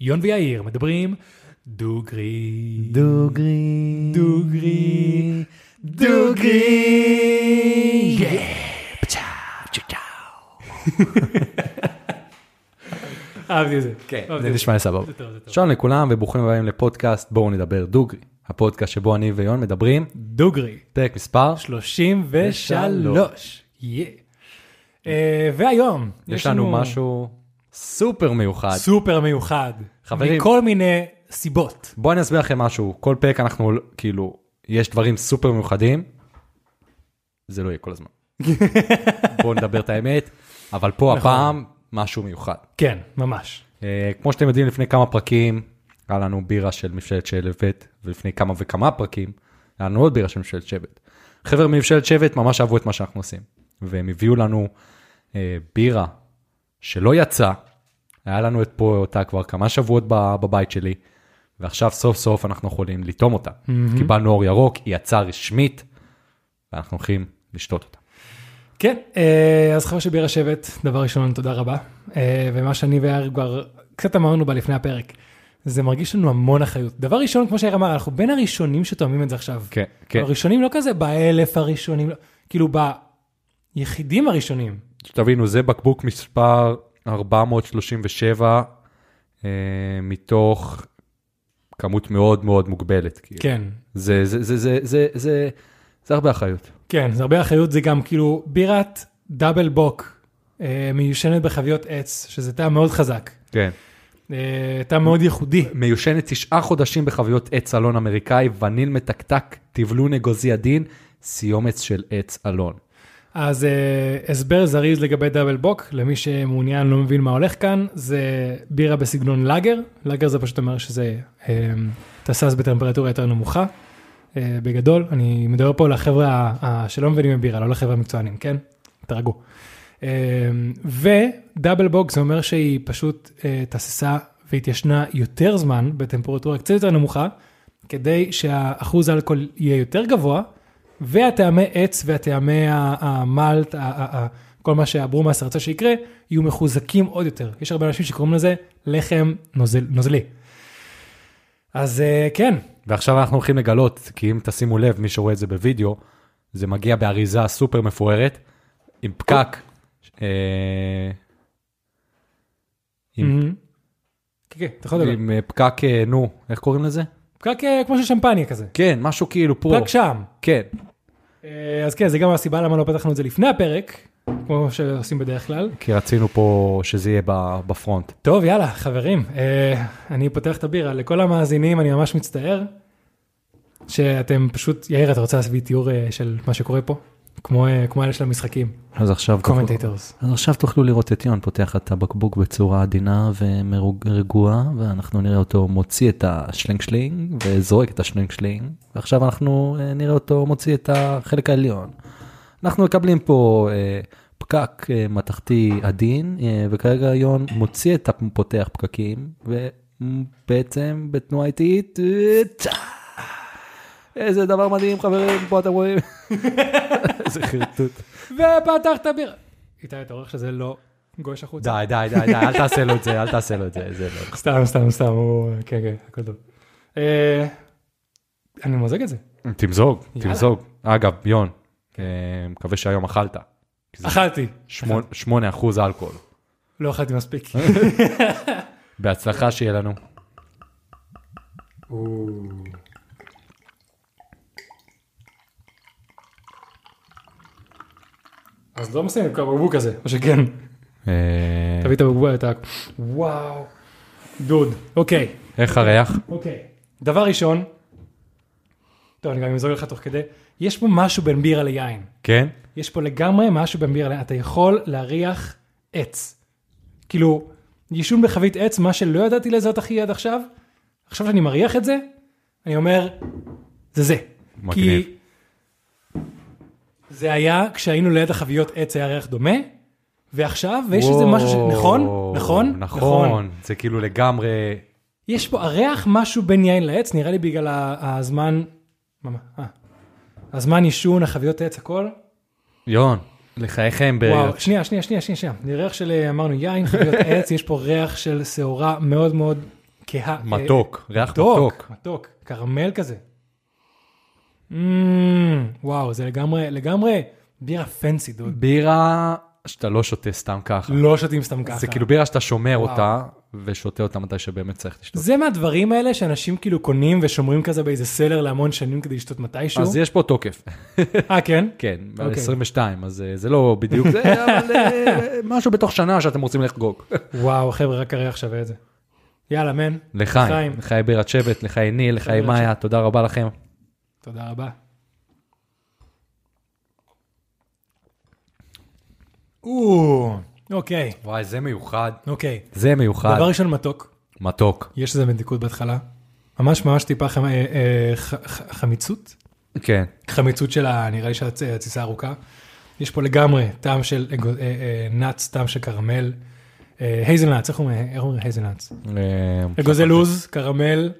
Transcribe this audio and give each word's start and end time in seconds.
יון 0.00 0.20
ויאיר 0.22 0.62
מדברים 0.62 1.14
דוגרי. 1.66 2.88
דוגרי. 2.90 4.10
דוגרי. 4.12 5.44
דוגרי. 5.84 6.58
אהבתי 13.50 13.78
את 13.78 13.82
זה. 13.82 13.92
כן, 14.08 14.26
זה 14.42 14.50
נשמע 14.50 14.74
לי 14.74 14.80
סבבה. 14.80 15.06
זה 15.06 15.12
טוב, 15.12 15.32
זה 15.32 15.40
טוב. 15.40 15.54
שלום 15.54 15.70
לכולם 15.70 16.08
וברוכים 16.10 16.40
הבאים 16.40 16.64
לפודקאסט 16.64 17.32
בואו 17.32 17.50
נדבר 17.50 17.84
דוגרי. 17.84 18.18
הפודקאסט 18.46 18.92
שבו 18.92 19.16
אני 19.16 19.32
ויון 19.32 19.60
מדברים, 19.60 20.06
דוגרי. 20.16 20.78
פרק 20.92 21.16
מספר, 21.16 21.56
33. 21.56 23.62
יא. 23.80 24.04
אה, 25.06 25.50
והיום 25.56 26.10
יש 26.28 26.46
לנו 26.46 26.70
משהו 26.70 27.28
סופר 27.72 28.32
מיוחד. 28.32 28.76
סופר 28.76 29.20
מיוחד. 29.20 29.72
חברים. 30.04 30.36
מכל 30.36 30.62
מיני 30.62 31.06
סיבות. 31.30 31.94
בואו 31.96 32.12
אני 32.12 32.20
אסביר 32.20 32.40
לכם 32.40 32.58
משהו, 32.58 32.96
כל 33.00 33.16
פרק 33.20 33.40
אנחנו 33.40 33.72
כאילו, 33.96 34.36
יש 34.68 34.90
דברים 34.90 35.16
סופר 35.16 35.52
מיוחדים, 35.52 36.02
זה 37.48 37.62
לא 37.62 37.68
יהיה 37.68 37.78
כל 37.78 37.90
הזמן. 37.90 38.06
בואו 39.42 39.54
נדבר 39.54 39.80
את 39.80 39.90
האמת, 39.90 40.30
אבל 40.72 40.90
פה 40.90 41.14
נכון. 41.16 41.32
הפעם 41.32 41.64
משהו 41.92 42.22
מיוחד. 42.22 42.54
כן, 42.76 42.98
ממש. 43.16 43.64
אה, 43.82 44.10
כמו 44.22 44.32
שאתם 44.32 44.48
יודעים, 44.48 44.66
לפני 44.66 44.86
כמה 44.86 45.06
פרקים 45.06 45.62
היה 46.08 46.18
לנו 46.18 46.42
בירה 46.46 46.72
של 46.72 46.92
מבשלת 46.92 47.26
שבט, 47.26 47.86
ולפני 48.04 48.32
כמה 48.32 48.54
וכמה 48.56 48.90
פרקים 48.90 49.32
היה 49.78 49.88
לנו 49.88 50.00
עוד 50.00 50.14
בירה 50.14 50.28
של 50.28 50.40
מבשלת 50.40 50.66
שבט. 50.66 51.00
חבר'ה 51.44 51.66
ממבשלת 51.66 52.04
שבט 52.04 52.36
ממש 52.36 52.60
אהבו 52.60 52.76
את 52.76 52.86
מה 52.86 52.92
שאנחנו 52.92 53.20
עושים, 53.20 53.40
והם 53.82 54.08
הביאו 54.08 54.36
לנו 54.36 54.68
אה, 55.34 55.56
בירה 55.74 56.06
שלא 56.80 57.14
יצא, 57.14 57.52
היה 58.24 58.40
לנו 58.40 58.62
את 58.62 58.70
פה 58.76 58.96
אותה 58.96 59.24
כבר 59.24 59.42
כמה 59.42 59.68
שבועות 59.68 60.04
בבית 60.08 60.70
שלי, 60.70 60.94
ועכשיו 61.60 61.90
סוף 61.90 62.16
סוף 62.16 62.44
אנחנו 62.44 62.68
יכולים 62.68 63.04
לטעום 63.04 63.32
אותה. 63.32 63.50
קיבלנו 63.96 64.30
אור 64.30 64.44
ירוק, 64.44 64.76
היא 64.84 64.96
יצאה 64.96 65.20
רשמית, 65.20 65.84
ואנחנו 66.72 66.96
הולכים 66.96 67.24
לשתות 67.54 67.84
אותה. 67.84 67.98
כן, 68.78 68.96
אה, 69.16 69.72
אז 69.76 69.86
חבר 69.86 69.98
שבירה 69.98 70.28
שבט, 70.28 70.66
דבר 70.84 71.02
ראשון, 71.02 71.32
תודה 71.32 71.52
רבה. 71.52 71.76
אה, 72.16 72.50
ומה 72.54 72.74
שאני 72.74 73.00
ויאיר 73.00 73.30
כבר 73.30 73.62
קצת 73.96 74.16
אמרנו 74.16 74.44
בה 74.44 74.54
לפני 74.54 74.74
הפרק, 74.74 75.12
זה 75.64 75.82
מרגיש 75.82 76.14
לנו 76.14 76.30
המון 76.30 76.62
אחריות. 76.62 77.00
דבר 77.00 77.16
ראשון, 77.16 77.48
כמו 77.48 77.58
שיאיר 77.58 77.74
אמר, 77.74 77.92
אנחנו 77.92 78.12
בין 78.12 78.30
הראשונים 78.30 78.84
שתואמים 78.84 79.22
את 79.22 79.28
זה 79.28 79.34
עכשיו. 79.34 79.62
כן, 79.70 79.84
כן. 80.08 80.20
הראשונים 80.20 80.62
לא 80.62 80.68
כזה 80.72 80.94
באלף 80.94 81.56
הראשונים, 81.56 82.10
לא- 82.10 82.14
כאילו 82.50 82.68
ביחידים 83.76 84.28
הראשונים. 84.28 84.87
שתבינו, 85.08 85.46
זה 85.46 85.62
בקבוק 85.62 86.04
מספר 86.04 86.76
437 87.06 88.62
אה, 89.44 89.50
מתוך 90.02 90.86
כמות 91.78 92.10
מאוד 92.10 92.44
מאוד 92.44 92.68
מוגבלת. 92.68 93.18
כאילו. 93.18 93.40
כן, 93.40 93.62
זה, 93.94 94.24
זה, 94.24 94.42
זה, 94.42 94.56
זה, 94.56 94.78
זה, 94.82 95.06
זה, 95.14 95.48
זה 96.06 96.14
הרבה 96.14 96.30
אחריות. 96.30 96.70
כן, 96.88 97.10
זה 97.12 97.22
הרבה 97.22 97.40
אחריות, 97.40 97.72
זה 97.72 97.80
גם 97.80 98.02
כאילו 98.02 98.42
בירת 98.46 99.04
דאבל 99.30 99.68
בוק, 99.68 100.20
אה, 100.60 100.90
מיושנת 100.94 101.42
בחביות 101.42 101.86
עץ, 101.88 102.26
שזה 102.28 102.52
טעם 102.52 102.74
מאוד 102.74 102.90
חזק. 102.90 103.30
כן. 103.52 103.70
אה, 104.32 104.82
טעם 104.88 105.04
מאוד 105.04 105.22
ייחודי. 105.22 105.64
מיושנת 105.74 106.26
תשעה 106.26 106.60
חודשים 106.60 107.04
בחביות 107.04 107.48
עץ 107.52 107.74
אלון 107.74 107.96
אמריקאי, 107.96 108.48
וניל 108.60 108.88
מתקתק, 108.88 109.56
טבלון 109.72 110.14
אגוזי 110.14 110.52
עדין, 110.52 110.84
סיומץ 111.22 111.80
של 111.80 112.02
עץ 112.10 112.38
אלון. 112.46 112.72
אז 113.34 113.64
uh, 113.64 114.30
הסבר 114.30 114.66
זריז 114.66 115.00
לגבי 115.00 115.28
דאבל 115.28 115.56
בוק, 115.56 115.88
למי 115.92 116.16
שמעוניין 116.16 116.86
לא 116.86 116.96
מבין 116.96 117.20
מה 117.20 117.30
הולך 117.30 117.62
כאן, 117.62 117.86
זה 117.94 118.20
בירה 118.70 118.96
בסגנון 118.96 119.44
לאגר, 119.46 119.78
לאגר 120.04 120.28
זה 120.28 120.38
פשוט 120.38 120.58
אומר 120.58 120.78
שזה 120.78 121.16
uh, 121.44 121.48
תסס 122.24 122.54
בטמפרטורה 122.54 123.10
יותר 123.10 123.26
נמוכה. 123.26 123.64
Uh, 123.64 124.38
בגדול, 124.62 125.04
אני 125.10 125.46
מדבר 125.46 125.72
פה 125.72 125.88
לחבר'ה 125.88 126.52
ה- 126.62 126.88
שלא 126.88 127.10
מבינים 127.10 127.38
בבירה, 127.38 127.60
לא 127.60 127.68
לחבר'ה 127.68 127.92
המקצוענים, 127.92 128.36
כן? 128.36 128.56
תרגעו. 129.06 129.34
Uh, 130.00 130.04
ודאבל 130.84 131.88
בוק 131.88 132.12
זה 132.12 132.20
אומר 132.20 132.40
שהיא 132.40 132.80
פשוט 132.84 133.30
uh, 133.38 133.42
תססה 133.68 134.16
והתיישנה 134.52 135.04
יותר 135.14 135.56
זמן 135.56 135.90
בטמפרטורה 135.96 136.58
קצת 136.58 136.70
יותר 136.70 136.90
נמוכה, 136.90 137.28
כדי 137.88 138.32
שהאחוז 138.32 139.08
האלכוהול 139.08 139.48
יהיה 139.56 139.76
יותר 139.76 140.04
גבוה, 140.04 140.42
והטעמי 141.00 141.64
עץ 141.72 142.02
והטעמי 142.06 142.64
המלט, 142.68 143.74
כל 144.62 144.74
מה 144.74 144.86
שהברומאס 144.86 145.42
רצה 145.42 145.60
שיקרה, 145.60 145.92
יהיו 146.30 146.42
מחוזקים 146.42 147.06
עוד 147.06 147.26
יותר. 147.26 147.50
יש 147.60 147.72
הרבה 147.72 147.86
אנשים 147.86 148.06
שקוראים 148.06 148.34
לזה 148.34 148.54
לחם 148.86 149.34
נוזל, 149.54 149.86
נוזלי. 149.90 150.20
אז 151.74 152.00
אה, 152.00 152.28
כן, 152.34 152.54
ועכשיו 152.86 153.20
אנחנו 153.20 153.36
הולכים 153.36 153.58
לגלות, 153.58 154.12
כי 154.16 154.30
אם 154.30 154.40
תשימו 154.44 154.78
לב, 154.78 155.00
מי 155.00 155.08
שרואה 155.08 155.32
את 155.32 155.38
זה 155.38 155.46
בווידאו, 155.46 155.96
זה 156.52 156.66
מגיע 156.66 156.96
באריזה 156.96 157.40
סופר 157.46 157.80
מפוארת, 157.80 158.38
עם 159.02 159.12
פקק, 159.16 159.56
אה, 160.22 161.10
עם. 163.16 163.54
כן, 164.50 164.66
כן, 164.80 165.30
אה, 165.30 165.42
פקק, 165.46 165.74
נו, 166.06 166.28
איך 166.50 166.58
קוראים 166.58 166.84
לזה? 166.84 167.02
פקק 167.38 167.58
כמו 167.86 167.98
של 167.98 168.04
שמפניה 168.04 168.44
כזה. 168.44 168.66
כן, 168.74 168.98
משהו 169.02 169.28
כאילו 169.28 169.60
פה. 169.60 169.74
פקק 169.76 169.88
שם. 169.88 170.22
כן, 170.42 170.62
אז 171.86 171.94
כן, 171.96 172.08
זה 172.08 172.18
גם 172.18 172.30
הסיבה 172.30 172.60
למה 172.60 172.76
לא 172.76 172.84
פתחנו 172.84 173.10
את 173.10 173.16
זה 173.16 173.22
לפני 173.22 173.48
הפרק, 173.48 173.96
כמו 174.46 174.68
שעושים 174.70 175.18
בדרך 175.18 175.46
כלל. 175.46 175.70
כי 175.80 175.92
רצינו 175.92 176.28
פה 176.28 176.80
שזה 176.84 177.10
יהיה 177.10 177.22
ב 177.66 177.73
front. 177.73 178.12
טוב, 178.22 178.44
יאללה, 178.44 178.66
חברים, 178.66 179.24
אה, 179.36 179.84
אני 180.10 180.28
פותח 180.28 180.56
את 180.56 180.64
הבירה. 180.64 180.94
לכל 180.94 181.20
המאזינים, 181.20 181.80
אני 181.80 181.90
ממש 181.92 182.14
מצטער 182.14 182.62
שאתם 183.88 184.48
פשוט, 184.52 184.90
יאיר, 184.90 185.12
אתה 185.12 185.20
רוצה 185.20 185.36
לעשות 185.36 185.52
תיאור 185.64 185.90
אה, 185.90 186.06
של 186.10 186.38
מה 186.46 186.54
שקורה 186.54 186.82
פה? 186.82 186.96
כמו, 187.44 187.66
אה, 187.66 187.86
כמו 187.86 188.04
אלה 188.04 188.12
של 188.12 188.24
המשחקים, 188.24 188.72
אז 188.94 189.10
עכשיו, 189.10 189.36
תוכלו, 189.38 189.54
commentators. 189.54 190.12
אז 190.20 190.32
עכשיו 190.32 190.54
תוכלו 190.54 190.84
לראות 190.84 191.12
את 191.12 191.26
יון 191.26 191.40
פותח 191.40 191.76
את 191.76 191.92
הבקבוק 191.92 192.36
בצורה 192.36 192.82
עדינה 192.82 193.30
ורגועה, 194.04 194.64
ואנחנו 194.76 195.20
נראה 195.20 195.36
אותו 195.36 195.68
מוציא 195.68 196.08
את 196.08 196.24
השלינג 196.26 196.82
שלינג 196.82 197.34
וזורק 197.46 197.90
את 197.90 198.00
השלינג 198.00 198.30
שלינג, 198.30 198.62
ועכשיו 198.94 199.24
אנחנו 199.24 199.76
אה, 199.80 199.94
נראה 199.94 200.14
אותו 200.14 200.46
מוציא 200.46 200.74
את 200.74 200.90
החלק 200.92 201.50
העליון. 201.50 201.90
אנחנו 202.64 202.84
מקבלים 202.84 203.18
פה 203.18 203.68
אה, 203.72 204.00
פקק 204.38 204.86
אה, 204.90 205.06
מתכתי 205.10 205.80
עדין, 205.82 206.38
אה, 206.42 206.66
וכרגע 206.70 207.14
יון 207.14 207.46
מוציא 207.52 207.94
את 207.94 208.08
הפותח 208.08 208.68
פקקים, 208.72 209.28
ובעצם 209.46 211.08
בתנועה 211.10 211.46
איטית, 211.46 211.98
אה. 212.00 212.42
איזה 214.16 214.46
דבר 214.46 214.68
מדהים 214.68 215.00
חברים, 215.00 215.38
פה 215.48 215.58
אתם 215.60 215.72
רואים. 215.72 215.98
איזה 217.26 217.46
חרטוט. 217.46 217.92
ופתח 218.30 218.90
את 218.94 219.06
הבירה. 219.06 219.32
איתי, 219.82 220.02
אתה 220.02 220.14
רואה 220.14 220.28
שזה 220.28 220.50
לא 220.52 220.76
גוש 221.18 221.44
החוצה? 221.44 221.70
די, 221.70 222.08
די, 222.10 222.20
די, 222.20 222.26
די, 222.26 222.34
אל 222.34 222.52
תעשה 222.52 222.84
לו 222.84 222.94
את 222.94 223.02
זה, 223.04 223.22
אל 223.22 223.30
תעשה 223.30 223.56
לו 223.56 223.66
את 223.66 223.72
זה, 223.74 223.88
זה 223.92 224.04
לא. 224.04 224.36
סתם, 224.36 224.60
סתם, 224.64 224.90
סתם, 224.90 225.04
הוא, 225.06 225.50
כן, 225.66 225.80
כן, 225.82 225.94
הכל 226.08 226.22
טוב. 226.22 226.36
אה, 226.96 227.46
אני 228.64 228.76
מוזג 228.76 229.02
את 229.02 229.08
זה. 229.08 229.16
תמזוג. 229.56 230.04
תמזוג. 230.20 230.62
אגב, 230.82 231.12
יון, 231.24 231.48
אה, 231.98 232.04
מקווה 232.50 232.76
שהיום 232.76 233.04
אכלת. 233.04 233.36
אכלתי. 234.04 234.46
שמונה- 234.66 235.06
שמונה 235.12 235.48
אחוז 235.48 235.78
אלכוהול. 235.78 236.14
לא 236.80 236.90
אכלתי 236.90 237.14
מספיק. 237.14 237.48
בהצלחה 238.98 239.50
שיהיה 239.50 239.72
לנו. 239.72 239.92
אז 248.80 248.94
לא 248.94 249.02
מסיים 249.02 249.24
עם 249.24 249.30
הבקבוק 249.30 249.74
הזה, 249.74 249.92
או 250.04 250.08
שכן. 250.08 250.40
אה, 251.08 251.12
תביא 251.82 251.96
את 251.96 252.00
הבקבוק, 252.00 252.28
אתה... 252.34 252.52
וואו. 252.98 253.64
דוד. 254.40 254.74
אוקיי. 254.96 255.28
איך 255.58 255.78
הריח? 255.78 256.18
אוקיי. 256.28 256.58
דבר 257.02 257.24
ראשון, 257.24 257.64
טוב, 259.20 259.32
אני 259.32 259.40
גם 259.40 259.48
אמזוג 259.50 259.70
לך 259.70 259.84
תוך 259.84 259.98
כדי, 259.98 260.20
יש 260.60 260.76
פה 260.76 260.86
משהו 260.90 261.22
בין 261.22 261.42
בירה 261.42 261.62
ליין. 261.62 262.00
כן? 262.22 262.46
יש 262.76 262.90
פה 262.90 263.02
לגמרי 263.02 263.46
משהו 263.50 263.78
בין 263.78 263.92
בירה 263.92 264.08
ליין. 264.08 264.20
אתה 264.20 264.34
יכול 264.34 264.80
להריח 264.86 265.54
עץ. 265.92 266.34
כאילו, 267.08 267.50
עישון 267.90 268.22
בחבית 268.22 268.56
עץ, 268.56 268.78
מה 268.78 268.92
שלא 268.92 269.26
ידעתי 269.26 269.50
לזהות 269.50 269.78
הכי 269.78 270.00
עד 270.00 270.10
עכשיו, 270.10 270.40
עכשיו 271.06 271.26
שאני 271.26 271.40
מריח 271.40 271.76
את 271.76 271.84
זה, 271.84 271.98
אני 272.66 272.76
אומר, 272.76 273.08
זה 273.94 274.02
זה. 274.02 274.16
מגניב. 274.62 275.04
כי 275.04 275.17
זה 277.18 277.32
היה 277.32 277.66
כשהיינו 277.74 278.10
ליד 278.10 278.30
החביות 278.30 278.72
עץ 278.74 278.96
היה 278.96 279.06
ריח 279.06 279.26
דומה, 279.26 279.54
ועכשיו, 280.32 280.84
ויש 280.90 281.04
איזה 281.08 281.24
משהו 281.26 281.48
ש... 281.48 281.54
נכון? 281.72 282.00
וואו, 282.00 282.32
נכון? 282.36 282.76
נכון, 282.78 283.50
זה 283.62 283.74
כאילו 283.74 284.00
לגמרי... 284.00 284.48
יש 285.28 285.48
פה 285.48 285.62
הריח 285.62 286.06
משהו 286.10 286.42
בין 286.42 286.64
יין 286.64 286.82
לעץ, 286.82 287.14
נראה 287.14 287.30
לי 287.30 287.38
בגלל 287.38 287.94
הזמן, 288.00 288.62
אה. 289.26 289.64
הזמן 290.52 290.84
עישון, 290.84 291.22
החביות 291.22 291.60
עץ, 291.60 291.78
הכל. 291.78 292.08
יון, 292.86 293.18
לחייכם 293.56 294.18
ב... 294.18 294.22
וואו, 294.22 294.60
שנייה, 294.60 294.84
שנייה, 294.84 295.02
שנייה, 295.02 295.20
שנייה. 295.20 295.54
זה 295.64 295.74
ריח 295.74 295.92
של, 295.92 296.10
אה, 296.10 296.30
אמרנו, 296.30 296.54
יין, 296.54 296.86
חביות 296.86 297.14
עץ, 297.26 297.50
יש 297.50 297.62
פה 297.62 297.78
ריח 297.78 298.16
של 298.16 298.44
שעורה 298.44 298.98
מאוד 299.00 299.34
מאוד 299.34 299.58
כה... 300.06 300.36
מתוק, 300.44 301.06
ריח 301.10 301.30
מתוק. 301.30 301.90
מתוק, 301.90 302.26
קרמל 302.44 302.90
כזה. 302.94 303.14
Mm, 304.72 304.74
וואו, 305.84 306.14
זה 306.14 306.26
לגמרי, 306.26 306.70
לגמרי 306.70 307.22
בירה 307.60 307.84
פנסי, 307.84 308.32
דוד. 308.32 308.60
בירה 308.60 309.36
שאתה 309.66 309.88
לא 309.88 310.02
שותה 310.02 310.32
סתם 310.32 310.58
ככה. 310.64 310.92
לא 310.94 311.16
שותים 311.16 311.42
סתם 311.42 311.64
ככה. 311.64 311.78
זה 311.78 311.86
כאילו 311.86 312.06
בירה 312.06 312.26
שאתה 312.26 312.40
שומר 312.40 312.76
וואו. 312.80 312.90
אותה, 312.90 313.22
ושותה 313.54 314.02
אותה 314.02 314.18
מתי 314.18 314.38
שבאמת 314.38 314.76
צריך 314.76 314.98
לשתות. 315.02 315.22
זה 315.22 315.36
מהדברים 315.36 315.92
האלה 315.92 316.14
שאנשים 316.14 316.56
כאילו 316.56 316.78
קונים 316.80 317.20
ושומרים 317.22 317.62
כזה 317.62 317.82
באיזה 317.82 318.06
סלר 318.06 318.40
להמון 318.40 318.72
שנים 318.72 319.00
כדי 319.00 319.16
לשתות 319.16 319.40
מתישהו. 319.40 319.82
אז 319.82 319.96
יש 319.96 320.10
פה 320.10 320.22
תוקף. 320.22 320.62
אה, 321.30 321.40
כן? 321.40 321.68
כן, 321.78 321.96
אוקיי. 322.18 322.32
22, 322.32 323.04
אז 323.04 323.22
אה, 323.22 323.36
זה 323.36 323.48
לא 323.48 323.76
בדיוק 323.80 324.08
זה, 324.08 324.22
אבל 324.44 324.76
אה, 324.76 325.40
משהו 325.44 325.70
בתוך 325.70 325.92
שנה 325.92 326.20
שאתם 326.20 326.40
רוצים 326.40 326.62
לחגוג. 326.62 327.02
וואו, 327.34 327.72
חבר'ה, 327.72 327.96
רק 327.96 328.14
הריח 328.14 328.36
שווה 328.36 328.60
את 328.60 328.66
זה. 328.66 328.74
יאללה, 329.50 329.72
מן. 329.72 329.96
לחיים, 330.14 330.72
לחיי 330.78 331.02
בירת 331.02 331.28
שבט, 331.28 331.62
לחיי 331.62 331.90
ניל, 331.90 332.14
לחיי 332.14 332.40
מאיה, 332.40 332.74
תודה 332.74 333.00
רבה 333.00 333.22
לכם. 333.22 333.48
תודה 334.22 334.50
רבה. 334.50 334.68
או, 339.64 340.36
אוקיי, 340.72 341.12
וואי, 341.24 341.44
זה 341.44 341.60
מיוחד. 341.60 342.12
אוקיי. 342.26 342.60
זה 342.72 342.94
מיוחד. 342.94 343.34
דבר 343.36 343.48
ראשון 343.48 343.66
מתוק, 343.70 344.14
מתוק. 344.40 344.92
יש 344.96 345.14
איזה 345.14 345.26
מתיקות 345.26 345.60
בהתחלה. 345.60 345.98
ממש 346.60 346.84
ממש 346.84 347.04
טיפה 347.04 347.26
חמ- 347.28 347.38
אה, 347.38 347.50
אה, 347.50 348.16
ח- 348.16 348.34
ח- 348.46 348.72
חמיצות. 348.72 349.34
כן. 349.82 350.04
חמיצות 350.30 350.70
של 350.72 350.86
ה... 350.86 351.10
נראה 351.10 351.28
לי 351.28 351.34
של 351.34 351.46
הצ- 351.48 351.64
התסיסה 351.74 352.00
הארוכה. 352.00 352.34
יש 353.00 353.10
פה 353.10 353.22
לגמרי 353.22 353.68
טעם 353.80 354.02
של 354.02 354.26
אה, 354.60 355.08
nuts, 355.10 355.48
טעם 355.48 355.68
של 355.68 355.80
קרמל. 355.80 356.32
hazelnuts, 356.98 357.68
איך 357.68 357.78
אומרים? 357.78 358.08
hazelnuts? 358.42 358.92
אגוזי 359.80 360.04
לוז, 360.04 360.46
קרמל. 360.46 361.12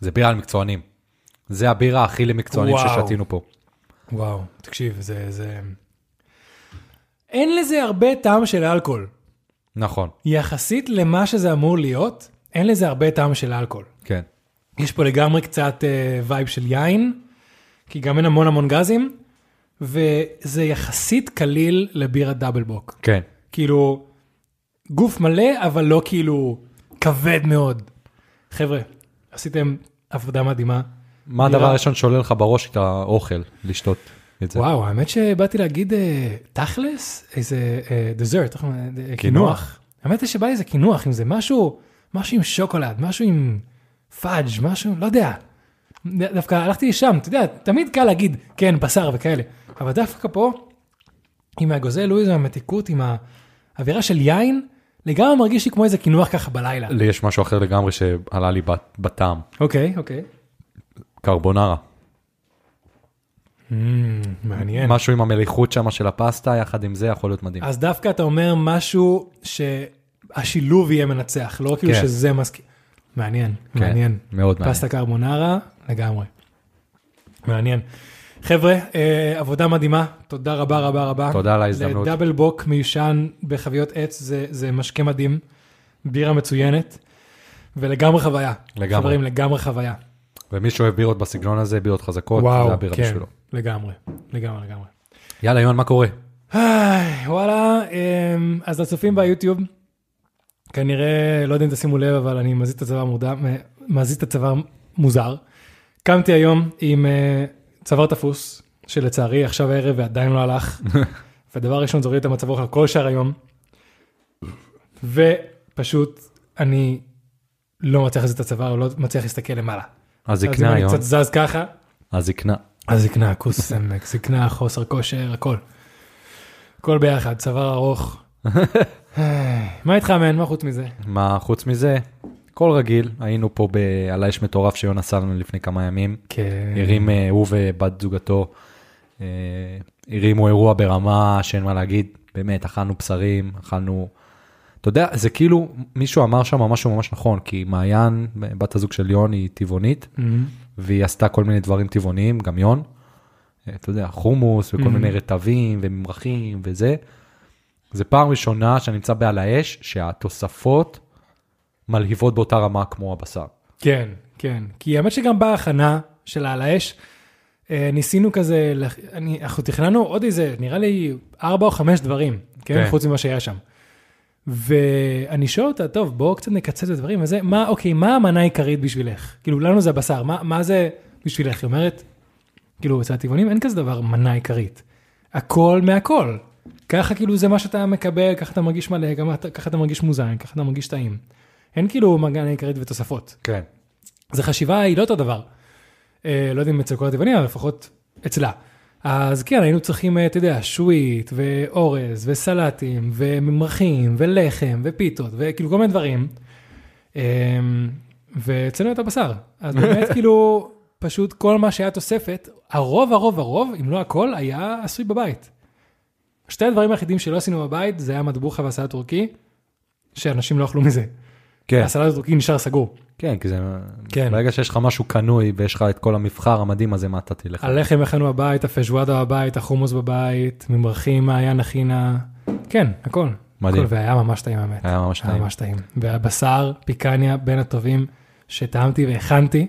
זה 0.00 0.10
בירה 0.10 0.28
על 0.28 0.34
מקצוענים. 0.34 0.80
זה 1.48 1.70
הבירה 1.70 2.04
הכי 2.04 2.24
למקצוענים 2.24 2.74
וואו. 2.74 3.02
ששתינו 3.02 3.28
פה. 3.28 3.40
וואו, 4.12 4.40
תקשיב, 4.62 4.96
זה... 5.00 5.30
זה... 5.30 5.60
אין 7.30 7.56
לזה 7.56 7.82
הרבה 7.82 8.14
טעם 8.22 8.46
של 8.46 8.64
אלכוהול. 8.64 9.06
נכון, 9.76 10.08
יחסית 10.24 10.88
למה 10.88 11.26
שזה 11.26 11.52
אמור 11.52 11.78
להיות, 11.78 12.28
אין 12.54 12.66
לזה 12.66 12.88
הרבה 12.88 13.10
טעם 13.10 13.34
של 13.34 13.52
אלכוהול. 13.52 13.84
כן. 14.04 14.20
יש 14.78 14.92
פה 14.92 15.04
לגמרי 15.04 15.40
קצת 15.40 15.84
אה, 15.84 16.20
vibe 16.24 16.46
של 16.46 16.66
יין, 16.66 17.20
כי 17.88 18.00
גם 18.00 18.16
אין 18.16 18.24
המון 18.24 18.46
המון 18.46 18.68
גזים, 18.68 19.16
וזה 19.80 20.64
יחסית 20.64 21.28
קליל 21.28 21.88
לבירה 21.92 22.32
דאבל 22.32 22.62
בוק. 22.62 22.98
כן. 23.02 23.20
כאילו, 23.52 24.06
גוף 24.90 25.20
מלא, 25.20 25.66
אבל 25.66 25.84
לא 25.84 26.02
כאילו 26.04 26.58
כבד 27.00 27.40
מאוד. 27.46 27.82
חבר'ה, 28.50 28.80
עשיתם 29.30 29.76
עבודה 30.10 30.42
מדהימה. 30.42 30.80
מה 31.28 31.46
הדבר 31.46 31.66
הראשון 31.66 31.94
שעולה 31.94 32.18
לך 32.18 32.34
בראש 32.38 32.62
כשאתה 32.62 33.02
אוכל, 33.06 33.42
לשתות 33.64 33.98
את 34.42 34.50
זה? 34.50 34.58
וואו, 34.58 34.86
האמת 34.86 35.08
שבאתי 35.08 35.58
להגיד 35.58 35.92
אה, 35.92 36.36
תכלס, 36.52 37.24
איזה 37.36 37.80
דזרט, 38.16 38.56
קינוח. 38.56 39.16
קינוח. 39.16 39.78
האמת 40.04 40.20
היא 40.20 40.28
שבא 40.28 40.46
לי 40.46 40.52
איזה 40.52 40.64
קינוח, 40.64 41.06
אם 41.06 41.12
זה 41.12 41.24
משהו, 41.24 41.78
משהו 42.14 42.36
עם 42.36 42.42
שוקולד, 42.42 43.00
משהו 43.00 43.24
עם 43.24 43.58
פאג', 44.20 44.48
משהו, 44.62 44.94
לא 44.98 45.06
יודע. 45.06 45.32
דווקא 46.06 46.54
הלכתי 46.54 46.88
לשם, 46.88 47.18
אתה 47.20 47.28
יודע, 47.28 47.46
תמיד 47.46 47.88
קל 47.92 48.04
להגיד, 48.04 48.36
כן, 48.56 48.80
בשר 48.80 49.10
וכאלה, 49.14 49.42
אבל 49.80 49.92
דווקא 49.92 50.28
פה, 50.32 50.52
עם 51.60 51.72
האגוזי 51.72 52.06
לואיז, 52.06 52.28
המתיקות, 52.28 52.88
עם 52.88 53.00
האווירה 53.78 54.02
של 54.02 54.20
יין, 54.20 54.66
לגמרי 55.06 55.36
מרגיש 55.36 55.64
לי 55.64 55.70
כמו 55.70 55.84
איזה 55.84 55.98
קינוח 55.98 56.28
ככה 56.28 56.50
בלילה. 56.50 56.88
לי 56.90 57.04
יש 57.04 57.22
משהו 57.22 57.42
אחר 57.42 57.58
לגמרי 57.58 57.92
שעלה 57.92 58.50
לי 58.50 58.62
בטעם. 58.98 59.40
אוקיי, 59.60 59.94
אוקיי. 59.96 60.22
קרבונרה. 61.22 61.76
Mm, 63.70 63.74
מעניין. 64.44 64.90
משהו 64.92 65.12
עם 65.12 65.20
המליחות 65.20 65.72
שם 65.72 65.90
של 65.90 66.06
הפסטה, 66.06 66.56
יחד 66.56 66.84
עם 66.84 66.94
זה 66.94 67.06
יכול 67.06 67.30
להיות 67.30 67.42
מדהים. 67.42 67.64
אז 67.64 67.78
דווקא 67.78 68.08
אתה 68.08 68.22
אומר 68.22 68.54
משהו 68.54 69.30
שהשילוב 69.42 70.92
יהיה 70.92 71.06
מנצח, 71.06 71.60
לא 71.64 71.76
כאילו 71.78 71.94
כן. 71.94 72.02
שזה 72.02 72.32
מסכים. 72.32 72.64
מעניין, 73.16 73.54
כן, 73.74 73.80
מעניין. 73.80 74.18
מאוד 74.32 74.56
מעניין. 74.58 74.74
פסטה 74.74 74.88
קרבונרה, 74.88 75.58
לגמרי. 75.88 76.26
מעניין. 77.46 77.80
חבר'ה, 78.42 78.78
אה, 78.94 79.34
עבודה 79.38 79.68
מדהימה, 79.68 80.06
תודה 80.28 80.54
רבה 80.54 80.78
רבה 80.78 81.04
רבה. 81.04 81.32
תודה 81.32 81.54
על 81.54 81.62
ההזדמנות. 81.62 82.06
דאבל 82.06 82.32
בוק 82.32 82.66
מיושן 82.66 83.26
בחביות 83.42 83.92
עץ, 83.94 84.20
זה, 84.20 84.46
זה 84.50 84.72
משקה 84.72 85.02
מדהים, 85.02 85.38
בירה 86.04 86.32
מצוינת, 86.32 86.98
ולגמרי 87.76 88.20
חוויה. 88.20 88.52
לגמרי. 88.76 89.02
חברים, 89.02 89.22
לגמרי 89.22 89.58
חוויה. 89.58 89.94
ומי 90.52 90.70
שאוהב 90.70 90.94
בירות 90.94 91.18
בסגנון 91.18 91.58
הזה, 91.58 91.80
בירות 91.80 92.00
חזקות, 92.00 92.40
זה 92.42 92.48
וואו, 92.48 92.72
הבירה 92.72 92.96
כן, 92.96 93.02
בשבילו. 93.02 93.26
לגמרי, 93.52 93.94
לגמרי, 94.32 94.66
לגמרי. 94.66 94.86
יאללה, 95.42 95.60
יון, 95.60 95.76
מה 95.76 95.84
קורה? 95.84 96.06
וואלה, 97.26 97.80
אמ, 97.90 98.60
אז 98.64 98.80
לצופים 98.80 99.14
ביוטיוב, 99.14 99.58
כנראה, 100.72 101.44
לא 101.46 101.54
יודע 101.54 101.66
אם 101.66 101.70
תשימו 101.70 101.98
לב, 101.98 102.14
אבל 102.14 102.36
אני 102.36 102.54
מזיז 102.54 102.74
את 102.74 102.82
הצוואר 102.82 103.04
מורדם, 103.04 103.46
מזיז 103.88 104.16
את 104.16 104.22
הצוואר 104.22 104.54
מוזר. 104.98 105.34
קמתי 106.02 106.32
היום 106.32 106.70
עם 106.80 107.06
אה, 107.06 107.44
צוואר 107.84 108.06
תפוס, 108.06 108.62
שלצערי 108.86 109.44
עכשיו 109.44 109.72
הערב 109.72 109.94
ועדיין 109.98 110.32
לא 110.32 110.38
הלך, 110.38 110.80
ודבר 111.54 111.82
ראשון 111.82 112.02
זה 112.02 112.08
הוריד 112.08 112.20
את 112.20 112.24
המצב 112.24 112.48
רוח 112.48 112.60
על 112.60 112.66
כל 112.66 112.86
שאר 112.86 113.06
היום, 113.06 113.32
ופשוט 115.04 116.20
אני 116.60 117.00
לא 117.80 118.04
מצליח 118.04 118.22
להזיז 118.22 118.34
את 118.34 118.40
הצוואר, 118.40 118.76
לא 118.76 118.88
מצליח 118.98 119.24
להסתכל 119.24 119.52
למעלה. 119.52 119.97
הזקנה, 120.28 120.78
יון. 120.78 120.88
קצת 120.88 121.02
זז 121.02 121.30
ככה, 121.30 121.64
הזקנה. 122.12 122.54
הזקנה, 122.88 123.34
כוס 123.34 123.60
סמק, 123.60 124.06
זקנה, 124.06 124.48
חוסר 124.48 124.84
כושר, 124.84 125.32
הכל. 125.32 125.56
הכל 126.78 126.98
ביחד, 126.98 127.36
צוואר 127.36 127.74
ארוך. 127.74 128.22
מה 129.84 129.94
איתך, 129.94 130.10
מן? 130.10 130.36
מה 130.36 130.46
חוץ 130.46 130.64
מזה? 130.64 130.86
מה 131.06 131.38
חוץ 131.40 131.66
מזה? 131.66 131.98
הכל 132.52 132.70
רגיל, 132.70 133.10
היינו 133.20 133.54
פה 133.54 133.68
ב- 133.72 134.08
על 134.12 134.22
האש 134.24 134.42
מטורף 134.42 134.76
שיון 134.76 134.98
עשה 134.98 135.18
לנו 135.18 135.34
לפני 135.34 135.60
כמה 135.60 135.84
ימים. 135.84 136.16
כן. 136.28 136.74
הרים, 136.76 137.10
אה, 137.10 137.30
הוא 137.30 137.46
ובת 137.50 138.00
זוגתו, 138.00 138.50
אה, 139.20 139.26
הרימו 140.10 140.46
אירוע 140.46 140.74
ברמה 140.74 141.38
שאין 141.42 141.62
מה 141.62 141.74
להגיד, 141.74 142.06
באמת, 142.34 142.64
אכלנו 142.64 142.94
בשרים, 142.98 143.52
אכלנו... 143.60 144.08
אתה 144.80 144.88
יודע, 144.88 145.06
זה 145.12 145.30
כאילו, 145.30 145.68
מישהו 145.96 146.24
אמר 146.24 146.42
שם 146.42 146.58
משהו 146.62 146.94
ממש 146.96 147.12
נכון, 147.12 147.40
כי 147.40 147.64
מעיין, 147.64 148.26
בת 148.36 148.74
הזוג 148.74 148.92
של 148.92 149.10
יון, 149.10 149.32
היא 149.32 149.48
טבעונית, 149.54 150.08
מהמם. 150.18 150.44
והיא 150.78 151.04
עשתה 151.04 151.28
כל 151.28 151.44
מיני 151.44 151.60
דברים 151.60 151.86
טבעוניים, 151.86 152.38
גם 152.38 152.58
יון. 152.58 152.82
אה, 153.68 153.74
אתה 153.74 153.90
יודע, 153.90 154.06
חומוס 154.06 154.74
וכל 154.74 154.82
Mhm. 154.82 154.88
מיני 154.88 155.10
רטבים 155.10 155.78
וממרחים 155.82 156.60
וזה. 156.64 156.96
זה 157.92 158.04
פעם 158.04 158.28
ראשונה 158.28 158.80
שאני 158.80 158.96
נמצא 158.96 159.14
בעל 159.14 159.38
האש, 159.38 159.78
שהתוספות 159.80 160.98
מלהיבות 161.88 162.34
באותה 162.34 162.56
רמה 162.56 162.84
כמו 162.84 163.12
הבשר. 163.12 163.44
כן, 163.80 164.08
כן. 164.38 164.64
כי 164.78 164.96
האמת 164.96 165.12
שגם 165.12 165.38
בהכנה 165.38 166.00
של 166.24 166.46
על 166.46 166.62
האש, 166.62 166.94
אה, 167.70 167.90
ניסינו 167.92 168.32
כזה, 168.32 168.74
אני- 169.12 169.42
אנחנו 169.42 169.62
תכננו 169.62 170.02
עוד 170.02 170.22
איזה, 170.24 170.54
נראה 170.60 170.78
לי, 170.78 171.12
ארבע 171.42 171.66
או 171.66 171.70
חמש 171.70 172.00
דברים, 172.00 172.38
כן? 172.64 172.74
כן. 172.74 172.90
חוץ 172.90 173.06
ממה 173.06 173.18
שהיה 173.18 173.40
שם. 173.40 173.54
ואני 174.48 175.48
שואל 175.48 175.66
אותה, 175.66 175.88
טוב, 175.88 176.18
בואו 176.18 176.34
קצת 176.34 176.52
נקצץ 176.52 176.82
את 176.84 176.90
הדברים, 176.90 177.22
וזה, 177.22 177.42
מה, 177.42 177.68
אוקיי, 177.68 177.92
מה 177.92 178.16
המנה 178.16 178.40
העיקרית 178.40 178.80
בשבילך? 178.80 179.34
כאילו, 179.42 179.60
לנו 179.60 179.80
זה 179.80 179.90
הבשר, 179.90 180.22
מה, 180.22 180.42
מה 180.42 180.62
זה 180.62 180.88
בשבילך? 181.24 181.62
היא 181.62 181.68
אומרת, 181.68 182.02
כאילו, 182.80 183.00
אצל 183.02 183.14
הטבעונים 183.14 183.48
אין 183.48 183.60
כזה 183.60 183.76
דבר 183.76 184.00
מנה 184.00 184.32
עיקרית. 184.32 184.82
הכל 185.34 185.80
מהכל. 185.84 186.36
ככה 186.88 187.14
כאילו 187.14 187.36
זה 187.36 187.48
מה 187.48 187.58
שאתה 187.58 187.86
מקבל, 187.86 188.34
ככה 188.34 188.52
אתה 188.52 188.60
מרגיש 188.62 188.90
מלא, 188.90 189.14
גם 189.14 189.34
אתה- 189.34 189.50
ככה 189.50 189.70
אתה 189.70 189.76
מרגיש 189.76 190.02
מוזן, 190.02 190.36
ככה 190.36 190.52
אתה 190.54 190.62
מרגיש 190.62 190.88
טעים. 190.88 191.18
אין 191.76 191.88
כאילו 191.88 192.18
מנה 192.18 192.48
עיקרית 192.48 192.76
ותוספות. 192.80 193.36
כן. 193.44 193.60
אז 194.32 194.38
החשיבה 194.38 194.80
היא 194.80 194.96
לא 194.96 195.02
אותו 195.02 195.16
דבר. 195.16 195.40
אה, 196.26 196.52
לא 196.54 196.60
יודע 196.60 196.72
אם 196.72 196.80
אצל 196.80 196.96
כל 196.96 197.06
הטבעונים, 197.06 197.36
אבל 197.36 197.44
לפחות 197.44 197.90
אצלה. 198.26 198.50
אז 199.04 199.42
כן, 199.42 199.62
היינו 199.62 199.80
צריכים, 199.80 200.18
אה, 200.18 200.26
אתה 200.26 200.38
יודע, 200.38 200.58
שווית, 200.62 201.30
ואורז, 201.34 202.28
וסלטים, 202.28 203.10
וממרחים, 203.12 204.14
ולחם, 204.18 204.80
ופיתות, 204.84 205.30
וכאילו 205.36 205.70
כל 205.70 205.78
מיני 205.78 205.90
דברים. 205.90 206.28
אה, 207.16 207.60
ואצלנו 208.36 208.92
את 208.92 208.98
הבשר. 208.98 209.32
אז 209.60 209.74
באמת, 209.80 210.08
כאילו, 210.12 210.68
פשוט 210.98 211.32
כל 211.32 211.58
מה 211.58 211.70
שהיה 211.70 211.90
תוספת, 211.90 212.48
הרוב, 212.70 213.12
הרוב, 213.12 213.38
הרוב, 213.38 213.74
אם 213.80 213.90
לא 213.90 214.00
הכל, 214.00 214.34
היה 214.34 214.76
עשוי 214.82 215.04
בבית. 215.04 215.50
שתי 216.48 216.64
הדברים 216.64 216.90
היחידים 216.90 217.18
שלא 217.18 217.36
עשינו 217.36 217.68
בבית, 217.68 217.98
זה 217.98 218.12
היה 218.12 218.22
מטבוחה 218.22 218.62
והסלט 218.62 218.90
טורקי, 218.90 219.28
שאנשים 220.14 220.58
לא 220.58 220.64
אכלו 220.64 220.80
מזה. 220.80 221.04
כן. 221.68 221.82
הסלט 221.82 222.12
הטורקי 222.12 222.34
נשאר 222.34 222.58
סגור. 222.58 222.94
כן, 223.18 223.38
כי 223.38 223.48
זה... 223.48 223.58
כן. 224.08 224.28
ברגע 224.30 224.52
שיש 224.52 224.68
לך 224.68 224.76
משהו 224.76 225.04
קנוי 225.04 225.52
ויש 225.56 225.74
לך 225.74 225.84
את 225.90 225.98
כל 225.98 226.14
המבחר 226.14 226.60
המדהים 226.60 226.92
הזה, 226.92 227.08
מה 227.08 227.18
אתה 227.18 227.34
תלך? 227.34 227.64
הלחם 227.64 228.02
הכנו 228.02 228.26
בבית, 228.26 228.64
הפז'ואדה 228.64 229.24
בבית, 229.24 229.56
החומוס 229.56 229.92
בבית, 229.92 230.66
ממרחים, 230.70 231.26
מעיין 231.26 231.60
הכינה, 231.60 232.18
כן, 232.68 232.86
הכל. 233.04 233.28
מדהים. 233.60 233.84
והיה 233.88 234.14
ממש 234.14 234.42
טעים 234.42 234.58
האמת. 234.58 234.84
היה 234.84 234.98
ממש 234.98 235.22
היה 235.22 235.30
טעים. 235.30 235.42
ממש 235.42 235.54
טעים. 235.54 235.76
והבשר 235.96 236.72
פיקניה 236.84 237.36
בין 237.36 237.58
הטובים 237.58 238.06
שטעמתי 238.48 239.06
והכנתי. 239.06 239.66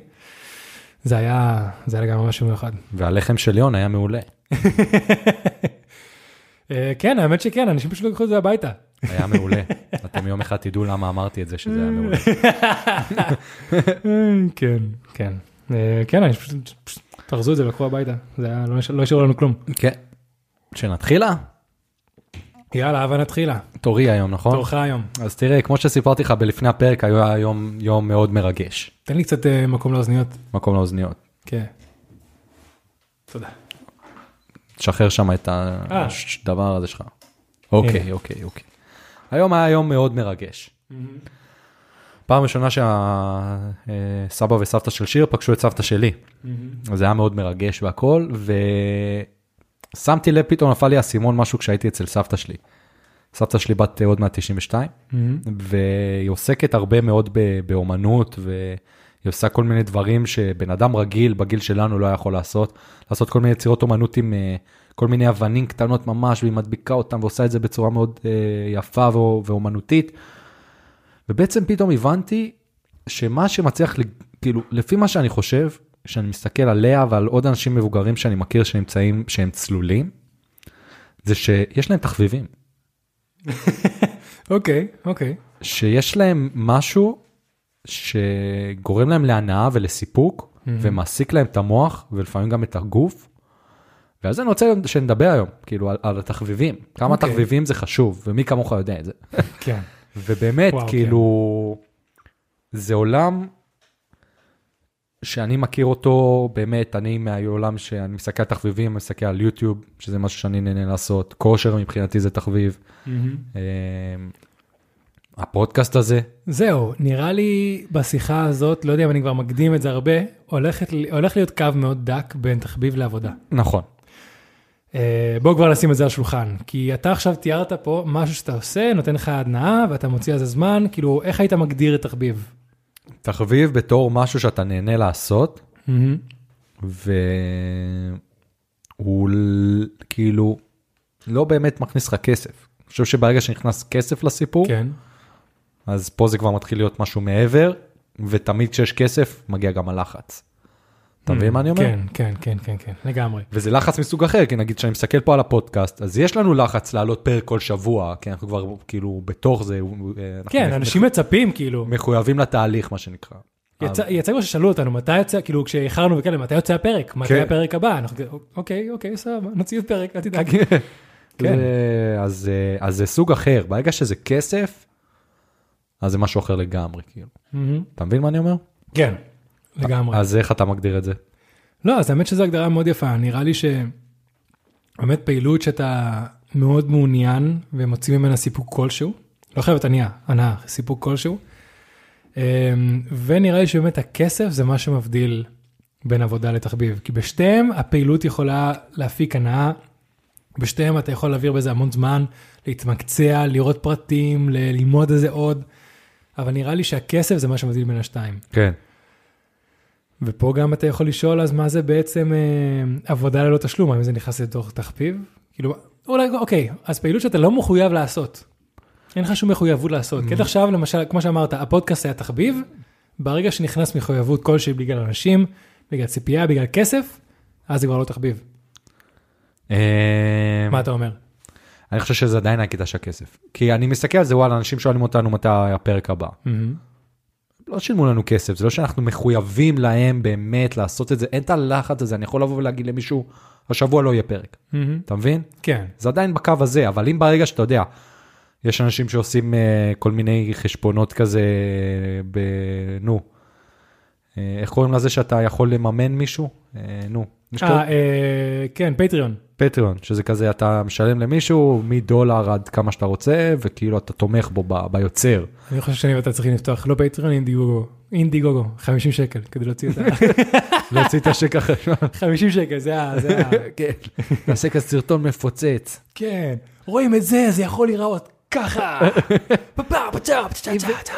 זה 1.03 1.17
היה, 1.17 1.69
זה 1.85 1.97
היה 1.97 2.05
לגמרי 2.05 2.27
משהו 2.27 2.47
מיוחד. 2.47 2.71
והלחם 2.93 3.37
של 3.37 3.57
יון 3.57 3.75
היה 3.75 3.87
מעולה. 3.87 4.19
אה, 6.71 6.91
כן, 6.99 7.19
האמת 7.19 7.41
שכן, 7.41 7.69
אנשים 7.69 7.91
פשוט 7.91 8.11
לקחו 8.11 8.23
את 8.23 8.29
זה 8.29 8.37
הביתה. 8.37 8.69
היה 9.01 9.27
מעולה. 9.27 9.61
אתם 9.95 10.27
יום 10.27 10.41
אחד 10.41 10.55
תדעו 10.55 10.85
למה 10.85 11.09
אמרתי 11.09 11.41
את 11.41 11.47
זה, 11.47 11.57
שזה 11.57 11.81
היה 11.81 11.91
מעולה. 11.91 12.17
כן, 14.55 14.77
כן. 15.13 15.33
אה, 15.71 16.01
כן, 16.07 16.23
אני 16.23 16.33
פשוט, 16.33 16.71
תארזו 17.25 17.51
את 17.51 17.57
זה 17.57 17.65
ולקחו 17.65 17.85
הביתה. 17.85 18.13
זה 18.37 18.45
היה, 18.45 18.65
לא 18.67 18.75
לא 18.89 19.03
השאירו 19.03 19.23
לנו 19.23 19.37
כלום. 19.37 19.53
כן. 19.75 19.91
שנתחילה? 20.75 21.35
יאללה, 22.75 23.01
הבה 23.01 23.17
נתחילה. 23.17 23.59
תורי 23.81 24.09
היום, 24.09 24.31
נכון? 24.31 24.51
תורך 24.51 24.73
היום. 24.73 25.01
אז 25.21 25.35
תראה, 25.35 25.61
כמו 25.61 25.77
שסיפרתי 25.77 26.23
לך 26.23 26.31
בלפני 26.31 26.69
הפרק, 26.69 27.03
היה 27.03 27.37
יום, 27.37 27.77
יום 27.79 28.07
מאוד 28.07 28.33
מרגש. 28.33 28.91
תן 29.03 29.17
לי 29.17 29.23
קצת 29.23 29.45
אה, 29.45 29.67
מקום 29.67 29.93
לאוזניות. 29.93 30.27
מקום 30.53 30.75
לאוזניות. 30.75 31.15
כן. 31.45 31.65
תודה. 33.31 33.47
תשחרר 34.75 35.09
שם 35.09 35.31
את 35.31 35.49
אה. 35.49 36.07
הדבר 36.43 36.75
הזה 36.75 36.87
שלך. 36.87 37.01
אוקיי, 37.71 38.11
אוקיי, 38.11 38.43
אוקיי. 38.43 38.63
היום 39.31 39.53
היה 39.53 39.69
יום 39.69 39.89
מאוד 39.89 40.15
מרגש. 40.15 40.69
פעם 42.25 42.43
ראשונה 42.43 42.67
שהסבא 42.69 44.53
וסבתא 44.53 44.91
של 44.91 45.05
שיר 45.05 45.25
פגשו 45.29 45.53
את 45.53 45.59
סבתא 45.59 45.83
שלי. 45.83 46.11
אז 46.91 46.99
זה 46.99 47.05
היה 47.05 47.13
מאוד 47.13 47.35
מרגש 47.35 47.83
והכל, 47.83 48.27
ושמתי 49.95 50.31
לב, 50.31 50.45
פתאום 50.47 50.71
נפל 50.71 50.87
לי 50.87 50.97
האסימון 50.97 51.35
משהו 51.35 51.59
כשהייתי 51.59 51.87
אצל 51.87 52.05
סבתא 52.05 52.37
שלי. 52.37 52.55
סבתא 53.33 53.57
שלי 53.57 53.75
בת 53.75 54.01
אה, 54.01 54.07
עוד 54.07 54.19
מעט 54.19 54.39
92, 54.39 54.89
והיא 55.57 56.29
עוסקת 56.29 56.73
הרבה 56.73 57.01
מאוד 57.01 57.37
באומנות, 57.65 58.39
והיא 59.23 59.31
עושה 59.31 59.49
כל 59.49 59.63
מיני 59.63 59.83
דברים 59.83 60.25
שבן 60.25 60.69
אדם 60.69 60.95
רגיל 60.95 61.33
בגיל 61.33 61.59
שלנו 61.59 61.99
לא 61.99 62.07
יכול 62.07 62.33
לעשות. 62.33 62.73
לעשות 63.11 63.29
כל 63.29 63.39
מיני 63.39 63.51
יצירות 63.51 63.81
אומנות 63.81 64.17
עם 64.17 64.33
אה, 64.33 64.55
כל 64.95 65.07
מיני 65.07 65.29
אבנים 65.29 65.65
קטנות 65.67 66.07
ממש, 66.07 66.43
והיא 66.43 66.53
מדביקה 66.53 66.93
אותם 66.93 67.19
ועושה 67.21 67.45
את 67.45 67.51
זה 67.51 67.59
בצורה 67.59 67.89
מאוד 67.89 68.19
אה, 68.25 68.29
יפה 68.73 69.09
ואו- 69.13 69.43
ואומנותית. 69.45 70.11
ובעצם 71.29 71.65
פתאום 71.65 71.91
הבנתי 71.91 72.51
שמה 73.09 73.47
שמצליח, 73.49 73.97
לי- 73.97 74.03
כאילו, 74.41 74.61
לפי 74.71 74.95
מה 74.95 75.07
שאני 75.07 75.29
חושב, 75.29 75.69
כשאני 76.03 76.27
מסתכל 76.27 76.63
עליה 76.63 77.05
ועל 77.09 77.25
עוד 77.27 77.45
אנשים 77.47 77.75
מבוגרים 77.75 78.15
שאני 78.15 78.35
מכיר 78.35 78.63
שנמצאים, 78.63 79.23
שהם 79.27 79.51
צלולים, 79.51 80.09
זה 81.23 81.35
שיש 81.35 81.89
להם 81.89 81.99
תחביבים. 81.99 82.45
אוקיי, 84.49 84.87
אוקיי. 85.05 85.35
שיש 85.61 86.17
להם 86.17 86.49
משהו 86.55 87.17
שגורם 87.87 89.09
להם 89.09 89.25
להנאה 89.25 89.69
ולסיפוק, 89.73 90.59
ומעסיק 90.67 91.33
להם 91.33 91.45
את 91.45 91.57
המוח 91.57 92.05
ולפעמים 92.11 92.49
גם 92.49 92.63
את 92.63 92.75
הגוף. 92.75 93.29
ועל 94.23 94.33
זה 94.33 94.41
אני 94.41 94.49
רוצה 94.49 94.73
שנדבר 94.85 95.29
היום, 95.31 95.47
כאילו 95.65 95.89
על, 95.89 95.97
על 96.03 96.19
התחביבים, 96.19 96.75
כמה 96.95 97.15
אוקיי. 97.15 97.29
תחביבים 97.29 97.65
זה 97.65 97.73
חשוב, 97.73 98.23
ומי 98.27 98.43
כמוך 98.43 98.71
יודע 98.71 98.99
את 98.99 99.05
זה. 99.05 99.11
כן. 99.59 99.79
ובאמת, 100.17 100.73
וואו, 100.73 100.87
כאילו, 100.87 101.77
זה 102.71 102.93
עולם 102.93 103.47
שאני 105.25 105.57
מכיר 105.57 105.85
אותו, 105.85 106.49
באמת, 106.53 106.95
אני 106.95 107.17
מהעולם 107.17 107.77
שאני 107.77 108.15
מסתכל 108.15 108.43
על 108.43 108.49
תחביבים, 108.49 108.93
מסתכל 108.93 109.25
על 109.25 109.41
יוטיוב, 109.41 109.85
שזה 109.99 110.19
משהו 110.19 110.39
שאני 110.39 110.61
נהנה 110.61 110.85
לעשות, 110.85 111.33
כושר 111.37 111.75
מבחינתי 111.75 112.19
זה 112.19 112.29
תחביב. 112.29 112.77
אה, 113.07 113.61
הפודקאסט 115.39 115.95
הזה, 115.95 116.19
זהו, 116.47 116.93
נראה 116.99 117.31
לי 117.31 117.85
בשיחה 117.91 118.45
הזאת, 118.45 118.85
לא 118.85 118.91
יודע 118.91 119.05
אם 119.05 119.09
אני 119.11 119.21
כבר 119.21 119.33
מקדים 119.33 119.75
את 119.75 119.81
זה 119.81 119.89
הרבה, 119.89 120.11
הולכת, 120.45 120.87
הולך 121.11 121.35
להיות 121.35 121.51
קו 121.51 121.65
מאוד 121.75 122.05
דק 122.05 122.35
בין 122.35 122.59
תחביב 122.59 122.95
לעבודה. 122.95 123.31
נכון, 123.51 123.81
אה, 124.95 125.37
בוא 125.41 125.55
כבר 125.55 125.71
נשים 125.71 125.91
את 125.91 125.95
זה 125.95 126.03
על 126.03 126.07
השולחן, 126.07 126.55
כי 126.67 126.93
אתה 126.93 127.11
עכשיו 127.11 127.35
תיארת 127.35 127.73
פה 127.73 128.03
משהו 128.07 128.35
שאתה 128.35 128.53
עושה, 128.53 128.91
נותן 128.95 129.15
לך 129.15 129.29
הנאה 129.29 129.85
ואתה 129.89 130.07
מוציא 130.07 130.33
על 130.33 130.39
זה 130.39 130.45
זמן, 130.45 130.85
כאילו, 130.91 131.21
איך 131.23 131.39
היית 131.39 131.53
מגדיר 131.53 131.95
את 131.95 132.01
תחביב? 132.01 132.51
תחביב 133.21 133.73
בתור 133.73 134.11
משהו 134.11 134.39
שאתה 134.39 134.63
נהנה 134.63 134.97
לעשות, 134.97 135.61
והוא 138.99 139.29
ל- 139.29 139.85
כאילו 140.09 140.57
לא 141.27 141.43
באמת 141.43 141.81
מכניס 141.81 142.07
לך 142.07 142.15
כסף. 142.15 142.67
אני 142.79 142.87
חושב 142.89 143.05
שברגע 143.05 143.41
שנכנס 143.41 143.83
כסף 143.83 144.23
לסיפור, 144.23 144.67
כן. 144.67 144.87
אז 145.89 146.09
פה 146.09 146.27
זה 146.27 146.37
כבר 146.37 146.51
מתחיל 146.51 146.77
להיות 146.77 146.99
משהו 146.99 147.21
מעבר, 147.21 147.71
ותמיד 148.27 148.69
כשיש 148.69 148.91
כסף 148.91 149.41
מגיע 149.49 149.71
גם 149.71 149.89
הלחץ. 149.89 150.43
אתה 151.23 151.33
מבין 151.33 151.53
מה 151.53 151.59
אני 151.59 151.69
אומר? 151.69 151.81
כן, 151.81 151.99
כן, 152.13 152.33
כן, 152.41 152.57
כן, 152.63 152.75
כן, 152.79 152.91
לגמרי. 153.05 153.43
וזה 153.51 153.71
לחץ 153.71 153.99
מסוג 153.99 154.23
אחר, 154.23 154.45
כי 154.45 154.55
נגיד 154.55 154.77
כשאני 154.77 154.91
מסתכל 154.91 155.19
פה 155.19 155.33
על 155.33 155.39
הפודקאסט, 155.39 156.01
אז 156.01 156.17
יש 156.17 156.37
לנו 156.37 156.53
לחץ 156.53 156.93
לעלות 156.93 157.21
פרק 157.23 157.43
כל 157.43 157.59
שבוע, 157.59 158.15
כי 158.21 158.31
אנחנו 158.31 158.47
כבר 158.47 158.65
כאילו 158.87 159.21
בתוך 159.25 159.63
זה, 159.63 159.79
אה, 160.17 160.41
כן, 160.49 160.73
אנשים 160.73 161.01
מצפים, 161.01 161.51
כאילו. 161.51 161.85
מחויבים 161.85 162.39
לתהליך, 162.39 162.91
מה 162.91 162.97
שנקרא. 162.97 163.37
יצא 163.81 164.03
יצא 164.09 164.31
כבר 164.31 164.41
ששאלו 164.41 164.67
אותנו, 164.67 164.91
מתי 164.91 165.17
יוצא, 165.17 165.41
כאילו, 165.41 165.63
כשאיחרנו 165.63 166.17
וכאלה, 166.17 166.37
מתי 166.37 166.55
יוצא 166.55 166.73
הפרק? 166.73 167.15
מתי 167.15 167.29
כן. 167.29 167.41
הפרק 167.41 167.75
הבא? 167.75 167.97
אנחנו 167.97 168.25
אוקיי, 168.57 168.89
אוקיי, 168.89 169.17
סבבה, 169.17 169.49
נוציא 169.55 169.77
עוד 169.77 169.85
פרק, 169.85 170.15
אל 170.15 170.21
תדאג. 170.21 170.49
כן. 171.37 171.59
אז, 172.19 172.51
אה, 172.51 172.87
אז 172.87 172.95
זה 172.95 173.05
סוג 173.05 173.31
אחר, 173.31 173.63
ברגע 173.67 173.91
שזה 173.91 174.15
כסף, 174.15 174.85
אז 176.01 176.11
זה 176.11 176.17
משהו 176.17 176.39
אחר 176.39 176.55
לגמרי, 176.55 177.01
כאילו. 177.11 177.27
מהמם. 177.53 177.83
אתה 177.95 178.05
מבין 178.05 178.21
מה 178.21 178.27
אני 178.27 178.37
אומר? 178.37 178.55
כן, 178.93 179.13
לגמרי. 179.75 180.17
אז 180.17 180.35
איך 180.35 180.51
אתה 180.51 180.65
מגדיר 180.65 180.97
את 180.97 181.03
זה? 181.03 181.13
לא, 181.85 181.99
אז 181.99 182.09
האמת 182.09 182.27
שזו 182.27 182.43
הגדרה 182.43 182.69
מאוד 182.69 182.87
יפה, 182.87 183.17
נראה 183.17 183.43
לי 183.43 183.53
שבאמת 183.53 185.19
פעילות 185.23 185.61
שאתה 185.61 186.23
מאוד 186.55 186.91
מעוניין 186.91 187.59
ומוציא 187.73 188.17
ממנה 188.17 188.35
סיפוק 188.35 188.75
כלשהו, 188.75 189.13
לא 189.57 189.61
חייבת 189.61 189.85
ענייה, 189.85 190.09
הנאה, 190.27 190.55
סיפוק 190.67 191.03
כלשהו. 191.03 191.37
אמ, 192.37 193.01
ונראה 193.25 193.59
לי 193.59 193.67
שבאמת 193.67 193.97
הכסף 193.97 194.49
זה 194.49 194.63
מה 194.63 194.77
שמבדיל 194.77 195.43
בין 196.05 196.21
עבודה 196.21 196.51
לתחביב, 196.51 197.01
כי 197.03 197.11
בשתיהם 197.11 197.71
הפעילות 197.71 198.25
יכולה 198.25 198.73
להפיק 198.91 199.35
הנאה, 199.35 199.71
בשתיהם 200.59 200.97
אתה 200.97 201.11
יכול 201.11 201.29
להעביר 201.29 201.51
בזה 201.51 201.71
המון 201.71 201.91
זמן, 201.91 202.25
להתמקצע, 202.67 203.47
לראות 203.47 203.77
פרטים, 203.83 204.49
ללמוד 204.49 205.11
על 205.11 205.17
זה 205.17 205.29
עוד, 205.29 205.63
אבל 206.41 206.51
נראה 206.51 206.75
לי 206.75 206.83
שהכסף 206.83 207.37
זה 207.37 207.47
מה 207.47 207.57
שמבדיל 207.57 207.83
בין 207.83 207.97
השתיים. 207.97 208.39
כן. 208.51 208.71
ופה 210.21 210.53
גם 210.55 210.73
אתה 210.73 210.87
יכול 210.87 211.07
לשאול 211.07 211.41
אז 211.41 211.51
מה 211.51 211.69
זה 211.69 211.81
בעצם 211.81 212.33
אה, 212.33 212.39
עבודה 213.05 213.43
ללא 213.43 213.57
תשלום, 213.57 213.91
האם 213.91 214.03
זה 214.03 214.11
נכנס 214.11 214.41
לתוך 214.41 214.71
תחביב? 214.71 215.17
כאילו, 215.53 215.75
אולי, 216.07 216.29
אוקיי, 216.29 216.69
אז 216.83 216.99
פעילות 216.99 217.21
שאתה 217.21 217.37
לא 217.37 217.51
מחויב 217.51 217.91
לעשות. 217.91 218.43
אין 219.15 219.23
לך 219.23 219.35
שום 219.35 219.51
מחויבות 219.51 219.91
לעשות. 219.91 220.25
כי 220.27 220.33
עד 220.33 220.41
עכשיו, 220.41 220.71
למשל, 220.71 221.03
כמו 221.09 221.21
שאמרת, 221.21 221.53
הפודקאסט 221.53 222.05
היה 222.05 222.13
תחביב, 222.13 222.61
ברגע 223.19 223.51
שנכנס 223.51 223.95
מחויבות 223.95 224.43
כלשהי 224.43 224.73
בגלל 224.73 224.97
אנשים, 224.97 225.45
בגלל 225.91 226.05
ציפייה, 226.05 226.47
בגלל 226.47 226.65
כסף, 226.73 227.19
אז 227.67 227.81
זה 227.81 227.87
כבר 227.87 227.97
לא 227.97 228.03
תחביב. 228.03 228.43
אה, 229.71 230.67
מה 230.71 230.79
אתה 230.79 230.91
אומר? 230.91 231.11
אני 231.91 231.99
חושב 231.99 232.13
שזה 232.13 232.37
עדיין 232.37 232.59
הקטע 232.59 232.85
של 232.85 232.95
הכסף. 232.95 233.37
כי 233.53 233.73
אני 233.73 233.87
מסתכל 233.87 234.17
על 234.17 234.23
זה, 234.23 234.37
וואלה, 234.37 234.57
אנשים 234.57 234.79
שואלים 234.79 235.01
אותנו 235.01 235.29
מתי 235.29 235.49
הפרק 235.49 236.09
הבא. 236.09 236.27
מהמם. 236.45 236.73
לא 237.67 237.79
שילמו 237.79 238.05
לנו 238.05 238.23
כסף, 238.25 238.57
זה 238.57 238.63
לא 238.63 238.69
שאנחנו 238.69 239.01
מחויבים 239.01 239.77
להם 239.77 240.21
באמת 240.21 240.77
לעשות 240.77 241.11
את 241.11 241.19
זה, 241.19 241.25
אין 241.33 241.43
את 241.43 241.49
הלחץ 241.49 242.01
הזה, 242.01 242.15
אני 242.15 242.23
יכול 242.23 242.41
לבוא 242.41 242.57
ולהגיד 242.57 242.87
למישהו, 242.87 243.25
השבוע 243.69 244.03
לא 244.03 244.13
יהיה 244.13 244.23
פרק. 244.23 244.57
מהמם. 244.73 244.99
אתה 245.05 245.15
מבין? 245.15 245.41
כן, 245.63 245.85
זה 245.97 246.09
עדיין 246.09 246.33
בקו 246.33 246.53
הזה, 246.59 246.87
אבל 246.87 247.09
אם 247.09 247.19
ברגע 247.19 247.45
שאתה 247.45 247.61
יודע, 247.61 247.83
יש 248.63 248.81
אנשים 248.81 249.09
שעושים 249.09 249.53
אה, 249.53 249.91
כל 249.99 250.11
מיני 250.11 250.49
חשבונות 250.53 251.13
כזה, 251.13 251.41
ב... 252.31 252.39
נו, 253.01 253.19
אה, 254.37 254.57
איך 254.61 254.69
קוראים 254.69 254.93
לזה 254.93 255.09
שאתה 255.09 255.41
יכול 255.41 255.73
לממן 255.73 256.11
מישהו? 256.11 256.49
אה, 256.75 256.81
נו, 257.09 257.25
אה, 257.63 257.69
אה, 257.69 258.65
כן, 258.75 258.93
פטריון. 258.97 259.35
פטריון, 259.57 259.97
שזה 260.01 260.23
כזה, 260.23 260.49
אתה 260.49 260.83
משלם 260.85 261.19
למישהו 261.19 261.81
מדולר 261.85 262.51
עד 262.51 262.69
כמה 262.69 262.91
שאתה 262.91 263.05
רוצה, 263.05 263.53
וכאילו 263.59 263.97
אתה 263.97 264.13
תומך 264.13 264.49
בו 264.49 264.63
ב- 264.67 264.87
ביוצר. 264.91 265.45
אני 265.71 265.81
חושב 265.81 265.93
שאני 265.93 266.15
ואתה 266.15 266.31
צריכים 266.31 266.53
לפתוח 266.53 266.87
לא 266.87 266.95
פטריון, 266.97 267.31
אינדיגוגו. 267.31 267.85
אינדיגוגו, 268.11 268.65
50 268.77 269.11
שקל 269.11 269.39
כדי 269.51 269.65
להוציא 269.65 269.89
את 269.89 269.97
ה... 269.97 270.01
להוציא 270.91 271.19
את 271.19 271.27
השק 271.27 271.55
החשמל. 271.55 271.93
50 272.13 272.49
שקל. 272.49 272.79
זה 272.79 273.01
ה... 273.01 273.15
כן, 273.77 273.91
נעשה 274.47 274.69
כזה 274.69 274.87
סרטון 274.87 275.23
מפוצץ. 275.23 275.99
כן, 276.15 276.55
רואים 276.85 277.15
את 277.15 277.23
זה, 277.23 277.47
זה 277.49 277.63
יכול 277.63 277.87
להיראות 277.87 278.29
ככה. 278.51 278.99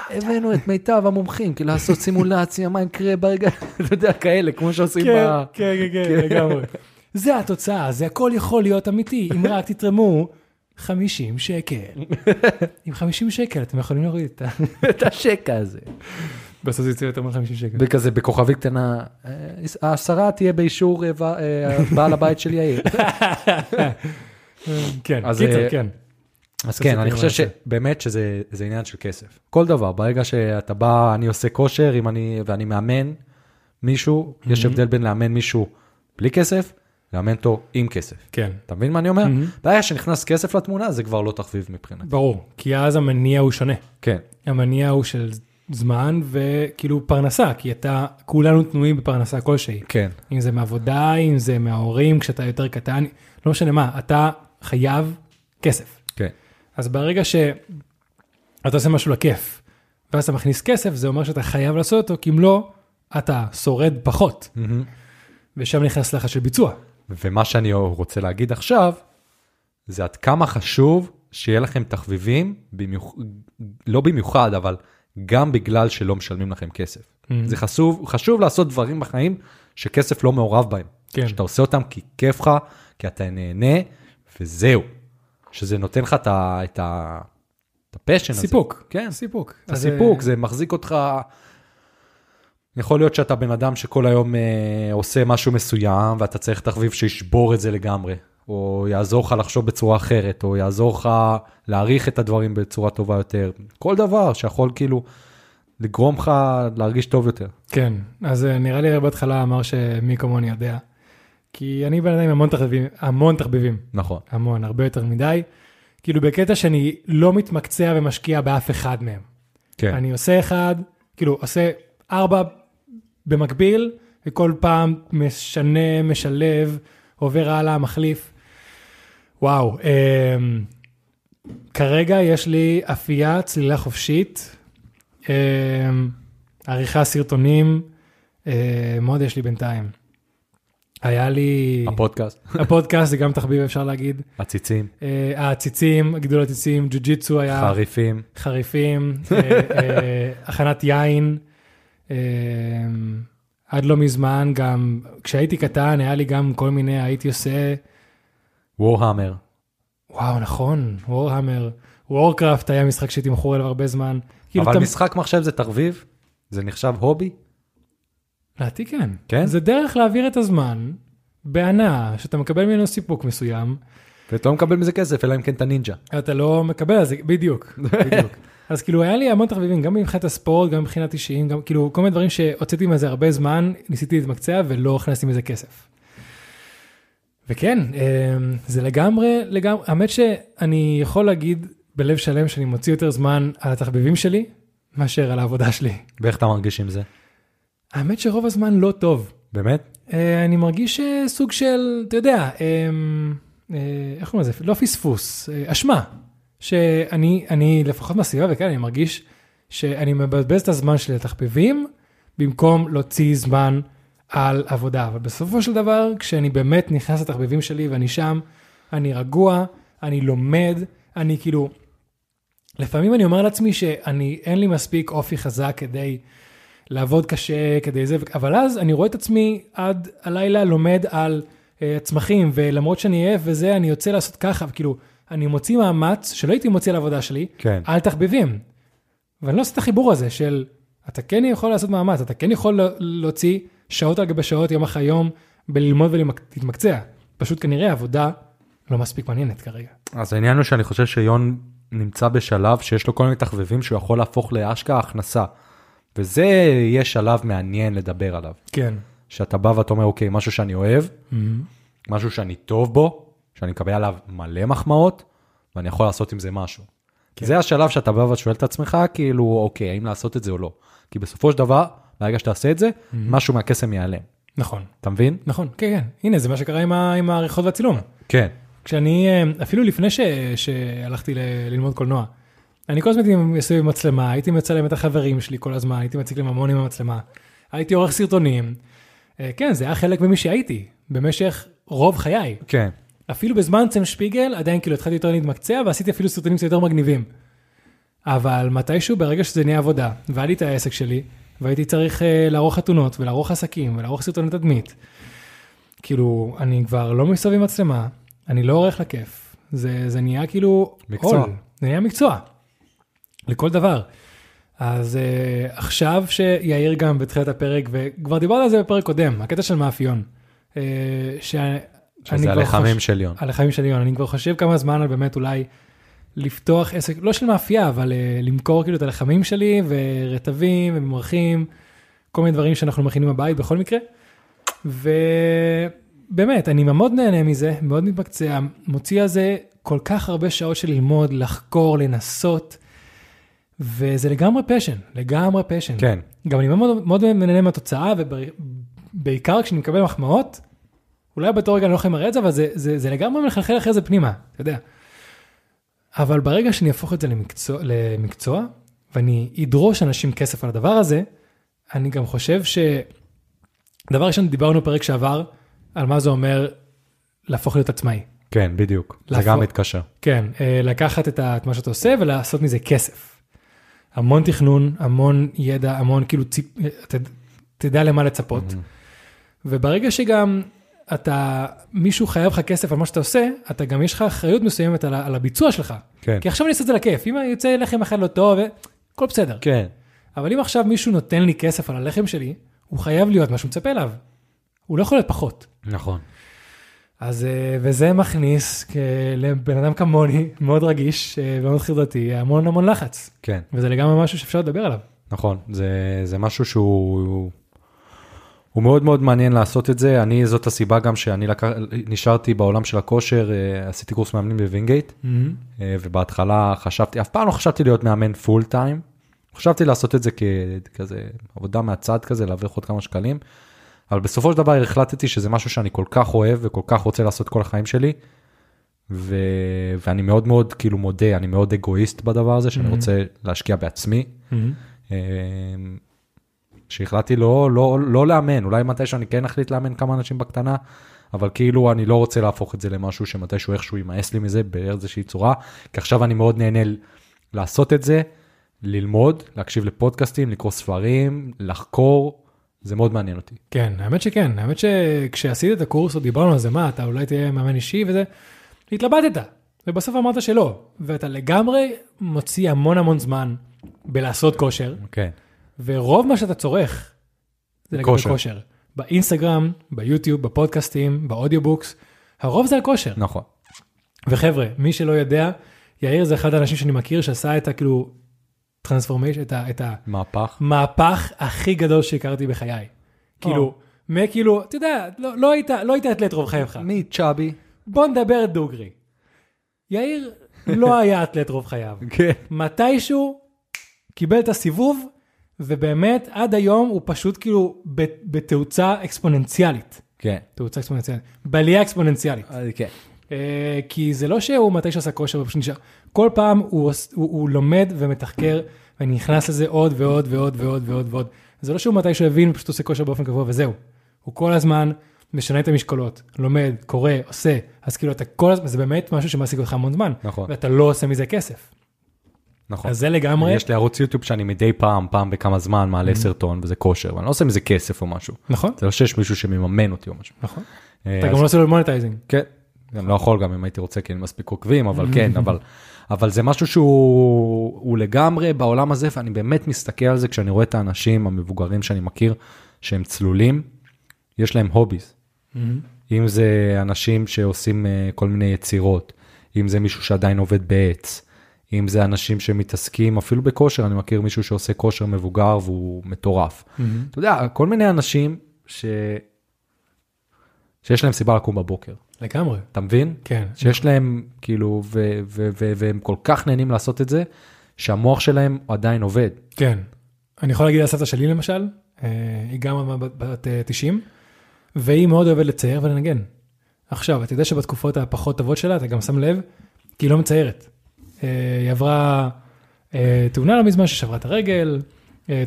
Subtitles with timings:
[0.09, 3.49] הבאנו את מיטב המומחים, כאילו לעשות סימולציה, מה יקרה ברגע,
[3.81, 5.43] אתה יודע, כאלה, כמו שעושים כן, ב...
[5.53, 6.63] כן, כן, כן, לגמרי.
[7.13, 10.29] זה התוצאה, זה הכל יכול להיות אמיתי, אם רק תתרמו
[10.77, 11.75] 50 שקל.
[12.85, 14.29] עם 50 שקל אתם יכולים להוריד
[14.89, 15.79] את השקע הזה.
[16.63, 17.77] בסוף זה יצא יותר מ-50 שקל.
[17.79, 19.31] וכזה בכוכבית קטנה, אה,
[19.93, 22.81] השרה תהיה באישור אה, אה, בעל הבית של יאיר.
[25.03, 25.87] כן, קיצר, אה, כן.
[26.67, 27.29] אז כן, אני חושב.
[27.29, 29.39] שבאמת שזה זה עניין של כסף.
[29.49, 33.11] כל דבר, ברגע שאתה בא, אני עושה כושר אם אני, ואני מאמן
[33.83, 35.67] מישהו, יש הבדל בין לאמן מישהו
[36.17, 36.73] בלי כסף,
[37.13, 38.15] לאמן אותו עם כסף.
[38.31, 39.23] כן, אתה מבין מה אני אומר?
[39.23, 39.45] מהמם.
[39.63, 42.05] ברגע שנכנס כסף לתמונה, זה כבר לא תחביב מבחינתי.
[42.07, 43.73] ברור, כי אז המניע הוא שונה.
[44.01, 45.29] כן, המניע הוא של
[45.71, 49.81] זמן וכאילו פרנסה, כי אתה, כולנו תנועים בפרנסה כלשהי.
[49.89, 53.05] כן, אם זה מעבודה, אם זה מההורים, כשאתה יותר קטן,
[53.45, 54.29] לא משנה מה, אתה
[54.61, 55.15] חייב
[55.61, 56.00] כסף.
[56.77, 57.49] אז ברגע שאתה
[58.73, 59.61] עושה משהו לכיף,
[60.13, 62.71] ואז אתה מכניס כסף, זה אומר שאתה חייב לעשות אותו, כי אם לא,
[63.17, 64.83] אתה שורד פחות, מהמם.
[65.57, 66.73] ושם נכנס לחץ של ביצוע.
[67.09, 68.93] ומה שאני רוצה להגיד עכשיו,
[69.87, 73.13] זה עד כמה חשוב שיהיה לכם תחביבים, במיוח...
[73.87, 74.77] לא במיוחד, אבל
[75.25, 77.01] גם בגלל שלא משלמים לכם כסף.
[77.01, 77.33] Mm.
[77.45, 79.37] זה חשוב, חשוב לעשות דברים בחיים
[79.75, 80.85] שכסף לא מעורב בהם.
[81.13, 81.27] כן.
[81.27, 82.49] שאתה עושה אותם כי כיף לך,
[82.99, 83.79] כי אתה נהנה,
[84.39, 84.81] וזהו.
[85.51, 86.61] שזה נותן לך את ה...
[86.63, 87.19] את ה...
[87.89, 88.41] את הפשן הזה.
[88.41, 88.83] סיפוק.
[88.89, 89.53] כן, סיפוק.
[89.67, 90.95] זה אז, סיפוק, אה, זה מחזיק אותך...
[92.77, 94.39] יכול להיות שאתה בן אדם שכל היום אה,
[94.93, 98.15] עושה משהו מסוים, ואתה צריך תחביב שישבור את זה לגמרי,
[98.47, 101.09] או יעזור לך לחשוב בצורה אחרת, או יעזור לך
[101.67, 103.51] להעריך את הדברים בצורה טובה יותר.
[103.79, 105.03] כל דבר שיכול כאילו
[105.79, 106.31] לגרום לך
[106.75, 107.47] להרגיש טוב יותר.
[107.69, 107.93] כן,
[108.23, 110.77] אז אה, נראה לי בהתחלה אמר שמי כמוני יודע.
[111.53, 114.19] כי אני בן אדם עם המון תחביבים, המון תחביבים, נכון.
[114.29, 115.43] המון, הרבה יותר מדי.
[116.03, 119.19] כאילו בקטע שאני לא מתמקצע ומשקיע באף אחד מהם.
[119.77, 119.93] כן.
[119.93, 120.75] אני עושה אחד,
[121.17, 121.71] כאילו עושה
[122.11, 122.43] ארבע
[123.25, 123.91] במקביל,
[124.25, 126.79] וכל פעם משנה, משלב,
[127.15, 128.33] עובר הלאה, מחליף.
[129.41, 130.63] וואו, אמ,
[131.73, 134.55] כרגע יש לי אפייה, צלילה חופשית,
[135.29, 136.09] אמ,
[136.67, 137.81] עריכה סרטונים,
[138.47, 140.00] אה, מה עוד יש לי בינתיים?
[141.01, 147.39] היה לי, הפודקאסט, הפודקאסט זה גם תחביב אפשר להגיד, הציצים, אה, העציצים, גידול עציצים, ג'ו-ג'יצו
[147.39, 148.21] היה, חריפים.
[148.37, 149.37] חריפים, אה,
[149.77, 151.37] אה, הכנת יין.
[152.11, 152.17] אה,
[153.69, 157.73] עד לא מזמן גם, כשהייתי קטן היה לי גם כל מיני, הייתי עושה,
[158.79, 159.33] וורהמר.
[160.09, 161.69] וואו נכון, וורהמר,
[162.09, 164.19] וורקראפט היה משחק שהייתי מכור אליו הרבה זמן.
[164.49, 166.05] כאילו, אבל אתה- משחק מחשב זה תחביב?
[166.49, 167.29] זה נחשב הובי?
[168.61, 169.09] לדעתי כן.
[169.27, 169.45] כן?
[169.45, 170.91] זה דרך להעביר את הזמן
[171.45, 173.75] בהנאה, שאתה מקבל ממנו סיפוק מסוים,
[174.31, 175.93] ואתה לא מקבל מזה כסף, אלא אם כן אתה נינג'ה.
[176.19, 178.31] אתה לא מקבל על זה, בדיוק, בדיוק.
[178.69, 182.01] אז כאילו היה לי המון תחביבים, גם מבחינת הספורט, גם מבחינת אישיים, גם כאילו כל
[182.01, 185.87] מיני דברים שהוצאתי מזה הרבה זמן, ניסיתי להתמקצע ולא הכנסתי מזה כסף.
[187.49, 193.51] וכן, אמ, זה לגמרי, לגמרי, האמת שאני יכול להגיד בלב שלם שאני מוציא יותר זמן
[193.59, 194.45] על התחביבים שלי,
[194.97, 195.93] מאשר על העבודה שלי.
[196.21, 197.01] ואיך אתה מרגיש עם זה?
[197.93, 199.33] האמת שרוב הזמן לא טוב.
[199.53, 199.97] באמת?
[200.13, 202.89] אה, אני מרגיש אה, סוג של, אתה יודע, אה,
[204.19, 204.63] איך קוראים לזה?
[204.63, 206.03] לא פספוס, אשמה.
[206.59, 209.23] שאני, אני לפחות בסביבה וכאלה, אני מרגיש
[209.69, 211.87] שאני מבזבז את הזמן שלי לתחביבים,
[212.37, 213.81] במקום להוציא זמן
[214.29, 215.07] על עבודה.
[215.07, 218.39] אבל בסופו של דבר, כשאני באמת נכנס לתחביבים שלי ואני שם,
[218.93, 219.65] אני רגוע,
[220.03, 220.77] אני לומד,
[221.17, 221.69] אני כאילו...
[222.79, 226.17] לפעמים אני אומר לעצמי שאני, אין לי מספיק אופי חזק כדי
[226.91, 231.41] לעבוד קשה, כדי זה, אבל אז אני רואה את עצמי עד הלילה לומד על
[231.77, 234.97] uh, צמחים, ולמרות שאני עייף וזה, אני יוצא לעשות ככה, וכאילו,
[235.31, 237.81] אני מוציא מאמץ שלא הייתי מוציא על העבודה שלי, כן.
[237.85, 238.59] על תחביבים.
[239.41, 240.65] ואני לא עושה את החיבור הזה של,
[241.09, 244.83] אתה כן יכול לעשות מאמץ, אתה כן יכול לה- להוציא שעות על גבי שעות, יום
[244.83, 245.29] אחרי יום,
[245.69, 246.97] בללמוד ולהתמקצע.
[247.37, 248.29] פשוט כנראה העבודה
[248.91, 249.87] לא מספיק מעניינת כרגע.
[250.13, 251.57] אז העניין הוא שאני חושב שיון
[251.91, 255.45] נמצא בשלב שיש לו כל מיני תחביבים שהוא יכול להפוך לאשכרה הכנסה.
[256.15, 258.53] וזה יהיה שלב מעניין לדבר עליו.
[258.71, 258.93] כן.
[259.29, 261.03] שאתה בא ואתה אומר, אוקיי, משהו שאני אוהב,
[262.09, 265.23] משהו שאני טוב בו, שאני מקבל עליו מלא מחמאות,
[265.75, 266.83] ואני יכול לעשות עם זה משהו.
[267.35, 267.45] כן.
[267.45, 270.71] זה השלב שאתה בא ושואל את עצמך, כאילו, אוקיי, האם לעשות את זה או לא.
[271.11, 271.85] כי בסופו של דבר,
[272.21, 274.19] ברגע שאתה עושה את זה, משהו מהקסם ייעלם.
[274.57, 275.37] נכון, אתה מבין?
[275.45, 276.27] נכון, כן, כן.
[276.27, 277.97] הנה, זה מה שקרה עם, ה- עם העריכות והצילום.
[278.27, 278.47] כן.
[278.83, 280.19] כשאני, אה, אפילו לפני ש,
[280.55, 282.25] שהלכתי ל, ללמוד קולנוע,
[282.91, 286.17] אני כל הזמן הייתי מסביב עם מצלמה, הייתי מצלם את החברים שלי כל הזמן, הייתי
[286.17, 287.19] מציג להם המון עם המצלמה,
[287.71, 288.73] הייתי עורך סרטונים.
[289.39, 292.55] אה, כן, זה היה חלק ממי שהייתי, במשך רוב חיי.
[292.67, 292.89] כן.
[293.31, 297.23] אפילו בזמן צם שפיגל, עדיין כאילו התחלתי יותר להתמקצע, ועשיתי אפילו סרטונים קצת יותר מגניבים.
[298.25, 301.23] אבל מתישהו, ברגע שזה נהיה עבודה, והיה לי את העסק שלי,
[301.61, 304.95] והייתי צריך אה, לערוך חתונות, ולערוך עסקים, ולערוך סרטוני תדמית,
[306.01, 308.07] כאילו, אני כבר לא מסתובב עם מצלמה,
[308.49, 309.55] אני לא עורך לכיף.
[309.71, 311.39] זה, זה נהיה כאילו מקצוע.
[311.39, 311.49] עול,
[311.79, 312.39] זה נהיה מקצוע,
[313.47, 314.01] לכל דבר.
[314.79, 319.75] אז uh, עכשיו שיאיר גם בתחילת הפרק, וכבר דיברנו על זה בפרק קודם, הקטע של
[319.75, 320.23] מאפיון.
[320.73, 320.77] Uh,
[321.41, 321.79] שאני
[322.23, 323.35] שזה כבר הלחמים חוש- של יון.
[323.37, 325.63] על החיים של יון, אני כבר חושב כמה זמן על באמת אולי
[326.35, 331.65] לפתוח עסק, לא של מאפייה, אבל uh, למכור כאילו את הלחמים שלי, ורטבים וממרחים,
[332.31, 333.99] כל מיני דברים שאנחנו מכינים בבית בכל מקרה.
[334.85, 340.87] ובאמת, אני מאוד נהנה מזה, מאוד מתמקצע, מוציא על זה כל כך הרבה שעות של
[340.87, 342.77] ללמוד, לחקור, לנסות,
[343.81, 345.95] וזה לגמרי פשן, לגמרי פשן.
[345.97, 348.13] כן, גם אני מאוד, מאוד נהנה מהתוצאה,
[349.13, 350.61] ובעיקר כשאני מקבל מחמאות,
[351.37, 353.77] אולי באותו רגע אני לא יכול למראה את זה, אבל זה, זה, זה לגמרי מחלחל
[353.77, 354.77] אחרי זה פנימה, אתה יודע.
[356.17, 358.65] אבל ברגע שאני אהפוך את זה למקצוע, למקצוע,
[359.15, 361.21] ואני אדרוש אנשים כסף על הדבר הזה,
[361.95, 362.77] אני גם חושב ש...
[364.13, 365.43] דבר ראשון, דיברנו פרק שעבר,
[365.95, 366.67] על מה זה אומר
[367.47, 368.21] להפוך להיות עצמאי.
[368.51, 369.23] כן, בדיוק.
[369.29, 370.01] זה להפוך- גם מתקשר.
[370.21, 373.40] כן, אה, לקחת את ה- את מה שאתה עושה ולעשות מזה כסף.
[374.15, 376.65] המון תכנון, המון ידע, המון כאילו ציפ...
[377.07, 377.15] ת-
[377.77, 378.63] תדע למה לצפות.
[379.65, 380.61] וברגע שגם
[381.13, 385.03] אתה, מישהו חייב לך כסף על מה שאתה עושה, אתה גם יש לך אחריות מסוימת
[385.03, 385.93] על, ה- על הביצוע שלך.
[386.21, 386.37] כן.
[386.41, 388.65] כי עכשיו אני אעשה את זה לכיף, אם יוצא לחם אחד לא טוב, אה,
[389.15, 389.57] הכל בסדר.
[389.61, 389.85] כן.
[390.37, 392.53] אבל אם עכשיו מישהו נותן לי כסף על הלחם שלי,
[392.87, 394.11] הוא חייב להיות מה שהוא מצפה אליו.
[394.87, 395.65] הוא לא יכול להיות פחות.
[395.85, 396.19] נכון.
[397.21, 398.85] אז, אה, וזה מכניס
[399.37, 403.29] לבן אדם כמוני, מאוד רגיש אה, ומאוד חרדתי, המון המון לחץ.
[403.41, 403.59] כן.
[403.73, 404.99] וזה לגמרי משהו שאפשר לדבר עליו.
[405.31, 407.51] נכון, זה, זה משהו שהוא
[408.71, 410.23] הוא מאוד מאוד מעניין לעשות את זה.
[410.23, 411.67] אני, זאת הסיבה גם שאני לקח,
[412.07, 415.11] נשארתי בעולם של הכושר, אה, עשיתי קורס מאמנים בווינגייט,
[415.81, 419.01] אה, ובהתחלה חשבתי, אף פעם לא חשבתי להיות מאמן full time.
[419.55, 421.23] חשבתי לעשות את זה ככזה
[421.55, 423.39] עבודה מהצד כזה, להרוויח עוד כמה שקלים.
[424.11, 427.49] אבל בסופו של דבר החלטתי שזה משהו שאני כל כך אוהב וכל כך רוצה לעשות
[427.49, 428.13] כל החיים שלי.
[429.11, 429.35] ו...
[430.07, 432.91] ואני מאוד מאוד כאילו מודה, אני מאוד אגואיסט בדבר הזה, שאני Mhm.
[432.91, 434.25] רוצה להשקיע בעצמי.
[435.11, 435.15] אמ,
[436.89, 440.75] שהחלטתי לא, לא, לא לאמן, אולי מתישהו אני כן אחליט לאמן כמה אנשים בקטנה,
[441.33, 445.23] אבל כאילו אני לא רוצה להפוך את זה למשהו שמתישהו איכשהו יימאס לי מזה באיזושהי
[445.23, 445.53] צורה,
[445.93, 446.79] כי עכשיו אני מאוד נהנה
[447.53, 448.21] לעשות את זה,
[448.83, 452.43] ללמוד, להקשיב לפודקאסטים, לקרוא ספרים, לחקור,
[452.81, 453.55] זה מאוד מעניין אותי.
[453.71, 457.51] כן, האמת שכן, האמת שכשעשית את הקורס עוד דיברנו על זה, מה, אתה אולי תהיה
[457.51, 458.23] מאמן אישי וזה,
[458.91, 459.41] התלבטת,
[459.87, 463.55] ובסוף אמרת שלא, ואתה לגמרי מוציא המון המון זמן
[464.05, 465.29] בלעשות כושר, כן,
[465.79, 467.11] ורוב מה שאתה צורך
[467.89, 468.29] זה לגבי כושר.
[468.29, 468.59] כושר.
[468.95, 471.95] באינסטגרם, ביוטיוב, בפודקאסטים, ב audiobooks,
[472.41, 473.13] הרוב זה על כושר.
[473.17, 473.41] נכון.
[474.29, 475.51] וחבר'ה, מי שלא יודע,
[476.01, 478.09] יאיר זה אחד האנשים שאני מכיר שעשה את הכאילו
[478.81, 480.57] transformation, את, ה, את מהפך.
[480.61, 482.87] המהפך הכי גדול שהכרתי בחיי.
[483.41, 483.75] כאילו,
[484.09, 486.77] מכאילו, אתה יודע, לא, לא היית, לא היית אתלט רוב חייך.
[486.77, 487.53] מי צ'אבי?
[487.87, 488.89] בוא נדבר דוגרי.
[489.91, 490.33] יאיר
[490.67, 491.97] לא היה אתלט רוב חייו.
[492.09, 492.31] כן.
[492.51, 493.39] מתישהו
[494.15, 495.05] קיבל את הסיבוב,
[495.59, 497.81] ובאמת עד היום הוא פשוט כאילו
[498.23, 500.01] בתאוצה אקספוננציאלית.
[500.19, 500.37] כן.
[500.55, 501.23] תאוצה אקספוננציאלית.
[501.45, 502.45] בעלייה אקספוננציאלית.
[502.75, 502.87] כן.
[503.31, 505.75] אה, כי זה לא שהוא מתי שעשה כושר ופשוט נשאר,
[506.13, 508.61] כל פעם הוא, הוא, הוא לומד ומתחקר
[509.01, 511.27] ונכנס לזה עוד ועוד ועוד ועוד ועוד ועוד.
[511.61, 513.73] זה לא שהוא מתי שהוא הבין ופשוט עושה כושר באופן קבוע וזהו.
[514.23, 514.91] הוא כל הזמן
[515.33, 519.59] משנה את המשקולות, לומד, קורא, עושה, אז כאילו אתה כל הזמן, זה באמת משהו שמעסיק
[519.59, 521.73] אותך המון זמן, נכון, ואתה לא עושה מזה כסף.
[522.69, 522.91] נכון.
[522.91, 526.59] אז זה לגמרי, יש לי ערוץ יוטיוב שאני מדי פעם, פעם בכמה זמן מעלה סרטון
[526.63, 528.33] וזה כושר, ואני לא עושה מזה כסף או משהו.
[528.49, 530.35] נכון, זה לא שיש מישהו שמממן אותי או משהו.
[530.43, 530.63] נכון.
[531.07, 532.15] אה, אתה אז- גם לא עושה לו monetizing.
[532.27, 532.41] כן,
[532.93, 535.57] גם לא יכול גם אם הייתי רוצה כי אין מספיק עוקבים, אבל כן, אבל,
[536.11, 540.63] אבל זה משהו שהוא הוא לגמרי בעולם הזה, ואני באמת מסתכל על זה כשאני רואה
[540.63, 542.33] את האנשים המבוגרים שאני מכיר,
[542.81, 543.61] שהם צלולים,
[544.37, 545.13] יש להם הוביז.
[546.11, 549.13] אם זה אנשים שעושים אה, כל מיני יצירות,
[549.55, 551.21] אם זה מישהו שעדיין עובד בעץ,
[551.73, 556.63] אם זה אנשים שמתעסקים אפילו בכושר, אני מכיר מישהו שעושה כושר מבוגר והוא מטורף.
[557.09, 558.85] אתה יודע, כל מיני אנשים ש...
[560.83, 563.13] שיש להם סיבה לקום בבוקר, לגמרי, אתה מבין?
[563.25, 563.47] כן.
[563.55, 564.81] שיש להם, כאילו,
[565.77, 567.23] והם כל כך נהנים לעשות את זה,
[567.77, 569.29] שהמוח שלהם עדיין עובד.
[569.55, 569.79] כן.
[570.43, 571.67] אני יכול להגיד על סבתא שלי למשל,
[572.03, 572.09] אה,
[572.51, 574.01] היא גם בת- בת אה, 90,
[574.75, 576.17] והיא מאוד אוהבת לצייר ולנגן.
[576.89, 579.39] עכשיו, אתה יודע שבתקופות הפחות טובות שלה, אתה גם שם לב,
[579.99, 580.67] כי היא לא מציירת.
[581.23, 581.29] אה,
[581.61, 582.29] היא עברה
[583.31, 584.81] תאונה לא מזמן ששברה את הרגל,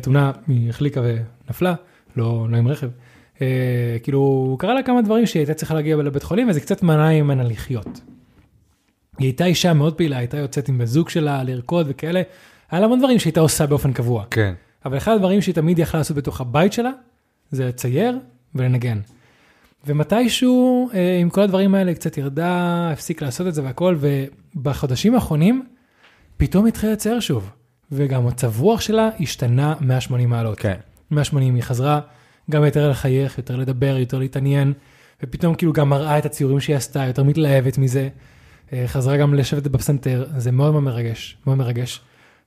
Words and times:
תאונה, 0.01 0.31
היא 0.47 0.69
החליקה 0.69 1.01
ונפלה, 1.03 1.73
לא, 2.15 2.47
לא 2.49 2.57
עם 2.57 2.67
רכב. 2.67 2.89
אה, 3.41 3.97
כאילו, 4.03 4.55
קרה 4.59 4.73
לה 4.73 4.83
כמה 4.83 5.01
דברים 5.01 5.25
שהיא 5.25 5.39
הייתה 5.39 5.53
צריכה 5.53 5.73
להגיע 5.73 5.95
לבית 5.95 6.23
חולים, 6.23 6.49
וזה 6.49 6.59
קצת 6.59 6.83
מנע 6.83 7.09
ממנה 7.09 7.43
לחיות. 7.43 8.01
היא 9.17 9.25
הייתה 9.27 9.45
אישה 9.45 9.73
מאוד 9.73 9.93
פעילה, 9.93 10.17
הייתה 10.17 10.37
יוצאת 10.37 10.69
עם 10.69 10.77
בן 10.77 10.85
זוג 10.85 11.09
שלה 11.09 11.43
לרקוד 11.43 11.85
וכאלה, 11.89 12.21
היה 12.71 12.79
לה 12.79 12.85
המון 12.85 12.99
דברים 12.99 13.19
שהייתה 13.19 13.39
עושה 13.39 13.65
באופן 13.65 13.93
קבוע. 13.93 14.23
כן. 14.31 14.53
אבל 14.85 14.97
אחד 14.97 15.11
הדברים 15.11 15.41
שהיא 15.41 15.55
תמיד 15.55 15.79
יכלה 15.79 15.99
לעשות 15.99 16.17
בתוך 16.17 16.41
הבית 16.41 16.73
שלה, 16.73 16.91
זה 17.51 17.65
לצייר 17.67 18.19
ולנגן. 18.55 18.99
ומתישהו 19.87 20.89
אה, 20.93 21.17
עם 21.21 21.29
כל 21.29 21.41
הדברים 21.41 21.75
האלה 21.75 21.93
קצת 21.93 22.17
ירדה, 22.17 22.89
הפסיק 22.93 23.21
לעשות 23.21 23.47
את 23.47 23.53
זה 23.53 23.63
והכל, 23.63 23.97
ובחודשים 23.99 25.15
האחרונים 25.15 25.65
פתאום 26.37 26.65
התחיל 26.65 26.91
לצייר 26.91 27.19
שוב. 27.19 27.51
וגם 27.91 28.25
מצב 28.25 28.61
רוח 28.61 28.81
שלה 28.81 29.09
השתנה 29.19 29.75
180 29.81 30.29
מעלות. 30.29 30.59
כן. 30.59 30.75
180, 31.11 31.55
היא 31.55 31.63
חזרה 31.63 31.99
גם 32.51 32.65
יותר 32.65 32.89
לחייך, 32.89 33.37
יותר 33.37 33.55
לדבר, 33.55 33.97
יותר 33.99 34.19
להתעניין, 34.19 34.73
ופתאום 35.23 35.55
כאילו 35.55 35.73
גם 35.73 35.89
מראה 35.89 36.17
את 36.17 36.25
הציורים 36.25 36.59
שהיא 36.59 36.75
עשתה, 36.75 37.03
יותר 37.03 37.23
מתלהבת 37.23 37.77
מזה. 37.77 38.09
אה, 38.73 38.83
חזרה 38.87 39.17
גם 39.17 39.33
לשבת 39.33 39.63
בפסנתר, 39.67 40.27
זה 40.37 40.51
מאוד 40.51 40.71
מאוד 40.71 40.83
מרגש, 40.83 41.37
מאוד 41.47 41.57
מרגש. 41.57 42.01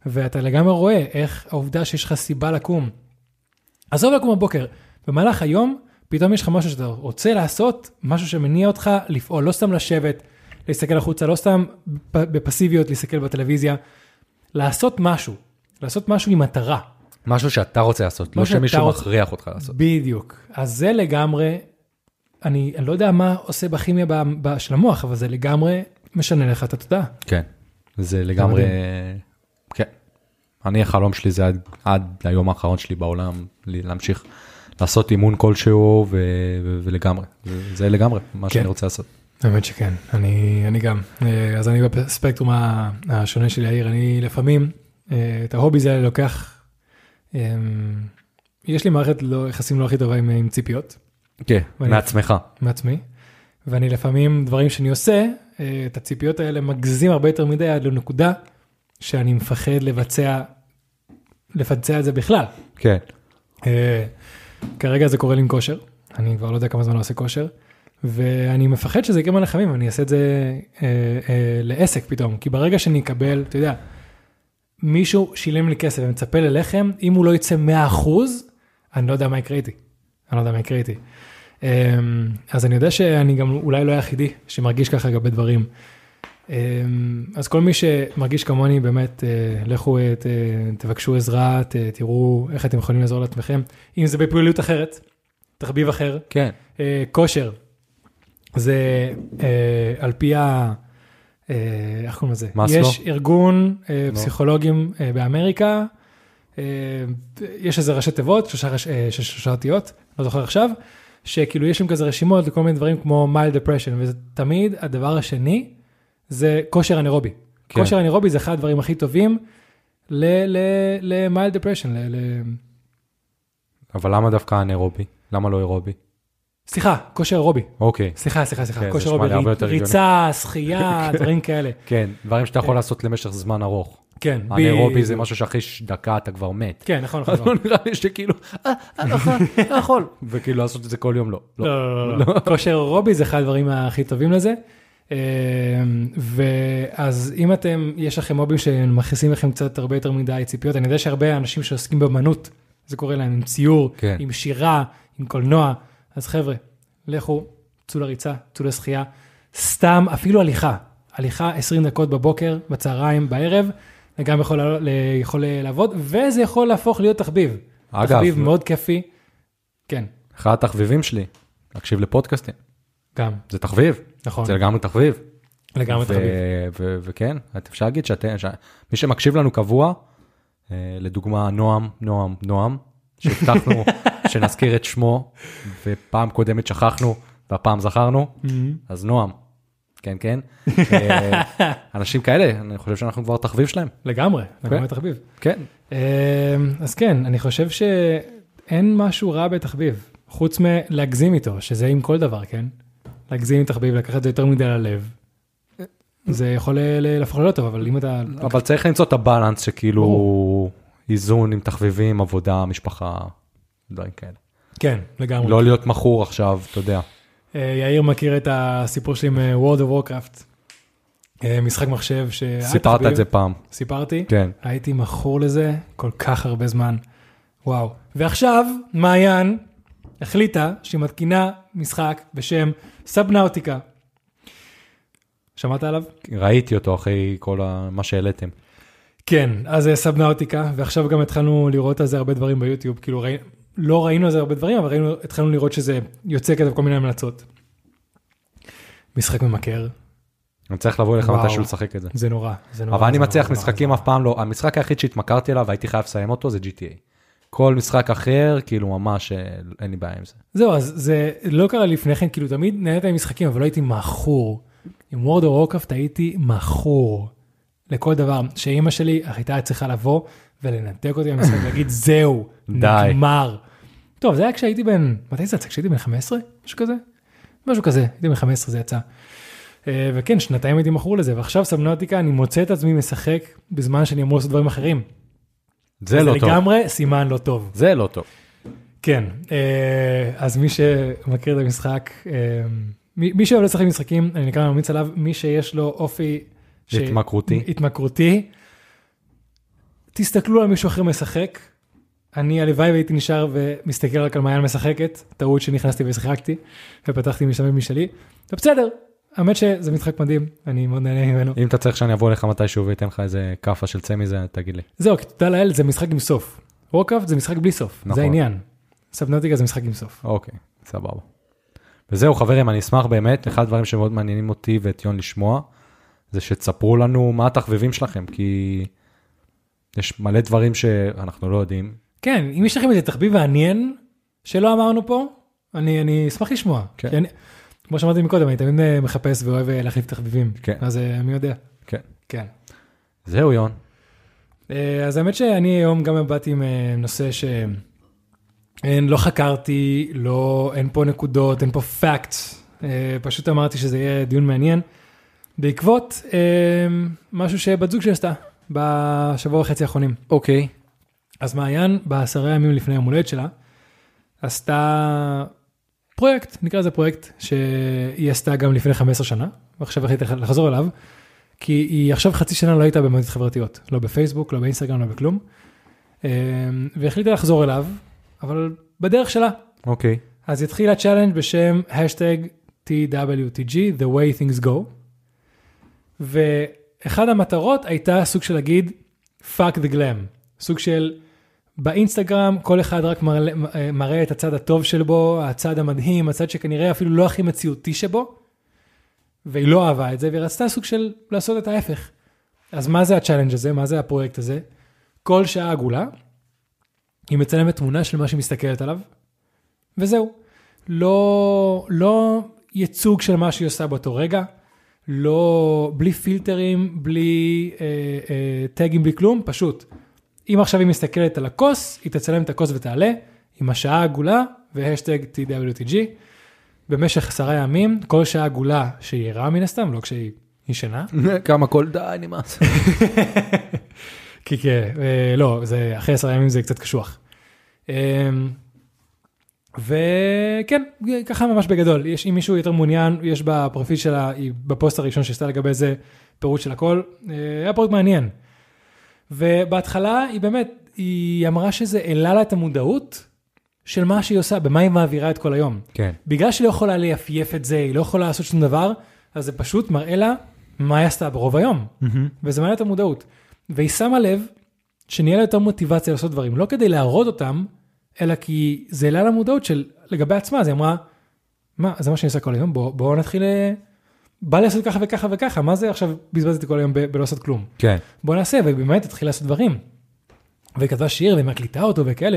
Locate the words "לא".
9.44-9.52, 11.26-11.36, 18.36-18.44, 22.86-22.92, 49.22-49.48, 49.80-49.84, 66.50-66.56, 77.24-77.34, 79.06-79.12, 80.36-80.42, 83.84-83.92, 104.08-104.14, 110.18-110.24, 125.50-125.58, 137.46-137.54, 139.70-139.74, 140.02-140.06, 141.30-141.40, 141.58-141.66, 141.66-142.08, 142.08-142.18, 142.18-142.34, 142.34-142.40, 215.50-215.62, 243.78-244.06, 254.24-254.34, 261.44-261.66, 263.60-263.64, 286.22-286.34, 287.28-287.38, 287.94-288.06, 331.50-331.56, 349.08-349.16, 350.14-350.72, 372.74-372.82, 373.92-373.98, 374.52-374.60, 375.00-375.06, 397.10-397.26, 399.68-399.88, 410.88-411.86, 411.88-412.40, 415.08-415.92, 429.92-430.00, 435.36-435.60, 456.64-456.70, 457.94-458.00, 466.56-466.66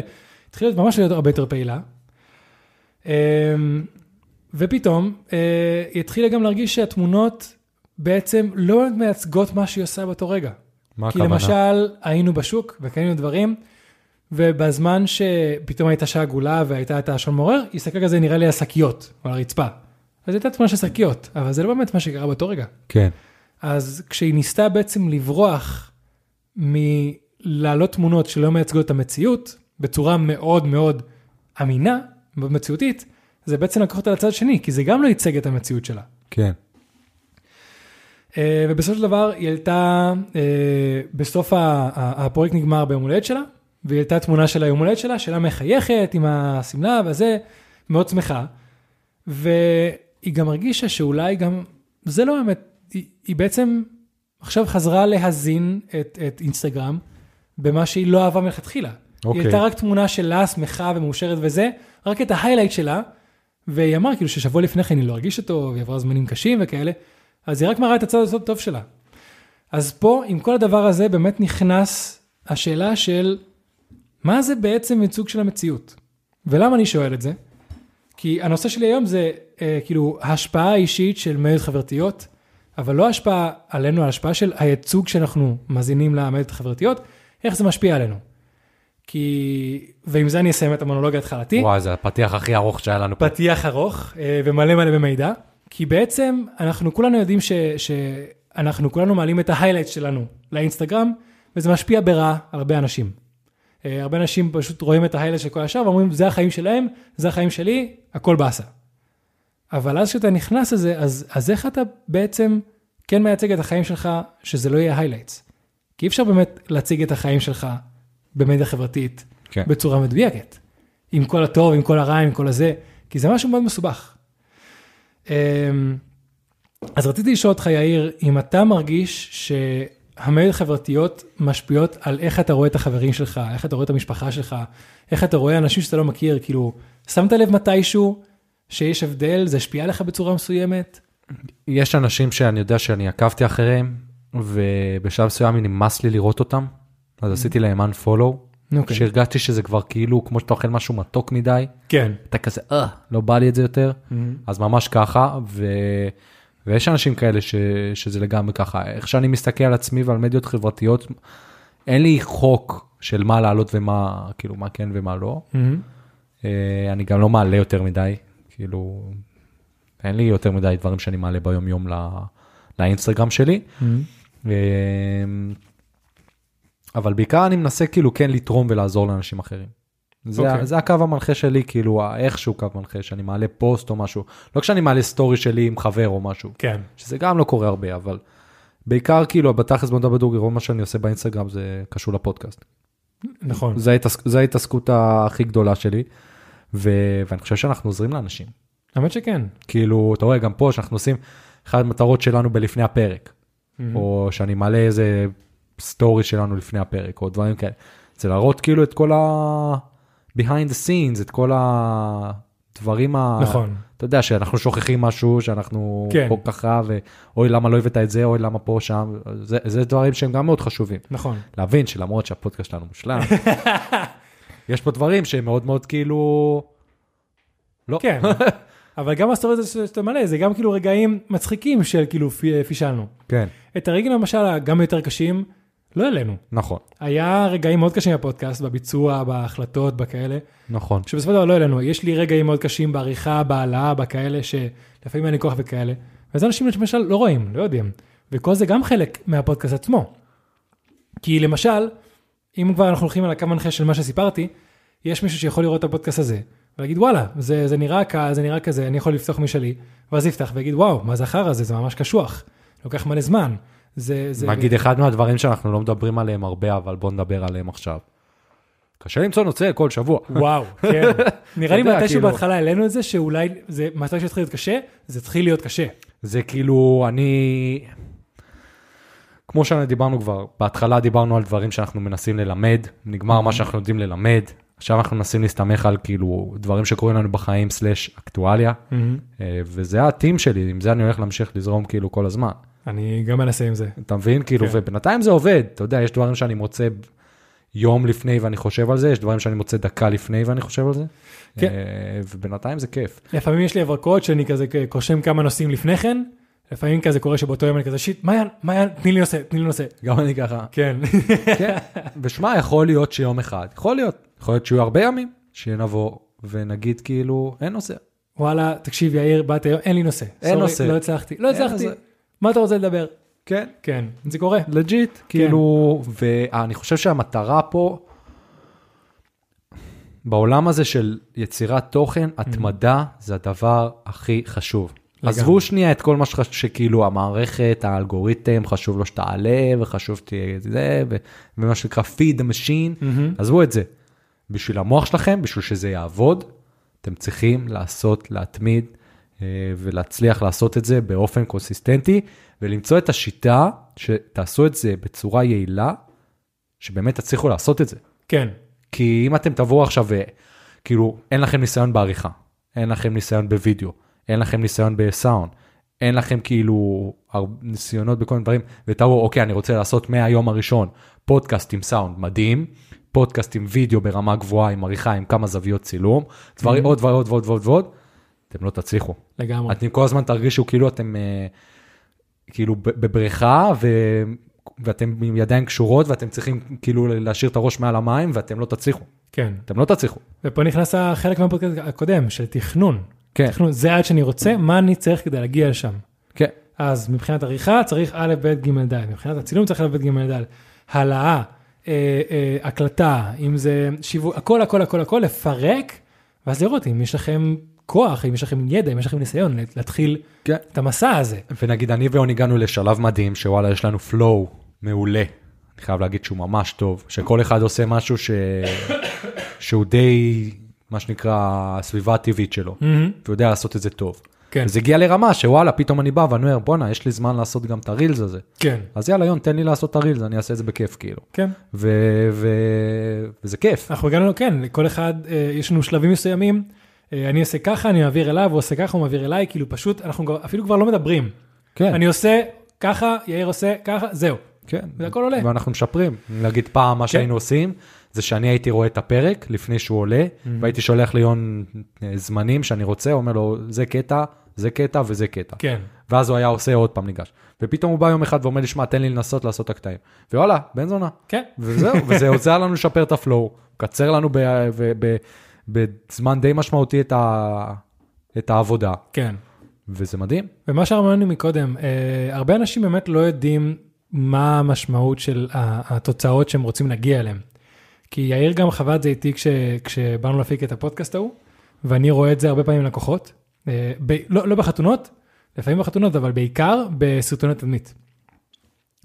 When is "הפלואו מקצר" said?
463.12-464.12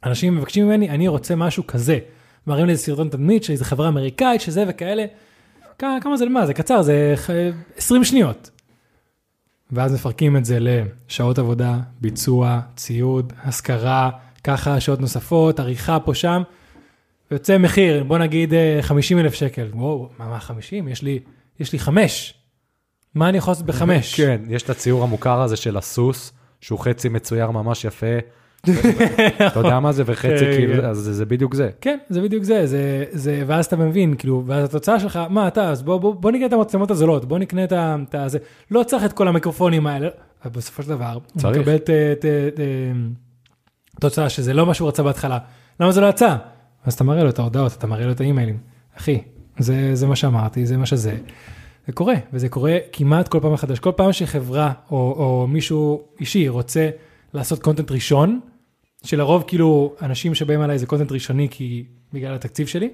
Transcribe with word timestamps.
אנשים 0.04 0.36
מבקשים 0.36 0.66
ממני, 0.66 0.90
אני 0.90 1.08
רוצה 1.08 1.36
משהו 1.36 1.66
כזה. 1.66 1.98
מראים 2.46 2.66
לי 2.66 2.72
איזה 2.72 2.82
סרטון 2.82 3.08
תדמית 3.08 3.44
של 3.44 3.52
איזה 3.52 3.64
חברה 3.64 3.88
אמריקאית, 3.88 4.40
שזה 4.40 4.64
וכאלה. 4.68 5.04
כמה, 5.78 6.16
זה 6.16 6.24
למה? 6.24 6.46
זה 6.46 6.54
קצר, 6.54 6.82
זה 6.82 7.14
ח- 7.16 7.30
20 7.76 8.04
שניות. 8.04 8.50
ואז 9.70 9.94
מפרקים 9.94 10.36
את 10.36 10.44
זה 10.44 10.58
לשעות 10.60 11.38
עבודה, 11.38 11.78
ביצוע, 12.00 12.60
ציוד, 12.76 13.32
השכרה, 13.44 14.10
ככה 14.44 14.80
שעות 14.80 15.00
נוספות, 15.00 15.60
עריכה 15.60 16.00
פה 16.00 16.14
שם, 16.14 16.42
ויוצא 17.30 17.58
מחיר, 17.58 18.04
בוא 18.04 18.18
נגיד 18.18 18.52
50 18.80 19.18
אלף 19.18 19.34
שקל. 19.34 19.68
וואו, 19.74 20.08
מה, 20.18 20.28
מה 20.28 20.40
50? 20.40 20.88
יש 20.88 21.02
לי, 21.02 21.18
יש 21.60 21.72
לי 21.72 21.78
חמש. 21.78 22.34
מה 23.14 23.28
אני 23.28 23.38
יכול 23.38 23.50
לעשות 23.50 23.66
בחמש? 23.66 24.14
כן, 24.20 24.40
יש 24.48 24.62
את 24.62 24.70
הציור 24.70 25.02
המוכר 25.02 25.40
הזה 25.40 25.56
של 25.56 25.76
הסוס, 25.76 26.32
שהוא 26.60 26.78
חצי 26.78 27.08
מצויר 27.08 27.50
ממש 27.50 27.84
יפה. 27.84 28.06
אתה 29.46 29.60
יודע 29.60 29.80
מה 29.80 29.92
זה, 29.92 30.02
וחצי 30.06 30.28
כן, 30.44 30.52
כאילו. 30.56 30.84
אז 30.84 30.98
זה- 30.98 31.24
בדיוק 31.26 31.54
זה. 31.54 31.70
כן, 31.80 31.98
זה 32.08 32.20
בדיוק 32.20 32.44
זה, 32.44 32.64
ואז 33.46 33.66
אתה 33.66 33.76
מבין, 33.76 34.14
כאילו, 34.14 34.42
ואז 34.46 34.64
התוצאה 34.64 35.00
שלך, 35.00 35.18
מה 35.30 35.48
אתה, 35.48 35.70
אז 35.70 35.82
בוא, 35.82 36.14
נקנה 36.30 36.46
את 36.46 36.52
המצלמות 36.52 36.90
הזולות, 36.90 37.24
בוא 37.24 37.38
נקנה 37.38 37.64
את 37.64 37.72
ה... 37.72 37.96
לא 38.70 38.82
צריך 38.82 39.04
את 39.04 39.12
כל 39.12 39.28
המיקרופונים 39.28 39.86
האלה, 39.86 40.08
אבל 40.44 40.52
בסופו 40.54 40.82
של 40.82 40.88
דבר, 40.88 41.12
הוא. 41.12 41.22
מקבל 41.60 41.74
את, 41.74 41.90
את, 41.90 41.90
את, 42.18 42.24
את, 42.24 42.60
תוצאה 44.00 44.28
שזה 44.28 44.54
לא 44.54 44.66
מה 44.66 44.74
שהוא 44.74 44.88
רצה 44.88 45.02
בהתחלה, 45.02 45.38
למה 45.80 45.92
זה 45.92 46.00
לא 46.00 46.06
יצא? 46.06 46.36
אז 46.84 46.92
אתה 46.94 47.04
מראה 47.04 47.22
לו 47.24 47.28
את 47.30 47.38
ההודעות, 47.38 47.72
אתה 47.72 47.86
מראה 47.86 48.06
לו 48.06 48.12
את 48.12 48.20
האימיילים, 48.20 48.58
אחי, 48.98 49.22
זה, 49.58 50.06
מה 50.06 50.16
שאמרתי, 50.16 50.66
זה 50.66 50.76
מה 50.76 50.86
שזה. 50.86 51.16
זה 51.86 51.92
קורה, 51.92 52.14
וזה 52.32 52.48
קורה 52.48 52.76
כמעט 52.92 53.28
כל 53.28 53.40
פעם 53.40 53.52
מחדש. 53.52 53.78
כל 53.78 53.92
פעם 53.96 54.12
שחברה 54.12 54.72
או 54.90 55.46
מישהו 55.48 56.02
אישי 56.20 56.48
רוצה 56.48 56.88
לעשות 57.34 57.62
קונטנט 57.62 57.90
ראשון, 57.90 58.40
שלרוב 59.04 59.44
כאילו 59.46 59.94
אנשים 60.02 60.34
שבאים 60.34 60.60
עליי 60.60 60.78
זה 60.78 60.86
קונטנט 60.86 61.12
ראשוני 61.12 61.48
כי 61.50 61.84
בגלל 62.12 62.34
התקציב 62.34 62.66
שלי, 62.66 62.90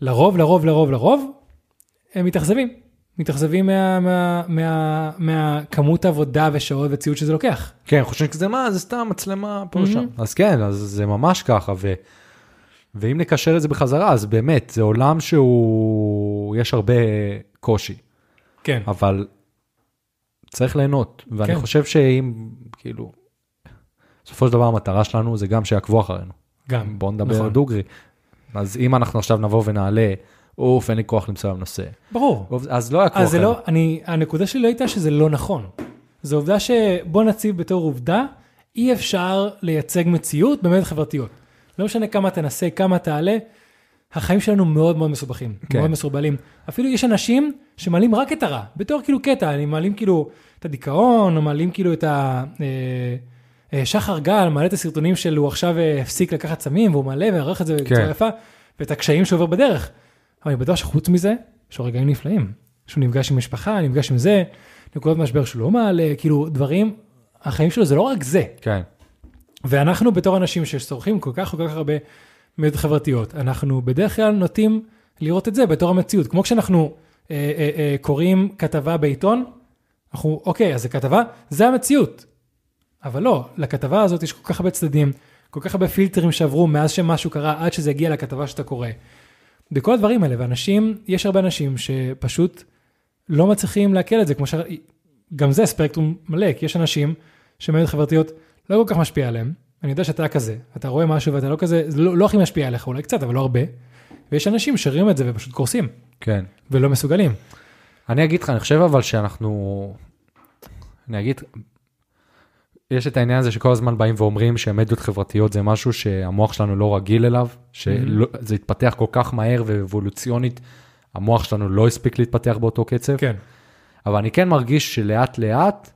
לרוב, 0.00 0.36
לרוב, 0.36 0.64
לרוב, 0.66 0.90
לרוב, 0.90 1.30
הם 2.14 2.26
מתאכזבים. 2.26 2.74
מתאכזבים 3.18 3.66
מה, 3.66 4.00
מה, 4.00 4.42
מה, 4.48 5.10
מהכמות 5.18 6.04
עבודה 6.04 6.50
ושעות 6.52 6.90
וציוד 6.92 7.16
שזה 7.16 7.32
לוקח. 7.32 7.72
כן, 7.84 8.02
חושבים 8.04 8.32
שזה 8.32 8.48
מה, 8.48 8.70
זה 8.70 8.78
סתם 8.78 9.06
מצלמה 9.10 9.64
פה 9.70 9.78
Mhm. 9.78 9.82
ושם. 9.82 10.06
אז 10.18 10.34
כן, 10.34 10.62
אז 10.62 10.74
זה 10.76 11.06
ממש 11.06 11.42
ככה, 11.42 11.72
ו... 11.76 11.94
ואם 12.94 13.18
נקשר 13.18 13.56
את 13.56 13.62
זה 13.62 13.68
בחזרה, 13.68 14.12
אז 14.12 14.26
באמת, 14.26 14.70
זה 14.74 14.82
עולם 14.82 15.20
שהוא, 15.20 16.56
יש 16.56 16.74
הרבה 16.74 16.94
קושי, 17.60 17.94
כן, 18.64 18.82
אבל 18.86 19.26
צריך 20.50 20.76
ליהנות, 20.76 21.24
ואני 21.30 21.54
כן. 21.54 21.60
חושב 21.60 21.84
שאם, 21.84 22.48
כאילו, 22.76 23.12
בסופו 24.24 24.46
של 24.46 24.52
דבר 24.52 24.64
המטרה 24.64 25.04
שלנו 25.04 25.36
זה 25.36 25.46
גם 25.46 25.64
שיעקבו 25.64 26.00
אחרינו. 26.00 26.32
גם. 26.70 26.98
בואו 26.98 27.12
נדבר 27.12 27.34
נכון. 27.34 27.52
דוגרי. 27.52 27.82
אז 28.54 28.76
אם 28.76 28.94
אנחנו 28.94 29.18
עכשיו 29.18 29.38
נבוא 29.38 29.62
ונעלה, 29.64 30.14
אוף, 30.58 30.90
אין 30.90 30.96
לי 30.96 31.04
כוח 31.06 31.28
למצוא 31.28 31.50
היום 31.50 31.60
נושא, 31.60 31.82
ברור. 32.12 32.48
אז 32.70 32.92
לא 32.92 32.98
יעקבו 32.98 33.20
אז 33.20 33.30
זה. 33.30 33.40
לא, 33.40 33.58
אני, 33.68 34.00
הנקודה 34.06 34.46
שלי 34.46 34.62
לא 34.62 34.66
הייתה 34.68 34.88
שזה 34.88 35.10
לא 35.10 35.30
נכון. 35.30 35.66
זו 36.22 36.36
עובדה 36.36 36.60
שבוא 36.60 37.24
נציב 37.24 37.56
בתור 37.56 37.84
עובדה, 37.84 38.24
אי 38.76 38.92
אפשר 38.92 39.48
לייצג 39.62 40.04
מציאות 40.06 40.62
במדיות 40.62 40.84
חברתיות. 40.84 41.30
לא 41.78 41.84
משנה 41.84 42.06
כמה 42.06 42.30
תנסה, 42.30 42.70
כמה 42.70 42.98
תעלה, 42.98 43.38
החיים 44.12 44.40
שלנו 44.40 44.64
מאוד 44.64 44.96
מאוד 44.96 45.10
מסובכים, 45.10 45.54
כן. 45.70 45.78
מאוד 45.78 45.90
מסורבלים. 45.90 46.36
אפילו 46.68 46.88
יש 46.88 47.04
אנשים 47.04 47.52
שמעלים 47.76 48.14
רק 48.14 48.32
את 48.32 48.42
הרע, 48.42 48.62
בתור 48.76 49.00
כאילו 49.04 49.22
קטע, 49.22 49.54
אני 49.54 49.66
מעלים 49.66 49.94
כאילו 49.94 50.28
את 50.58 50.64
הדיכאון, 50.64 51.36
או 51.36 51.42
מעלים 51.42 51.70
כאילו 51.70 51.92
את 51.92 52.04
ה... 52.04 52.44
אה, 52.60 53.16
שחר 53.84 54.18
גל 54.18 54.48
מעלה 54.48 54.66
את 54.66 54.72
הסרטונים 54.72 55.16
שלו, 55.16 55.48
עכשיו 55.48 55.78
אה, 55.78 56.02
הפסיק 56.02 56.32
לקחת 56.32 56.60
סמים, 56.60 56.94
והוא 56.94 57.04
מלא 57.04 57.26
וערך 57.32 57.60
את 57.60 57.66
זה 57.66 57.74
בצורה 57.74 58.00
כן. 58.04 58.10
יפה, 58.10 58.28
ואת 58.80 58.90
הקשיים 58.90 59.24
שעובר 59.24 59.46
בדרך. 59.46 59.90
אבל 60.44 60.52
אני 60.52 60.60
בטוח 60.60 60.76
שחוץ 60.76 61.08
מזה, 61.08 61.34
יש 61.72 61.78
לו 61.78 61.84
רגעים 61.84 62.08
נפלאים. 62.08 62.52
שהוא 62.86 63.04
נפגש 63.04 63.30
עם 63.30 63.36
משפחה, 63.36 63.80
נפגש 63.80 64.10
עם 64.10 64.18
זה, 64.18 64.42
נקודות 64.96 65.18
משבר 65.18 65.44
שהוא 65.44 65.62
לא 65.62 65.70
מעלה, 65.70 66.12
כאילו 66.18 66.48
דברים, 66.48 66.96
החיים 67.42 67.70
שלו 67.70 67.84
זה 67.84 67.94
לא 67.94 68.02
רק 68.02 68.22
זה. 68.22 68.44
כן, 68.60 68.80
ואנחנו 69.64 70.12
בתור 70.12 70.36
אנשים 70.36 70.64
שצורכים 70.64 71.20
כל 71.20 71.30
כך 71.34 71.50
כל 71.50 71.68
כך 71.68 71.74
הרבה 71.74 71.92
מדיות 72.58 72.76
חברתיות, 72.76 73.34
אנחנו 73.34 73.82
בדרך 73.82 74.16
כלל 74.16 74.30
נוטים 74.30 74.82
לראות 75.20 75.48
את 75.48 75.54
זה 75.54 75.66
בתור 75.66 75.90
המציאות. 75.90 76.26
כמו 76.26 76.42
כשאנחנו 76.42 76.94
אה, 77.30 77.52
אה, 77.58 77.70
אה, 77.76 77.96
קוראים 78.00 78.48
כתבה 78.58 78.96
בעיתון, 78.96 79.44
אנחנו, 80.14 80.40
אוקיי, 80.46 80.74
אז 80.74 80.82
זה 80.82 80.88
כתבה, 80.88 81.22
זה 81.50 81.68
המציאות. 81.68 82.24
אבל 83.04 83.22
לא, 83.22 83.48
לכתבה 83.56 84.02
הזאת 84.02 84.22
יש 84.22 84.32
כל 84.32 84.52
כך 84.52 84.60
הרבה 84.60 84.70
צדדים, 84.70 85.12
כל 85.50 85.60
כך 85.60 85.74
הרבה 85.74 85.88
פילטרים 85.88 86.32
שעברו 86.32 86.66
מאז 86.66 86.90
שמשהו 86.90 87.30
קרה 87.30 87.64
עד 87.64 87.72
שזה 87.72 87.90
הגיע 87.90 88.10
לכתבה 88.10 88.46
שאתה 88.46 88.62
קורא. 88.62 88.88
בכל 89.72 89.94
הדברים 89.94 90.22
האלה, 90.22 90.34
ואנשים, 90.38 90.98
יש 91.06 91.26
הרבה 91.26 91.40
אנשים 91.40 91.78
שפשוט 91.78 92.62
לא 93.28 93.46
מצליחים 93.46 93.94
לעכל 93.94 94.20
את 94.20 94.26
זה, 94.26 94.34
כמו 94.34 94.46
ש... 94.46 94.54
גם 95.36 95.52
זה 95.52 95.66
ספקטרום 95.66 96.16
מלא, 96.28 96.52
כי 96.52 96.64
יש 96.64 96.76
אנשים 96.76 97.14
שמדיות 97.58 97.88
חברתיות 97.88 98.30
לא 98.70 98.84
כל 98.84 98.94
כך 98.94 99.00
משפיע 99.00 99.28
עליהם. 99.28 99.52
אני 99.82 99.90
יודע 99.90 100.04
שאתה 100.04 100.28
כזה, 100.28 100.56
אתה 100.76 100.88
רואה 100.88 101.06
משהו 101.06 101.34
ואתה 101.34 101.48
לא 101.48 101.56
כזה, 101.56 101.84
זה 101.88 102.00
לא, 102.00 102.16
לא 102.16 102.26
הכי 102.26 102.36
משפיע 102.36 102.66
עליך, 102.66 102.86
אולי 102.86 103.02
קצת, 103.02 103.22
אבל 103.22 103.34
לא 103.34 103.40
הרבה. 103.40 103.60
ויש 104.32 104.48
אנשים 104.48 104.76
שרואים 104.76 105.10
את 105.10 105.16
זה 105.16 105.30
ופשוט 105.30 105.52
קורסים, 105.52 105.88
כן. 106.20 106.44
ולא 106.70 106.90
מסוגלים. 106.90 107.32
אני 108.08 108.24
אגיד 108.24 108.42
לך, 108.42 108.50
אני 108.50 108.60
חושב 108.60 108.80
אבל 108.80 109.02
שאנחנו, 109.02 109.94
אני 111.08 111.20
אגיד, 111.20 111.40
יש 112.90 113.06
את 113.06 113.16
העניין 113.16 113.38
הזה 113.38 113.52
שכל 113.52 113.72
הזמן 113.72 113.98
באים 113.98 114.14
ואומרים 114.18 114.58
שמדיות 114.58 115.00
חברתיות 115.00 115.52
זה 115.52 115.62
משהו 115.62 115.92
שהמוח 115.92 116.52
שלנו 116.52 116.76
לא 116.76 116.96
רגיל 116.96 117.24
אליו, 117.26 117.48
שזה 117.72 118.54
התפתח 118.54 118.94
כל 118.98 119.06
כך 119.12 119.34
מהר 119.34 119.62
ואבולוציונית, 119.66 120.60
המוח 121.14 121.44
שלנו 121.44 121.68
לא 121.68 121.86
הספיק 121.86 122.18
להתפתח 122.18 122.56
באותו 122.60 122.84
קצב, 122.84 123.16
כן, 123.16 123.36
אבל 124.06 124.16
אני 124.16 124.30
כן 124.30 124.48
מרגיש 124.48 124.94
שלאט 124.94 125.38
לאט 125.38 125.90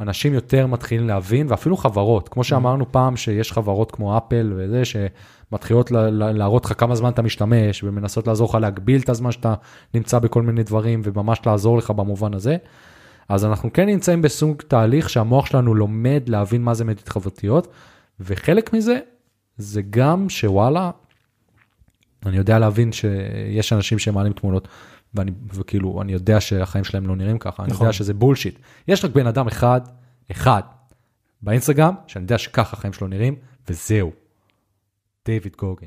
אנשים 0.00 0.34
יותר 0.34 0.66
מתחילים 0.66 1.08
להבין, 1.08 1.46
ואפילו 1.50 1.76
חברות, 1.76 2.28
כמו 2.28 2.44
שאמרנו 2.44 2.92
פעם, 2.92 3.16
שיש 3.16 3.52
חברות 3.52 3.90
כמו 3.90 4.16
אפל 4.18 4.52
וזה, 4.56 4.82
שמתחילות 4.84 5.90
לה- 5.90 6.10
לה- 6.10 6.32
להראות 6.32 6.64
לך 6.64 6.72
כמה 6.78 6.94
זמן 6.94 7.08
אתה 7.10 7.22
משתמש, 7.22 7.84
ומנסות 7.84 8.26
לעזור 8.26 8.48
לך 8.48 8.54
להגביל 8.54 9.00
את 9.00 9.08
הזמן 9.08 9.32
שאתה 9.32 9.54
נמצא 9.94 10.18
בכל 10.18 10.42
מיני 10.42 10.62
דברים, 10.62 11.00
וממש 11.04 11.40
לעזור 11.46 11.78
לך 11.78 11.90
במובן 11.90 12.34
הזה. 12.34 12.56
אז 13.28 13.44
אנחנו 13.44 13.72
כן 13.72 13.86
נמצאים 13.86 14.22
בסוג 14.22 14.62
תהליך 14.62 15.10
שהמוח 15.10 15.46
שלנו 15.46 15.74
לומד 15.74 16.22
להבין 16.26 16.62
מה 16.62 16.74
זה 16.74 16.84
מדיות 16.84 17.08
חברתיות, 17.08 17.68
וחלק 18.20 18.72
מזה 18.72 18.98
זה 19.56 19.82
גם 19.90 20.28
שוואלה, 20.28 20.90
אני 22.26 22.36
יודע 22.36 22.58
להבין 22.58 22.92
שיש 22.92 23.72
אנשים 23.72 23.98
שמעלים 23.98 24.32
תמונות, 24.32 24.68
ואני, 25.14 25.30
וכאילו, 25.54 26.02
אני 26.02 26.12
יודע 26.12 26.40
שהחיים 26.40 26.84
שלהם 26.84 27.06
לא 27.06 27.16
נראים 27.16 27.38
ככה, 27.38 27.62
אני 27.62 27.72
נכון. 27.72 27.86
יודע 27.86 27.92
שזה 27.92 28.14
בולשיט. 28.14 28.58
יש 28.88 29.04
רק 29.04 29.10
בן 29.10 29.26
אדם 29.26 29.46
אחד, 29.46 29.80
אחד, 30.30 30.62
באינסטגרם, 31.42 31.94
שאני 32.06 32.22
יודע 32.22 32.38
שככה 32.38 32.76
החיים 32.76 32.92
שלו 32.92 33.08
נראים, 33.08 33.34
וזהו. 33.68 34.12
דיוויד 35.28 35.56
גוגן. 35.58 35.86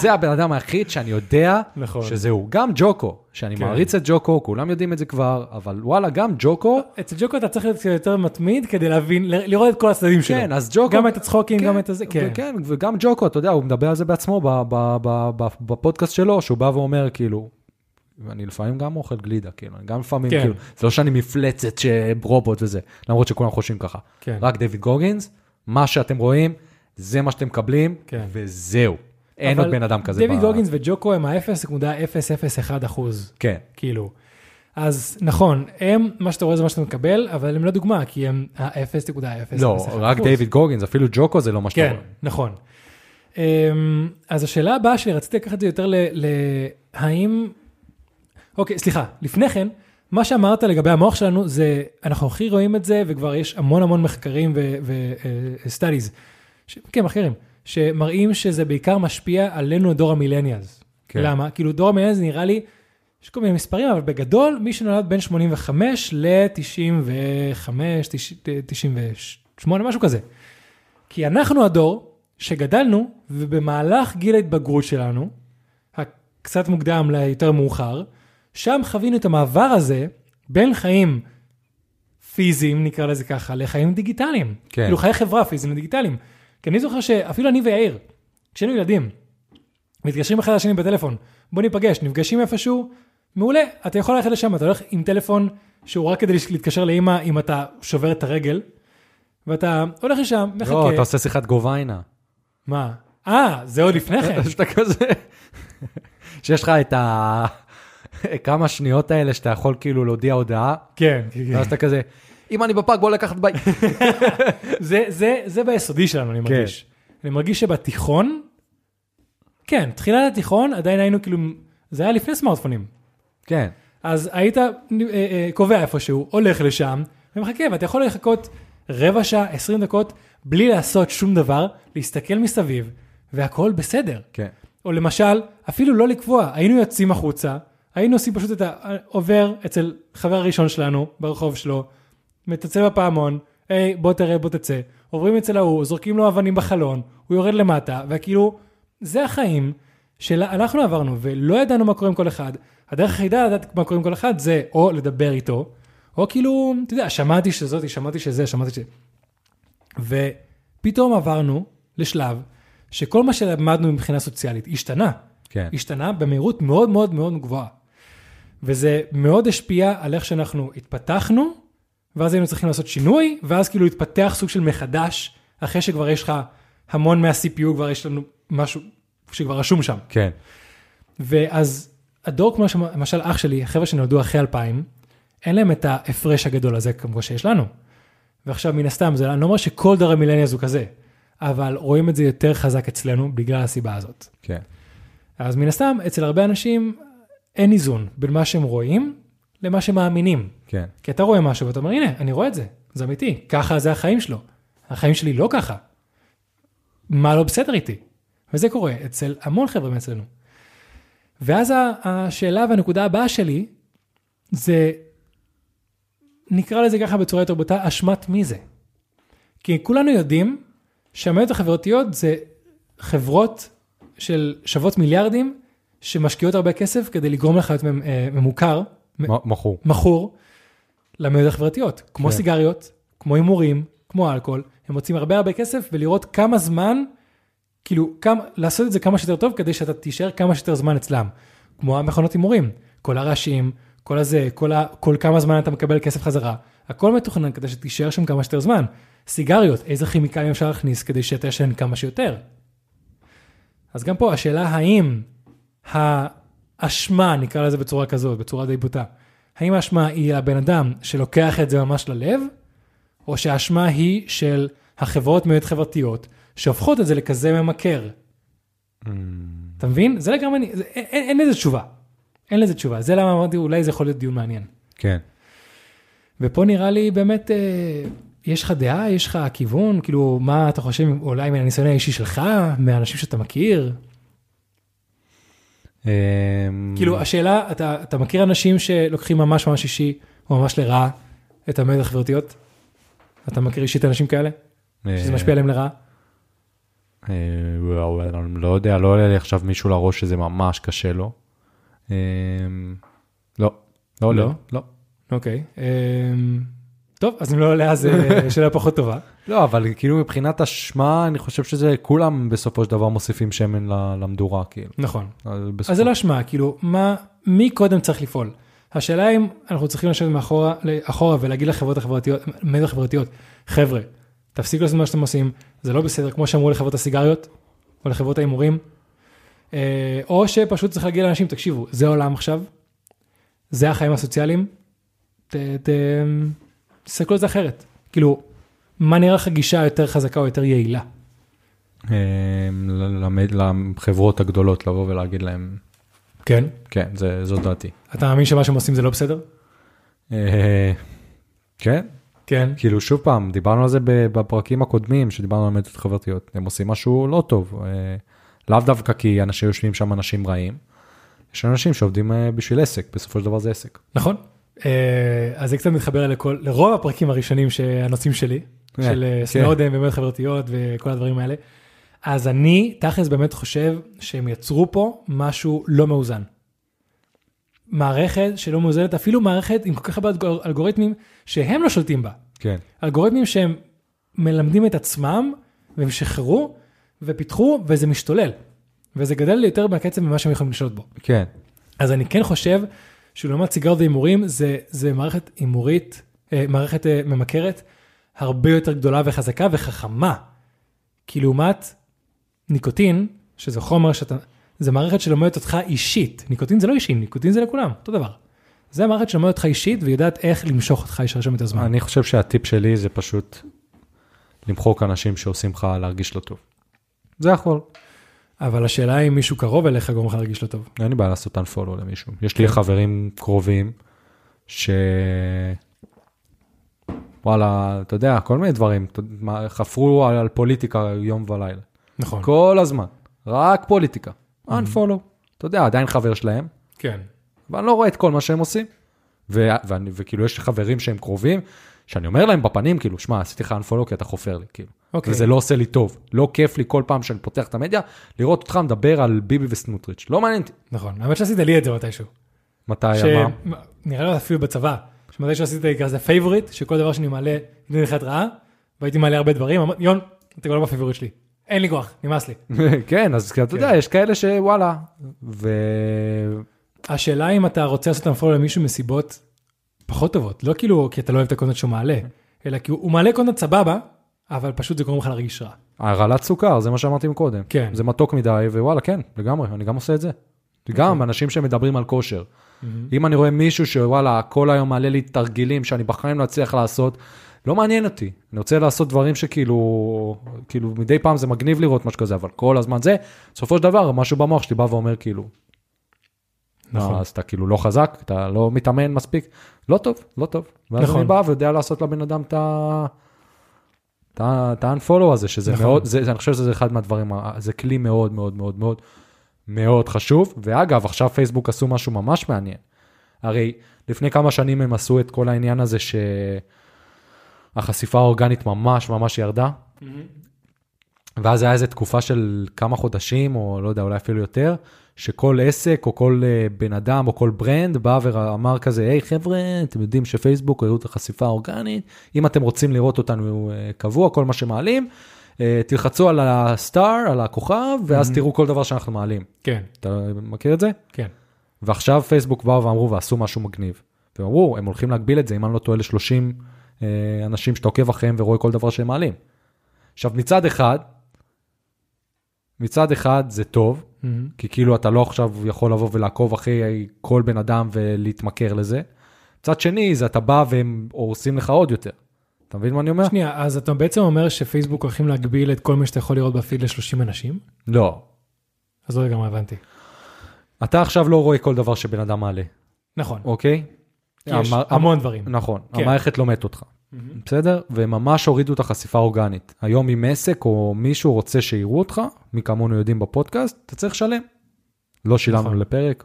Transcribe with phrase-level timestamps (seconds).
[0.00, 2.02] זה הבן אדם היחיד שאני יודע נכון.
[2.02, 2.46] שזהו.
[2.48, 3.64] גם ג'וקו, שאני כן.
[3.64, 7.48] מעריץ את ג'וקו, כולם יודעים את זה כבר, אבל וואלה, גם ג'וקו, אצל ג'וקו אתה
[7.48, 10.36] צריך להיות יותר מתמיד כדי להבין, לראות את כל הצדדים שלו.
[10.36, 10.96] כן, אז ג'וקו...
[10.96, 12.30] גם את הצחוקים, גם את הזה, כן.
[12.34, 14.40] כן, וגם ג'וקו, אתה יודע, הוא מדבר על זה בעצמו
[15.60, 17.48] בפודקאסט שלו, שהוא בא ואומר, כאילו,
[18.18, 20.40] ואני לפעמים גם אוכל גלידה, כאילו, אני גם לפעמים, כן.
[20.40, 23.98] כאילו, זה לא שאני מפלצת שרובוט וזה, למרות שכולם חושבים ככה.
[24.20, 24.38] כן.
[24.40, 25.30] רק דיוויד גוגינס,
[25.66, 26.52] מה שאתם רואים,
[26.98, 28.24] זה מה שאתם מקבלים, כן.
[28.32, 28.96] וזהו.
[29.38, 30.20] אין עוד בן אדם כזה.
[30.20, 34.10] דיוויד גוגינס וג'וקו הם ה-0.001 אחוז, כן, כאילו.
[34.76, 38.28] אז נכון, הם, מה שאתה רואה זה מה שאתה מקבל, אבל הם לא דוגמה, כי
[38.28, 42.02] הם ה-0.001 לא, רק דיוויד גוגינס, אפילו ג'וקו זה לא מה שאתה כן, רואה.
[42.22, 42.52] נכון.
[43.36, 43.42] אמ,
[44.28, 45.94] אז השאלה הבאה שלי, רציתי לקחת את זה יותר ל...
[46.12, 47.48] ל- האם...
[48.58, 49.68] אוקיי, סליחה, לפני כן,
[50.12, 54.02] מה שאמרת לגבי המוח שלנו זה, אנחנו הכי רואים את זה, וכבר יש המון המון
[54.02, 56.10] מחקרים ו-studies,
[56.92, 57.32] כן, מחקרים,
[57.64, 60.84] שמראים שזה בעיקר משפיע עלינו, דור המילניאלס.
[61.08, 61.22] כן.
[61.22, 61.50] למה?
[61.50, 62.60] כאילו, דור המילניאלס נראה לי,
[63.22, 67.70] יש כל מיני מספרים, אבל בגדול, מי שנולד בין 85 ל-95,
[68.66, 70.18] 98, משהו כזה.
[71.08, 75.28] כי אנחנו הדור שגדלנו, ובמהלך גיל ההתבגרות שלנו,
[75.94, 78.02] הקצת מוקדם ליותר מאוחר,
[78.54, 80.06] שם חווינו את המעבר הזה
[80.48, 81.20] בין חיים
[82.34, 84.54] פיזיים, נקרא לזה ככה, לחיים דיגיטליים.
[84.68, 84.82] כן.
[84.82, 86.16] כאילו חיי חברה פיזיים ודיגיטליים.
[86.62, 87.98] כי אני זוכר שאפילו אני ויאיר,
[88.54, 89.08] כשהיינו ילדים,
[90.04, 91.16] מתקשרים אחד לשני בטלפון,
[91.52, 92.90] בוא ניפגש, נפגשים איפשהו,
[93.36, 95.48] מעולה, אתה יכול ללכת לשם, אתה הולך עם טלפון
[95.84, 98.60] שהוא רק כדי להתקשר לאמא אם אתה שובר את הרגל,
[99.46, 100.72] ואתה הולך לשם, מחכה.
[100.72, 102.00] לא, אתה עושה שיחת גוביינה.
[102.66, 102.92] מה?
[103.28, 104.50] אה, זה עוד לפני כן.
[104.50, 105.04] שאתה כזה,
[106.42, 107.46] שיש לך את ה...
[108.44, 111.56] כמה שניות האלה שאתה יכול כאילו להודיע הודעה, כן, כן, כן.
[111.56, 112.00] ואז אתה כזה,
[112.50, 113.56] אם אני בפארק בוא לקחת בית.
[114.80, 116.86] זה, זה, זה ביסודי שלנו, אני מרגיש.
[117.24, 118.42] אני מרגיש שבתיכון,
[119.66, 121.38] כן, תחילת התיכון עדיין היינו כאילו,
[121.90, 122.84] זה היה לפני סמארטפונים.
[123.46, 123.68] כן,
[124.02, 124.68] אז היית אה,
[125.12, 127.02] אה, קובע איפשהו, הולך לשם,
[127.36, 128.48] ומחכה, ואתה יכול לחכות
[128.90, 130.12] רבע שעה, 20 דקות,
[130.44, 132.90] בלי לעשות שום דבר, להסתכל מסביב,
[133.32, 134.20] והכל בסדר.
[134.32, 134.48] כן.
[134.84, 137.56] או למשל, אפילו לא לקבוע, היינו יוצאים החוצה,
[137.94, 141.84] היינו עושים פשוט את העובר אצל חבר הראשון שלנו ברחוב שלו,
[142.48, 143.38] מתעצב בפעמון,
[143.68, 144.80] היי, בוא תראה, בוא תצא.
[145.10, 148.58] עוברים אצל ההוא, זורקים לו אבנים בחלון, הוא יורד למטה, וכאילו,
[149.00, 149.72] זה החיים
[150.18, 152.52] שאנחנו עברנו, ולא ידענו מה קורה עם כל אחד.
[152.90, 155.68] הדרך היחידה לדעת מה קורה עם כל אחד זה או לדבר איתו,
[156.16, 158.78] או כאילו, אתה יודע, שמעתי שזאתי, שמעתי שזה, שמעתי ש...
[159.98, 161.66] ופתאום עברנו
[161.98, 162.42] לשלב
[162.90, 165.10] שכל מה שלמדנו מבחינה סוציאלית השתנה.
[165.50, 165.68] כן.
[165.72, 167.66] השתנה במהירות מאוד מאוד מאוד גבוהה.
[168.62, 171.52] וזה מאוד השפיע על איך שאנחנו התפתחנו,
[172.18, 176.32] ואז היינו צריכים לעשות שינוי, ואז כאילו התפתח סוג של מחדש, אחרי שכבר יש לך
[176.90, 178.80] המון מה-CPU, כבר יש לנו משהו
[179.32, 179.96] שכבר רשום שם.
[180.08, 180.30] כן.
[181.20, 181.90] ואז
[182.24, 182.64] הדור כמו
[182.94, 184.82] למשל אח שלי, החבר'ה שנולדו אחרי 2000,
[185.46, 187.64] אין להם את ההפרש הגדול הזה כמו שיש לנו.
[188.46, 190.84] ועכשיו מן הסתם, זה, אני לא אומר שכל דור המילניאלס הוא כזה,
[191.40, 194.26] אבל רואים את זה יותר חזק אצלנו בגלל הסיבה הזאת.
[194.42, 194.58] כן.
[195.38, 196.96] אז מן הסתם, אצל הרבה אנשים
[197.56, 199.14] אין איזון בין מה שהם רואים
[199.62, 200.48] למה שהם מאמינים.
[200.66, 200.84] כן.
[201.02, 203.92] כי אתה רואה משהו ואתה אומר, הנה, אני רואה את זה, זה אמיתי, ככה זה
[203.92, 204.38] החיים שלו.
[204.90, 205.76] החיים שלי לא ככה.
[207.10, 207.96] מה לא בסדר איתי?
[208.54, 210.22] וזה קורה אצל המון חבר'ה מאצלנו.
[211.40, 211.72] ואז
[212.04, 213.66] השאלה והנקודה הבאה שלי,
[214.50, 214.92] זה,
[216.50, 218.56] נקרא לזה ככה בצורה יותר בוטה, אשמת מי זה?
[219.64, 220.62] כי כולנו יודעים
[221.12, 222.36] שהמדיות החברתיות זה
[222.98, 223.68] חברות
[224.18, 225.60] של שוות מיליארדים,
[226.00, 228.82] שמשקיעות הרבה כסף כדי לגרום לך להיות אה, ממוכר,
[229.18, 229.78] מכור.
[229.84, 230.36] מכור
[231.18, 232.34] למדיות החברתיות, כמו כן.
[232.34, 237.04] סיגריות, כמו הימורים, כמו אלכוהול, הם מוצאים הרבה הרבה כסף ולראות כמה זמן,
[237.84, 241.28] כאילו, כמה, לעשות את זה כמה שיותר טוב כדי שאתה תישאר כמה שיותר זמן אצלם.
[241.80, 242.70] כמו המכונות הימורים,
[243.02, 243.70] כל הרעשים,
[244.04, 246.54] כל הזה, כל, ה, כל כמה זמן אתה מקבל כסף חזרה,
[246.88, 248.84] הכל מתוכנן כדי שתישאר שם כמה שיותר זמן.
[249.28, 252.36] סיגריות, איזה כימיקלים אפשר להכניס כדי שאתה ישן כמה שיותר.
[253.94, 255.20] אז גם פה השאלה האם
[256.78, 259.04] האשמה, נקרא לזה בצורה כזאת, בצורה די בוטה,
[259.56, 262.40] האם האשמה היא הבן אדם שלוקח את זה ממש ללב,
[263.28, 264.68] או שהאשמה היא של
[264.98, 266.26] החברות מאוד חברתיות,
[266.56, 268.08] שהופכות את זה לכזה ממכר.
[269.78, 270.20] אתה מבין?
[270.20, 271.82] זה לגמרי, זה- אין, אין, אין לזה תשובה.
[272.50, 273.00] אין לזה תשובה.
[273.02, 274.62] זה למה אמרתי, אולי זה יכול להיות דיון מעניין.
[274.96, 275.18] כן.
[276.40, 277.56] ופה נראה לי באמת, אה,
[278.46, 282.40] יש לך דעה, יש לך כיוון, כאילו, מה אתה חושב, אולי מהניסיון האישי שלך,
[282.78, 283.92] מהאנשים שאתה מכיר?
[286.06, 290.18] אמ, כאילו, השאלה, אתה, אתה מכיר אנשים שלוקחים ממש ממש אישי,
[290.50, 291.10] או ממש לרעה,
[291.68, 292.54] את המדיות החברתיות?
[293.48, 294.50] אתה מכיר אישית אנשים כאלה?
[295.04, 295.88] שזה אה, משפיע עליהם לרעה?
[297.28, 297.34] אה,
[298.54, 301.32] לא יודע, לא עולה לי עכשיו מישהו לראש שזה ממש קשה לו.
[302.10, 302.16] אמ,
[303.58, 303.72] לא,
[304.22, 304.52] לא עולה, לא?
[304.72, 304.82] לא.
[305.32, 305.62] אוקיי.
[305.78, 306.60] אמ,
[307.18, 309.18] טוב, אז אם לא עולה, אז אה, שאלה פחות טובה.
[309.48, 313.86] לא, אבל כאילו מבחינת אשמה, אני חושב שזה כולם בסופו של דבר מוסיפים שמן
[314.20, 314.90] למדורה, כאילו.
[314.98, 315.26] נכון.
[315.44, 317.14] אז בסופו- אז זה לא אשמה, כאילו, מה,
[317.46, 318.50] מי קודם צריך לפעול?
[318.92, 320.74] השאלה אם אנחנו צריכים לשבת מאחורה,
[321.04, 323.28] אחורה ולהגיד לחברות החברתיות, מדיות החברתיות,
[323.66, 324.00] חבר'ה,
[324.52, 325.50] תפסיקו לעשות מה שאתם עושים,
[325.82, 327.48] זה לא בסדר, כמו שאמרו לחברות הסיגריות,
[328.04, 328.78] או לחברות ההימורים,
[329.74, 332.60] אה, או שפשוט צריך להגיד לאנשים, תקשיבו, זה העולם עכשיו,
[333.70, 334.66] זה החיים הסוציאליים,
[337.04, 337.84] תסתכלו על זה אחרת.
[338.12, 338.42] כאילו,
[339.00, 341.00] מה נראה לך גישה יותר חזקה או יותר יעילה?
[342.04, 342.10] אמ,
[342.90, 345.76] ל- למד- לחברות הגדולות לבוא ולהגיד להם,
[346.46, 346.64] כן.
[346.90, 347.90] כן, זה- זו דעתי.
[348.14, 349.38] אתה מאמין שמה שהם עושים זה לא בסדר?
[350.32, 350.92] אה,
[351.78, 352.06] כן,
[352.46, 352.70] כן.
[352.76, 357.26] כאילו שוב פעם, דיברנו על זה בפרקים הקודמים, שדיברנו על מדיות חברתיות, הם עושים משהו
[357.28, 357.82] לא טוב.
[357.84, 358.16] אה,
[358.68, 360.74] לאו דווקא כי אנשים יושבים שם אנשים רעים,
[361.54, 363.98] יש אנשים שעובדים אה, בשביל עסק, בסופו של דבר זה עסק.
[364.14, 364.36] נכון.
[365.56, 368.60] אז זה קצת מתחבר לכל, לרוב הפרקים הראשונים שהנושאים שלי,
[369.02, 369.46] של אה, כן.
[369.46, 371.54] סנודן ומדיות חברתיות וכל הדברים האלה.
[372.22, 376.42] אז אני תכלס באמת חושב שהם יצרו פה משהו לא מאוזן.
[377.90, 381.14] מערכת שלא מאוזנת, אפילו מערכת עם כל כך הרבה אלגור- אלגוריתמים
[381.46, 382.30] שהם לא שולטים בה.
[382.58, 383.76] כן, אלגוריתמים שהם
[384.38, 385.52] מלמדים את עצמם
[385.98, 386.74] והם שחררו
[387.22, 388.50] ופיתחו וזה משתולל.
[389.16, 391.04] וזה גדל יותר בקצב ממה שהם יכולים לשלוט בו.
[391.22, 391.44] כן,
[391.98, 392.80] אז אני כן חושב
[393.34, 396.22] שלעומת סיגרות והימורים זה, זה מערכת הימורית,
[396.52, 397.82] אה, מערכת אה, ממכרת
[398.38, 400.34] הרבה יותר גדולה וחזקה וחכמה.
[401.26, 401.94] כי לעומת
[402.68, 403.26] ניקוטין,
[403.56, 404.36] שזה חומר שאתה,
[404.78, 406.44] זה מערכת שלומדת אותך אישית.
[406.50, 408.30] ניקוטין זה לא אישי, ניקוטין זה לכולם, אותו דבר.
[408.90, 411.82] זה מערכת שלומדת אותך אישית ויודעת איך למשוך אותך ישר שם את הזמן.
[411.82, 413.56] אני חושב שהטיפ שלי זה פשוט
[414.68, 416.58] למחוק אנשים שעושים לך להרגיש לא טוב.
[417.38, 417.80] זה יכול.
[418.60, 420.88] אבל השאלה אם מישהו קרוב אליך גורם לך להרגיש לא טוב.
[421.00, 422.32] אין לי בעיה לעשות unfollow למישהו.
[422.42, 422.72] יש לי כן.
[422.72, 423.92] חברים קרובים,
[424.66, 424.90] ש...
[427.48, 429.06] וואלה, אתה יודע, כל מיני דברים,
[429.68, 431.80] חפרו על, על פוליטיקה יום ולילה.
[432.18, 432.42] נכון.
[432.42, 433.04] כל הזמן,
[433.46, 434.30] רק פוליטיקה.
[434.68, 435.18] unfollow.
[435.58, 436.66] אתה יודע, עדיין חבר שלהם,
[436.98, 437.20] כן.
[437.70, 438.86] ואני לא רואה את כל מה שהם עושים.
[439.50, 441.60] ו- ואני, וכאילו יש חברים שהם קרובים,
[442.06, 444.88] שאני אומר להם בפנים, כאילו, שמע, עשיתי לך unfollow כי אתה חופר לי, כאילו.
[445.14, 445.32] אוקיי.
[445.32, 446.18] וזה לא עושה לי טוב.
[446.32, 448.00] לא כיף לי כל פעם שאני פותח את המדיה,
[448.38, 450.26] לראות אותך מדבר על ביבי וסמוטריץ'.
[450.30, 450.72] לא מעניין אותי.
[450.92, 451.14] נכון.
[451.20, 452.24] האמת שעשית לי את זה מתישהו.
[452.88, 453.24] מתי, ש...
[453.64, 453.76] מה?
[454.04, 454.96] נראה לי אפילו בצבא,
[455.38, 457.56] שמתי שעשיתי כזה favorite, שכל דבר שאני מעלה,
[457.88, 458.46] נותן לך התראה,
[459.00, 460.18] והייתי מעלה הרבה דברים, אמרתי, יון,
[460.58, 461.28] אתה כבר לא ב favorite שלי.
[461.68, 462.54] אין לי כוח, נמאס לי.
[463.06, 464.96] כן, אז אתה יודע, יש כאלה שוואלה.
[465.42, 465.68] ו...
[467.08, 469.38] השאלה אם אתה רוצה לעשות unfollow למישהו מסיבות
[470.06, 472.18] פחות טובות, לא כאילו כי אתה לא אוהב את הקונטנט שהוא מעלה,
[472.66, 473.98] אלא כי הוא הוא מעלה קונטנט סבבה,
[474.50, 475.70] אבל פשוט זה גורם לך להרגיש רע.
[475.98, 477.62] הרעלת סוכר, זה מה שאמרתי מקודם.
[477.68, 477.90] כן.
[477.92, 480.30] זה מתוק מדי, ווואלה, כן, לגמרי, אני גם עושה את זה.
[480.90, 482.42] גם אנשים שמדברים על כושר.
[483.12, 487.18] אם אני רואה מישהו שוואלה, כל היום מעלה לי תרגילים שאני בחיים לא אצליח לעשות,
[487.66, 488.30] לא מעניין אותי.
[488.52, 490.36] אני רוצה לעשות דברים שכאילו,
[490.68, 493.16] כאילו, מדי פעם זה מגניב לראות משהו כזה, אבל כל הזמן זה,
[493.54, 495.44] בסופו של דבר, משהו במוח שלי בא ואומר כאילו,
[496.92, 497.08] נכון.
[497.08, 497.20] נכון.
[497.20, 499.48] אז אתה כאילו לא חזק, אתה לא מתאמן מספיק,
[499.88, 500.64] לא טוב, לא טוב.
[500.90, 501.16] ואז נכון.
[501.16, 503.06] אני בא ויודע לעשות לבן אדם את ה...
[504.42, 505.86] את ה-unfollow הזה, שזה נכון.
[505.86, 509.02] מאוד, זה, אני חושב שזה אחד מהדברים, זה כלי מאוד מאוד מאוד מאוד
[509.68, 510.54] מאוד חשוב.
[510.62, 512.76] ואגב, עכשיו פייסבוק עשו משהו ממש מעניין.
[513.42, 513.72] הרי
[514.08, 515.96] לפני כמה שנים הם עשו את כל העניין הזה
[517.76, 519.70] שהחשיפה האורגנית ממש ממש ירדה,
[521.36, 524.74] ואז היה איזו תקופה של כמה חודשים, או לא יודע, אולי אפילו יותר,
[525.16, 529.58] שכל עסק או כל אה, בן אדם או כל ברנד בא ואמר כזה, היי חבר'ה,
[529.82, 532.06] אתם יודעים שפייסבוק הראו את החשיפה האורגנית,
[532.36, 535.08] אם אתם רוצים לראות אותנו אה, קבוע, כל מה שמעלים,
[535.86, 539.42] תלחצו על הסטאר, על הכוכב, ואז תראו כל דבר שאנחנו מעלים.
[539.62, 540.90] כן, אתה מכיר את זה?
[541.12, 541.26] כן.
[541.82, 544.02] ועכשיו פייסבוק באו ואמרו ועשו משהו מגניב.
[544.38, 546.52] והם אמרו, הם הולכים להגביל את זה, אם אני לא טועה, ל-30
[547.02, 549.32] אה, אנשים שאתה עוקב אחריהם ורואה כל דבר שהם מעלים.
[550.14, 550.98] עכשיו, מצד אחד,
[552.80, 554.48] מצד אחד זה טוב, מהמם.
[554.58, 559.02] כי כאילו אתה לא עכשיו יכול לבוא ולעקוב אחרי כל בן אדם ולהתמכר לזה.
[559.60, 562.10] מצד שני, זה אתה בא והם הורסים לך עוד יותר.
[562.68, 563.28] אתה מבין מה אני אומר?
[563.28, 566.82] שנייה, אז אתה בעצם אומר שפייסבוק הולכים להגביל את כל מה שאתה יכול לראות בפיד
[566.82, 567.58] ל-30 אנשים?
[567.88, 568.22] לא.
[569.08, 569.76] אז לא לגמרי הבנתי.
[570.84, 572.62] אתה עכשיו לא רואה כל דבר שבן אדם מעלה,
[573.16, 573.84] נכון, אוקיי?
[574.46, 575.44] יש המ- המון דברים.
[575.46, 576.02] נכון, כן.
[576.02, 576.82] המערכת לומדת אותך,
[577.46, 577.80] בסדר?
[577.90, 579.74] וממש הורידו את החשיפה האורגנית.
[579.82, 582.20] היום אם עסק או מישהו רוצה שיראו אותך,
[582.52, 584.40] מי כמונו יודעים בפודקאסט, אתה צריך לשלם.
[585.24, 585.78] לא שילמנו נכון.
[585.78, 586.24] לפרק,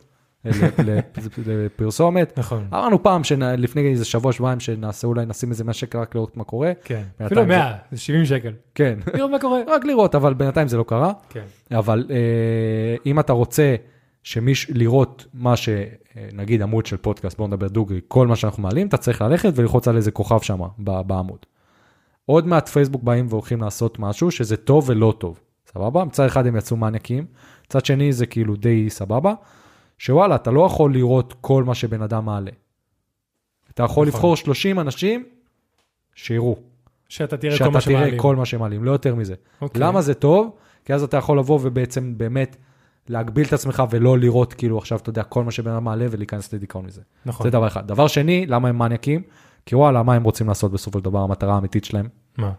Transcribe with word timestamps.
לפרסומת. 1.46 2.38
נכון, 2.40 2.68
אמרנו 2.74 3.04
פעם, 3.04 3.22
לפני 3.58 3.82
איזה 3.92 4.06
שבוע, 4.06 4.32
שבועיים, 4.34 4.60
שנעשה 4.60 5.08
אולי, 5.08 5.26
נשים 5.26 5.50
איזה 5.50 5.64
100 5.64 5.74
שקל 5.74 5.98
רק 6.00 6.16
לראות 6.16 6.38
מה 6.38 6.44
קורה. 6.44 6.72
כן. 6.84 7.04
אפילו 7.26 7.42
זה- 7.42 7.48
100, 7.48 7.74
זה 7.92 7.98
70 8.00 8.26
שקל. 8.26 8.52
כן, 8.76 9.00
לראות 9.14 9.32
מה 9.32 9.40
קורה. 9.40 9.60
רק 9.68 9.86
לראות, 9.86 10.16
אבל 10.16 10.34
בינתיים 10.34 10.68
זה 10.68 10.78
לא 10.78 10.84
קרה. 10.84 11.14
כן. 11.30 11.44
אבל 11.72 12.06
אה, 12.10 12.16
אם 13.06 13.20
אתה 13.20 13.34
רוצה 13.34 13.76
שמיש, 14.24 14.70
לראות 14.70 15.26
מה 15.34 15.54
שנגיד 15.56 16.62
עמוד 16.62 16.86
של 16.86 16.98
פודקאסט, 16.98 17.38
בואו 17.38 17.48
נדבר 17.48 17.68
דוגרי, 17.68 18.00
כל 18.08 18.28
מה 18.28 18.36
שאנחנו 18.36 18.64
מעלים, 18.64 18.88
אתה 18.88 18.98
צריך 18.98 19.22
ללכת 19.22 19.52
וללחוץ 19.56 19.88
על 19.88 19.96
איזה 19.96 20.12
כוכב 20.12 20.42
שם 20.42 20.60
בעמוד. 20.80 21.40
עוד 22.26 22.48
מעט 22.48 22.70
פייסבוק 22.70 23.04
באים 23.04 23.26
והולכים 23.30 23.62
לעשות 23.62 24.00
משהו 24.00 24.32
שזה 24.32 24.58
טוב 24.58 24.90
ולא 24.90 25.14
טוב, 25.18 25.40
סבבה? 25.74 26.04
מצד 26.06 26.26
אחד 26.26 26.48
הם 26.48 26.56
יצאו 26.56 26.78
מניאקים, 26.78 27.26
מצד 27.68 27.86
שני 27.86 28.14
זה 28.14 28.26
כאילו 28.26 28.56
די 28.56 28.90
סבבה, 28.90 29.34
שוואלה, 30.04 30.36
אתה 30.36 30.52
לא 30.52 30.66
יכול 30.66 30.94
לראות 30.94 31.34
כל 31.42 31.64
מה 31.64 31.76
שבן 31.76 32.02
אדם 32.02 32.26
מעלה. 32.26 32.52
אתה 33.74 33.84
יכול 33.84 34.08
נכון. 34.08 34.18
לבחור 34.18 34.36
30 34.36 34.80
אנשים 34.80 35.26
שיראו, 36.16 36.56
שאתה 37.10 37.38
תראה 37.38 37.52
כל 37.52 37.58
שאתה 37.58 37.70
מה 37.70 37.82
תראה 37.82 38.00
שמעלים. 38.00 38.20
כל 38.20 38.36
מה 38.36 38.46
שמעלים, 38.46 38.84
לא 38.84 38.92
יותר 38.92 39.16
מזה. 39.16 39.36
אוקיי. 39.62 39.82
למה 39.82 40.02
זה 40.02 40.14
טוב? 40.14 40.56
כי 40.86 40.94
אז 40.94 41.04
אתה 41.04 41.18
יכול 41.18 41.40
לבוא 41.40 41.60
ובעצם 41.62 42.18
באמת 42.18 42.56
להגביל 43.10 43.48
את 43.48 43.54
עצמך 43.54 43.84
ולא 43.90 44.18
לראות 44.18 44.54
כאילו 44.54 44.78
עכשיו, 44.78 45.00
אתה 45.00 45.10
יודע, 45.10 45.24
כל 45.24 45.44
מה 45.44 45.52
שבן 45.52 45.72
אדם 45.72 45.84
מעלה 45.84 46.06
ולהיכנס 46.12 46.54
לדיכאון 46.54 46.86
מזה. 46.86 47.02
נכון. 47.26 47.44
זה 47.44 47.52
דבר 47.52 47.68
אחד. 47.68 47.88
דבר 47.88 48.08
שני, 48.08 48.46
למה 48.46 48.70
הם 48.70 48.80
מניאקים? 48.80 49.22
כי 49.66 49.76
וואלה, 49.76 50.04
מה 50.04 50.14
הם 50.14 50.24
רוצים 50.24 50.48
לעשות 50.48 50.72
בסופו 50.72 51.00
של 51.00 51.06
דבר, 51.06 51.20
המטרה 51.20 51.56
האמיתית 51.56 51.86
שלהם? 51.86 52.08
מה? 52.38 52.52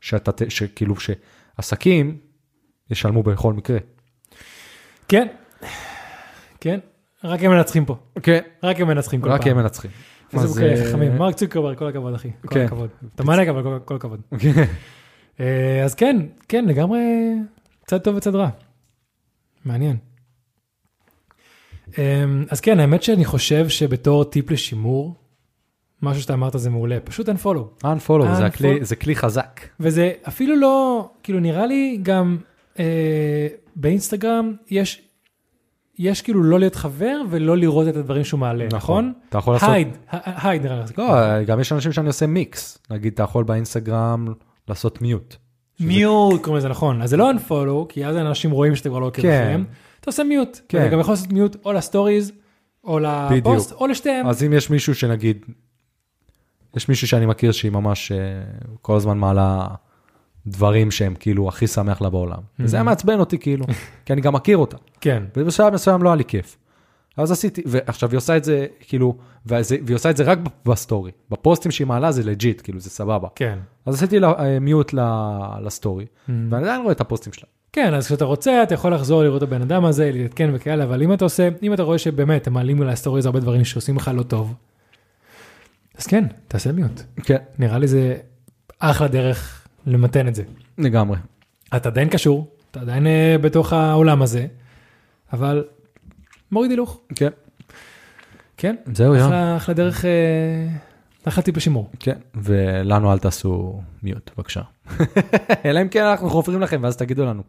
שאתה, 0.00 0.30
שכאילו, 0.48 0.94
שעסקים 0.96 2.18
ישלמו 2.90 3.22
בכל 3.22 3.52
מקרה. 3.52 3.78
כן. 5.08 5.26
כן. 6.64 6.80
רק 7.24 7.42
הם 7.44 7.50
מנצחים 7.50 7.84
פה. 7.84 7.96
כן. 8.22 8.40
רק 8.62 8.80
הם 8.80 8.88
מנצחים 8.88 9.20
כל 9.20 9.28
פעם. 9.28 9.36
רק 9.40 9.46
הם 9.46 9.56
מנצחים. 9.56 9.90
פייסבוק 10.30 10.58
אה, 10.58 10.84
חכמים. 10.90 11.16
מרק 11.16 11.34
צוקרברג, 11.34 11.78
כל 11.78 11.88
הכבוד 11.88 12.14
אחי. 12.14 12.30
כל 12.46 12.54
כן. 12.54 12.64
הכבוד. 12.64 12.90
אתה 13.14 13.24
מנהיג 13.24 13.48
אבל 13.48 13.78
כל- 13.84 13.96
הכבוד. 13.96 14.20
כן. 14.40 14.64
אה, 15.40 15.82
אז 15.84 15.94
כן, 15.94 16.16
כן, 16.48 16.64
לגמרי 16.64 17.00
צד 17.86 17.98
טוב 17.98 18.16
וצד 18.16 18.34
רע. 18.34 18.48
מעניין. 19.64 19.96
אה, 21.98 22.24
אז 22.50 22.60
כן, 22.60 22.80
האמת 22.80 23.02
שאני 23.02 23.24
חושב 23.24 23.68
שבתור 23.68 24.24
טיפ 24.24 24.50
לשימור, 24.50 25.14
משהו 26.02 26.22
שאתה 26.22 26.34
אמרת 26.34 26.52
זה 26.56 26.70
מעולה, 26.70 27.00
פשוט 27.00 27.28
unfollow. 27.28 27.84
unfollow, 27.84 28.34
זה. 28.36 28.46
הכלי, 28.46 28.84
זה 28.84 28.96
כלי 28.96 29.16
חזק. 29.16 29.60
וזה 29.80 30.12
אפילו 30.28 30.56
לא, 30.56 31.08
כאילו 31.22 31.40
נראה 31.40 31.66
לי 31.66 31.98
גם 32.02 32.38
אה, 32.78 33.46
באינסטגרם 33.76 34.52
יש, 34.70 35.02
יש 35.98 36.22
כאילו 36.22 36.42
לא 36.42 36.58
להיות 36.58 36.74
חבר 36.74 37.20
ולא 37.30 37.56
לראות 37.56 37.88
את 37.88 37.96
הדברים 37.96 38.24
שהוא 38.24 38.40
מעלה, 38.40 38.66
נכון? 38.72 39.12
אתה 39.28 39.38
יכול 39.38 39.54
לעשות... 39.54 39.68
הייד, 39.68 39.88
הייד 40.42 40.62
נראה 40.62 40.76
לי. 40.76 40.82
לא, 40.98 41.42
גם 41.42 41.60
יש 41.60 41.72
אנשים 41.72 41.92
שאני 41.92 42.06
עושה 42.06 42.26
מיקס. 42.26 42.78
נגיד, 42.90 43.12
אתה 43.12 43.22
יכול 43.22 43.44
באינסטגרם 43.44 44.34
לעשות 44.68 45.02
מיוט. 45.02 45.36
מיוט 45.80 46.42
קוראים 46.42 46.58
לזה 46.58 46.68
נכון 46.68 47.02
אז 47.02 47.10
זה 47.10 47.16
לא 47.16 47.30
unfollow 47.30 47.86
כי 47.88 48.06
אז 48.06 48.16
אנשים 48.16 48.50
רואים 48.50 48.76
שאתה 48.76 48.88
כבר 48.88 48.98
לא 48.98 49.06
עוקב 49.06 49.22
כן. 49.22 49.40
אחריהם 49.42 49.64
אתה 50.00 50.10
עושה 50.10 50.24
מיוט 50.24 50.60
כן. 50.68 50.80
אתה 50.80 50.88
גם 50.88 51.00
יכול 51.00 51.12
לעשות 51.12 51.32
מיוט 51.32 51.56
או 51.64 51.72
לסטוריז 51.72 52.32
או 52.84 52.98
לפוסט 52.98 53.72
או 53.72 53.86
לשתיהם 53.86 54.26
אז 54.26 54.42
אם 54.42 54.52
יש 54.52 54.70
מישהו 54.70 54.94
שנגיד, 54.94 55.44
יש 56.76 56.88
מישהו 56.88 57.08
שאני 57.08 57.26
מכיר 57.26 57.52
שהיא 57.52 57.72
ממש 57.72 58.12
אה, 58.12 58.18
כל 58.82 58.96
הזמן 58.96 59.18
מעלה 59.18 59.66
דברים 60.46 60.90
שהם 60.90 61.14
כאילו 61.20 61.48
הכי 61.48 61.66
שמח 61.66 62.00
לה 62.00 62.10
בעולם. 62.10 62.38
וזה 62.58 62.76
היה 62.76 62.84
מעצבן 62.84 63.20
אותי 63.20 63.38
כאילו, 63.38 63.64
כי 64.04 64.12
אני 64.12 64.20
גם 64.20 64.32
מכיר 64.32 64.56
אותה. 64.56 64.76
כן 65.00 65.22
ובשלב 65.36 65.74
מסוים 65.74 66.02
לא 66.02 66.08
היה 66.08 66.16
לי 66.16 66.24
כיף. 66.24 66.56
אז 67.16 67.30
עשיתי, 67.30 67.62
ועכשיו 67.66 68.10
היא 68.10 68.16
עושה 68.16 68.36
את 68.36 68.44
זה 68.44 68.66
כאילו, 68.80 69.16
וזה, 69.46 69.76
והיא 69.86 69.94
עושה 69.94 70.10
את 70.10 70.16
זה 70.16 70.24
רק 70.24 70.38
ב 70.66 70.72
story. 70.72 71.10
בפוסטים 71.30 71.70
שהיא 71.70 71.86
מעלה 71.86 72.12
זה 72.12 72.22
legit, 72.22 72.60
כאילו 72.64 72.80
זה 72.80 72.90
סבבה. 72.90 73.28
כן 73.34 73.58
אז 73.86 73.94
עשיתי 73.94 74.18
לה 74.18 74.32
אה, 74.38 74.58
mute 74.60 74.94
ל 75.62 75.68
story, 75.68 76.06
ואני 76.28 76.64
עדיין 76.64 76.82
רואה 76.82 76.92
את 76.92 77.00
הפוסטים 77.00 77.32
שלה. 77.32 77.46
כן 77.72 77.94
אז 77.94 78.06
כשאתה 78.06 78.24
רוצה 78.24 78.62
אתה 78.62 78.74
יכול 78.74 78.94
לחזור 78.94 79.22
לראות 79.22 79.42
את 79.42 79.48
הבן 79.48 79.62
אדם 79.62 79.84
הזה 79.84 80.10
להתעדכן 80.12 80.50
וכאלה 80.54 80.84
אבל 80.84 81.02
אם 81.02 81.12
אתה 81.12 81.24
עושה 81.24 81.48
אם 81.62 81.72
אתה 81.72 81.82
רואה 81.82 81.98
שבאמת 81.98 82.46
הם 82.46 82.52
מעלים 82.52 82.82
ל 82.82 82.88
stories 82.88 83.26
הרבה 83.26 83.40
דברים 83.40 83.64
שעושים 83.64 83.96
לך 83.96 84.10
לא 84.14 84.22
טוב. 84.22 84.54
אז 85.98 86.06
כן 86.06 86.24
תעשה 86.48 86.72
mute 86.72 87.02
כן. 87.22 87.36
נראה 87.58 87.78
לי 87.78 87.86
זה 87.86 88.16
אחלה 88.78 89.08
דרך 89.08 89.63
למתן 89.86 90.28
את 90.28 90.34
זה. 90.34 90.42
לגמרי. 90.78 91.16
אתה 91.76 91.88
עדיין 91.88 92.08
קשור 92.08 92.54
אתה 92.70 92.80
עדיין 92.80 93.06
אה, 93.06 93.36
בתוך 93.40 93.72
העולם 93.72 94.22
הזה 94.22 94.46
אבל 95.32 95.64
מוריד 96.52 96.70
הילוך. 96.70 97.00
כן. 97.14 97.30
כן 98.56 98.76
זהו, 98.92 99.14
יום. 99.14 99.32
אחלה, 99.32 99.74
דרך, 99.74 100.04
אחלה 101.24 101.44
טיפ 101.44 101.56
לשימור. 101.56 101.90
כן, 102.00 102.18
ולנו 102.34 103.12
אל 103.12 103.18
תעשו 103.18 103.82
מיוט, 104.02 104.30
בבקשה. 104.36 104.62
אלא 105.64 105.82
אם 105.82 105.88
כן 105.88 106.04
אנחנו 106.04 106.30
חופרים 106.30 106.60
לכם, 106.60 106.80
ואז 106.82 106.96
תגידו 106.96 107.24
לנו. 107.24 107.42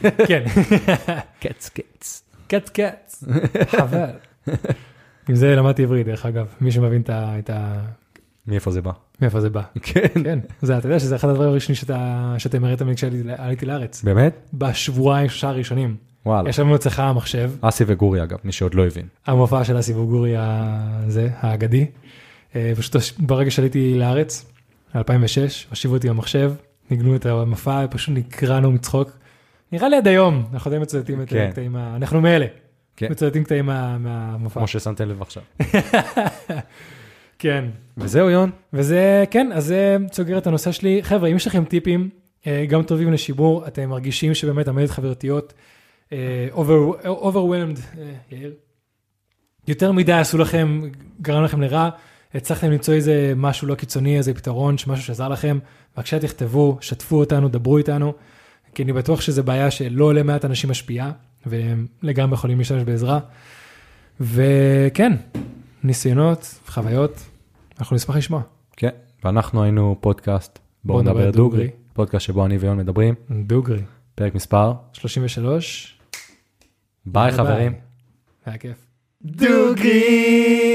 כן, 0.00 0.44
קץ, 1.42 1.68
קץ. 1.68 2.22
קץ 2.48 2.70
קץ, 2.70 3.24
חבל. 3.66 4.10
עם 5.28 5.34
זה 5.34 5.56
למדתי 5.56 5.82
עברית 5.82 6.06
דרך 6.06 6.26
אגב, 6.26 6.54
מי 6.60 6.72
שמבין 6.72 7.02
את 7.08 7.50
ה... 7.50 7.80
מאיפה 8.46 8.70
זה 8.70 8.82
בא? 8.82 8.92
מאיפה 9.20 9.40
זה 9.40 9.50
בא. 9.50 9.62
כן. 9.82 10.00
כן, 10.24 10.38
זה, 10.62 10.78
אתה 10.78 10.86
יודע 10.86 10.98
שזה 10.98 11.16
אחד 11.16 11.28
הדברים 11.28 11.50
הראשונים 11.50 11.74
שאתה, 11.76 12.34
שאתם 12.38 12.64
הראיתם 12.64 12.88
לי 12.88 12.94
כשעליתי 12.96 13.66
לארץ. 13.66 14.02
באמת? 14.02 14.36
בשבועיים 14.54 15.28
שלושה 15.28 15.48
הראשונים. 15.48 15.96
וואלה. 16.26 16.48
יש 16.50 16.58
לנו 16.58 16.74
אצלך 16.76 16.98
המחשב, 16.98 17.50
אסי 17.60 17.84
וגורי 17.86 18.22
אגב, 18.22 18.38
מי 18.44 18.52
שעוד 18.52 18.74
לא 18.74 18.86
הבין. 18.86 19.06
המופע 19.26 19.64
של 19.64 19.76
הסיבוב 19.76 20.10
גורי 20.10 20.34
הזה, 20.38 21.28
האגדי. 21.36 21.86
אה, 22.56 22.72
פשוט 22.76 22.96
ברגע 23.18 23.50
שעליתי 23.50 23.94
לארץ, 23.98 24.46
2006, 24.96 25.66
הושיבו 25.70 25.94
אותי 25.94 26.08
במחשב, 26.08 26.52
ניגנו 26.90 27.16
את 27.16 27.26
המופע, 27.26 27.84
פשוט 27.90 28.14
נקרענו 28.16 28.70
מצחוק. 28.70 29.10
נראה 29.72 29.88
לי 29.88 29.96
עד 29.96 30.08
היום, 30.08 30.44
אנחנו 30.52 30.68
עדיין 30.68 30.82
מצטטים 30.82 31.22
את 31.22 31.28
כן. 31.28 31.46
הקטעים, 31.48 31.76
אנחנו 31.76 32.20
מאלה, 32.20 32.46
כן. 32.96 33.06
מצטטים 33.10 33.44
קטעים 33.44 33.66
מה- 33.66 33.98
מהמופע. 33.98 34.60
כמו 34.60 34.66
ששמתם 34.66 35.08
לב 35.08 35.22
עכשיו. 35.22 35.42
כן, 37.44 37.64
וזהו 37.96 38.30
יון. 38.30 38.50
וזה, 38.72 39.24
כן, 39.30 39.50
אז 39.52 39.64
זה 39.64 39.96
סוגר 40.12 40.38
את 40.38 40.46
הנושא 40.46 40.72
שלי. 40.72 41.02
חבר'ה, 41.02 41.28
אם 41.28 41.36
יש 41.36 41.46
לכם 41.46 41.64
טיפים, 41.64 42.08
אה, 42.46 42.64
גם 42.68 42.82
טובים 42.82 43.12
לשימור, 43.12 43.66
אתם 43.66 43.88
מרגישים 43.88 44.34
שבאמת 44.34 44.68
המדיות 44.68 44.90
חברתיות, 44.90 45.52
אה, 46.12 46.48
over- 46.52 47.04
overwhelmed, 47.04 47.98
אה, 47.98 48.12
יאיר, 48.32 48.52
יותר 49.68 49.92
מדי 49.92 50.12
עשו 50.12 50.38
לכם, 50.38 50.82
גרם 51.22 51.44
לכם 51.44 51.60
לרע, 51.60 51.88
הצלחתם 52.34 52.70
למצוא 52.70 52.94
איזה 52.94 53.32
משהו 53.36 53.68
לא 53.68 53.74
קיצוני, 53.74 54.16
איזה 54.16 54.34
פתרון, 54.34 54.74
משהו 54.86 55.04
שעזר 55.04 55.28
לכם, 55.28 55.58
בבקשה 55.96 56.18
תכתבו, 56.18 56.78
שתפו 56.80 57.16
אותנו, 57.16 57.48
דברו 57.48 57.78
איתנו, 57.78 58.12
כי 58.74 58.82
אני 58.82 58.92
בטוח 58.92 59.20
שזו 59.20 59.42
בעיה 59.42 59.70
שלא 59.70 60.04
עולה 60.04 60.22
מעט 60.22 60.44
אנשים 60.44 60.70
משפיעה, 60.70 61.12
והם 61.46 61.86
לגמרי 62.02 62.34
יכולים 62.34 62.58
להשתמש 62.58 62.82
בעזרה. 62.82 63.18
וכן, 64.20 65.12
ניסיונות, 65.84 66.58
חוויות, 66.66 67.33
אנחנו 67.78 67.96
נשמח 67.96 68.16
לשמוע. 68.16 68.42
כן. 68.76 68.90
ואנחנו 69.24 69.62
היינו 69.62 69.96
פודקאסט, 70.00 70.58
בואו 70.84 71.02
נדבר 71.02 71.30
דוגרי. 71.30 71.70
פודקאסט 71.92 72.26
שבו 72.26 72.46
אני 72.46 72.56
ויון 72.56 72.78
מדברים. 72.78 73.14
דוגרי, 73.30 73.82
פרק 74.14 74.34
מספר. 74.34 74.72
33. 74.92 75.98
ביי 77.06 77.32
חברים. 77.32 77.72
היה 78.46 78.58
כיף. 78.58 78.86
דוגרי. 79.22 80.74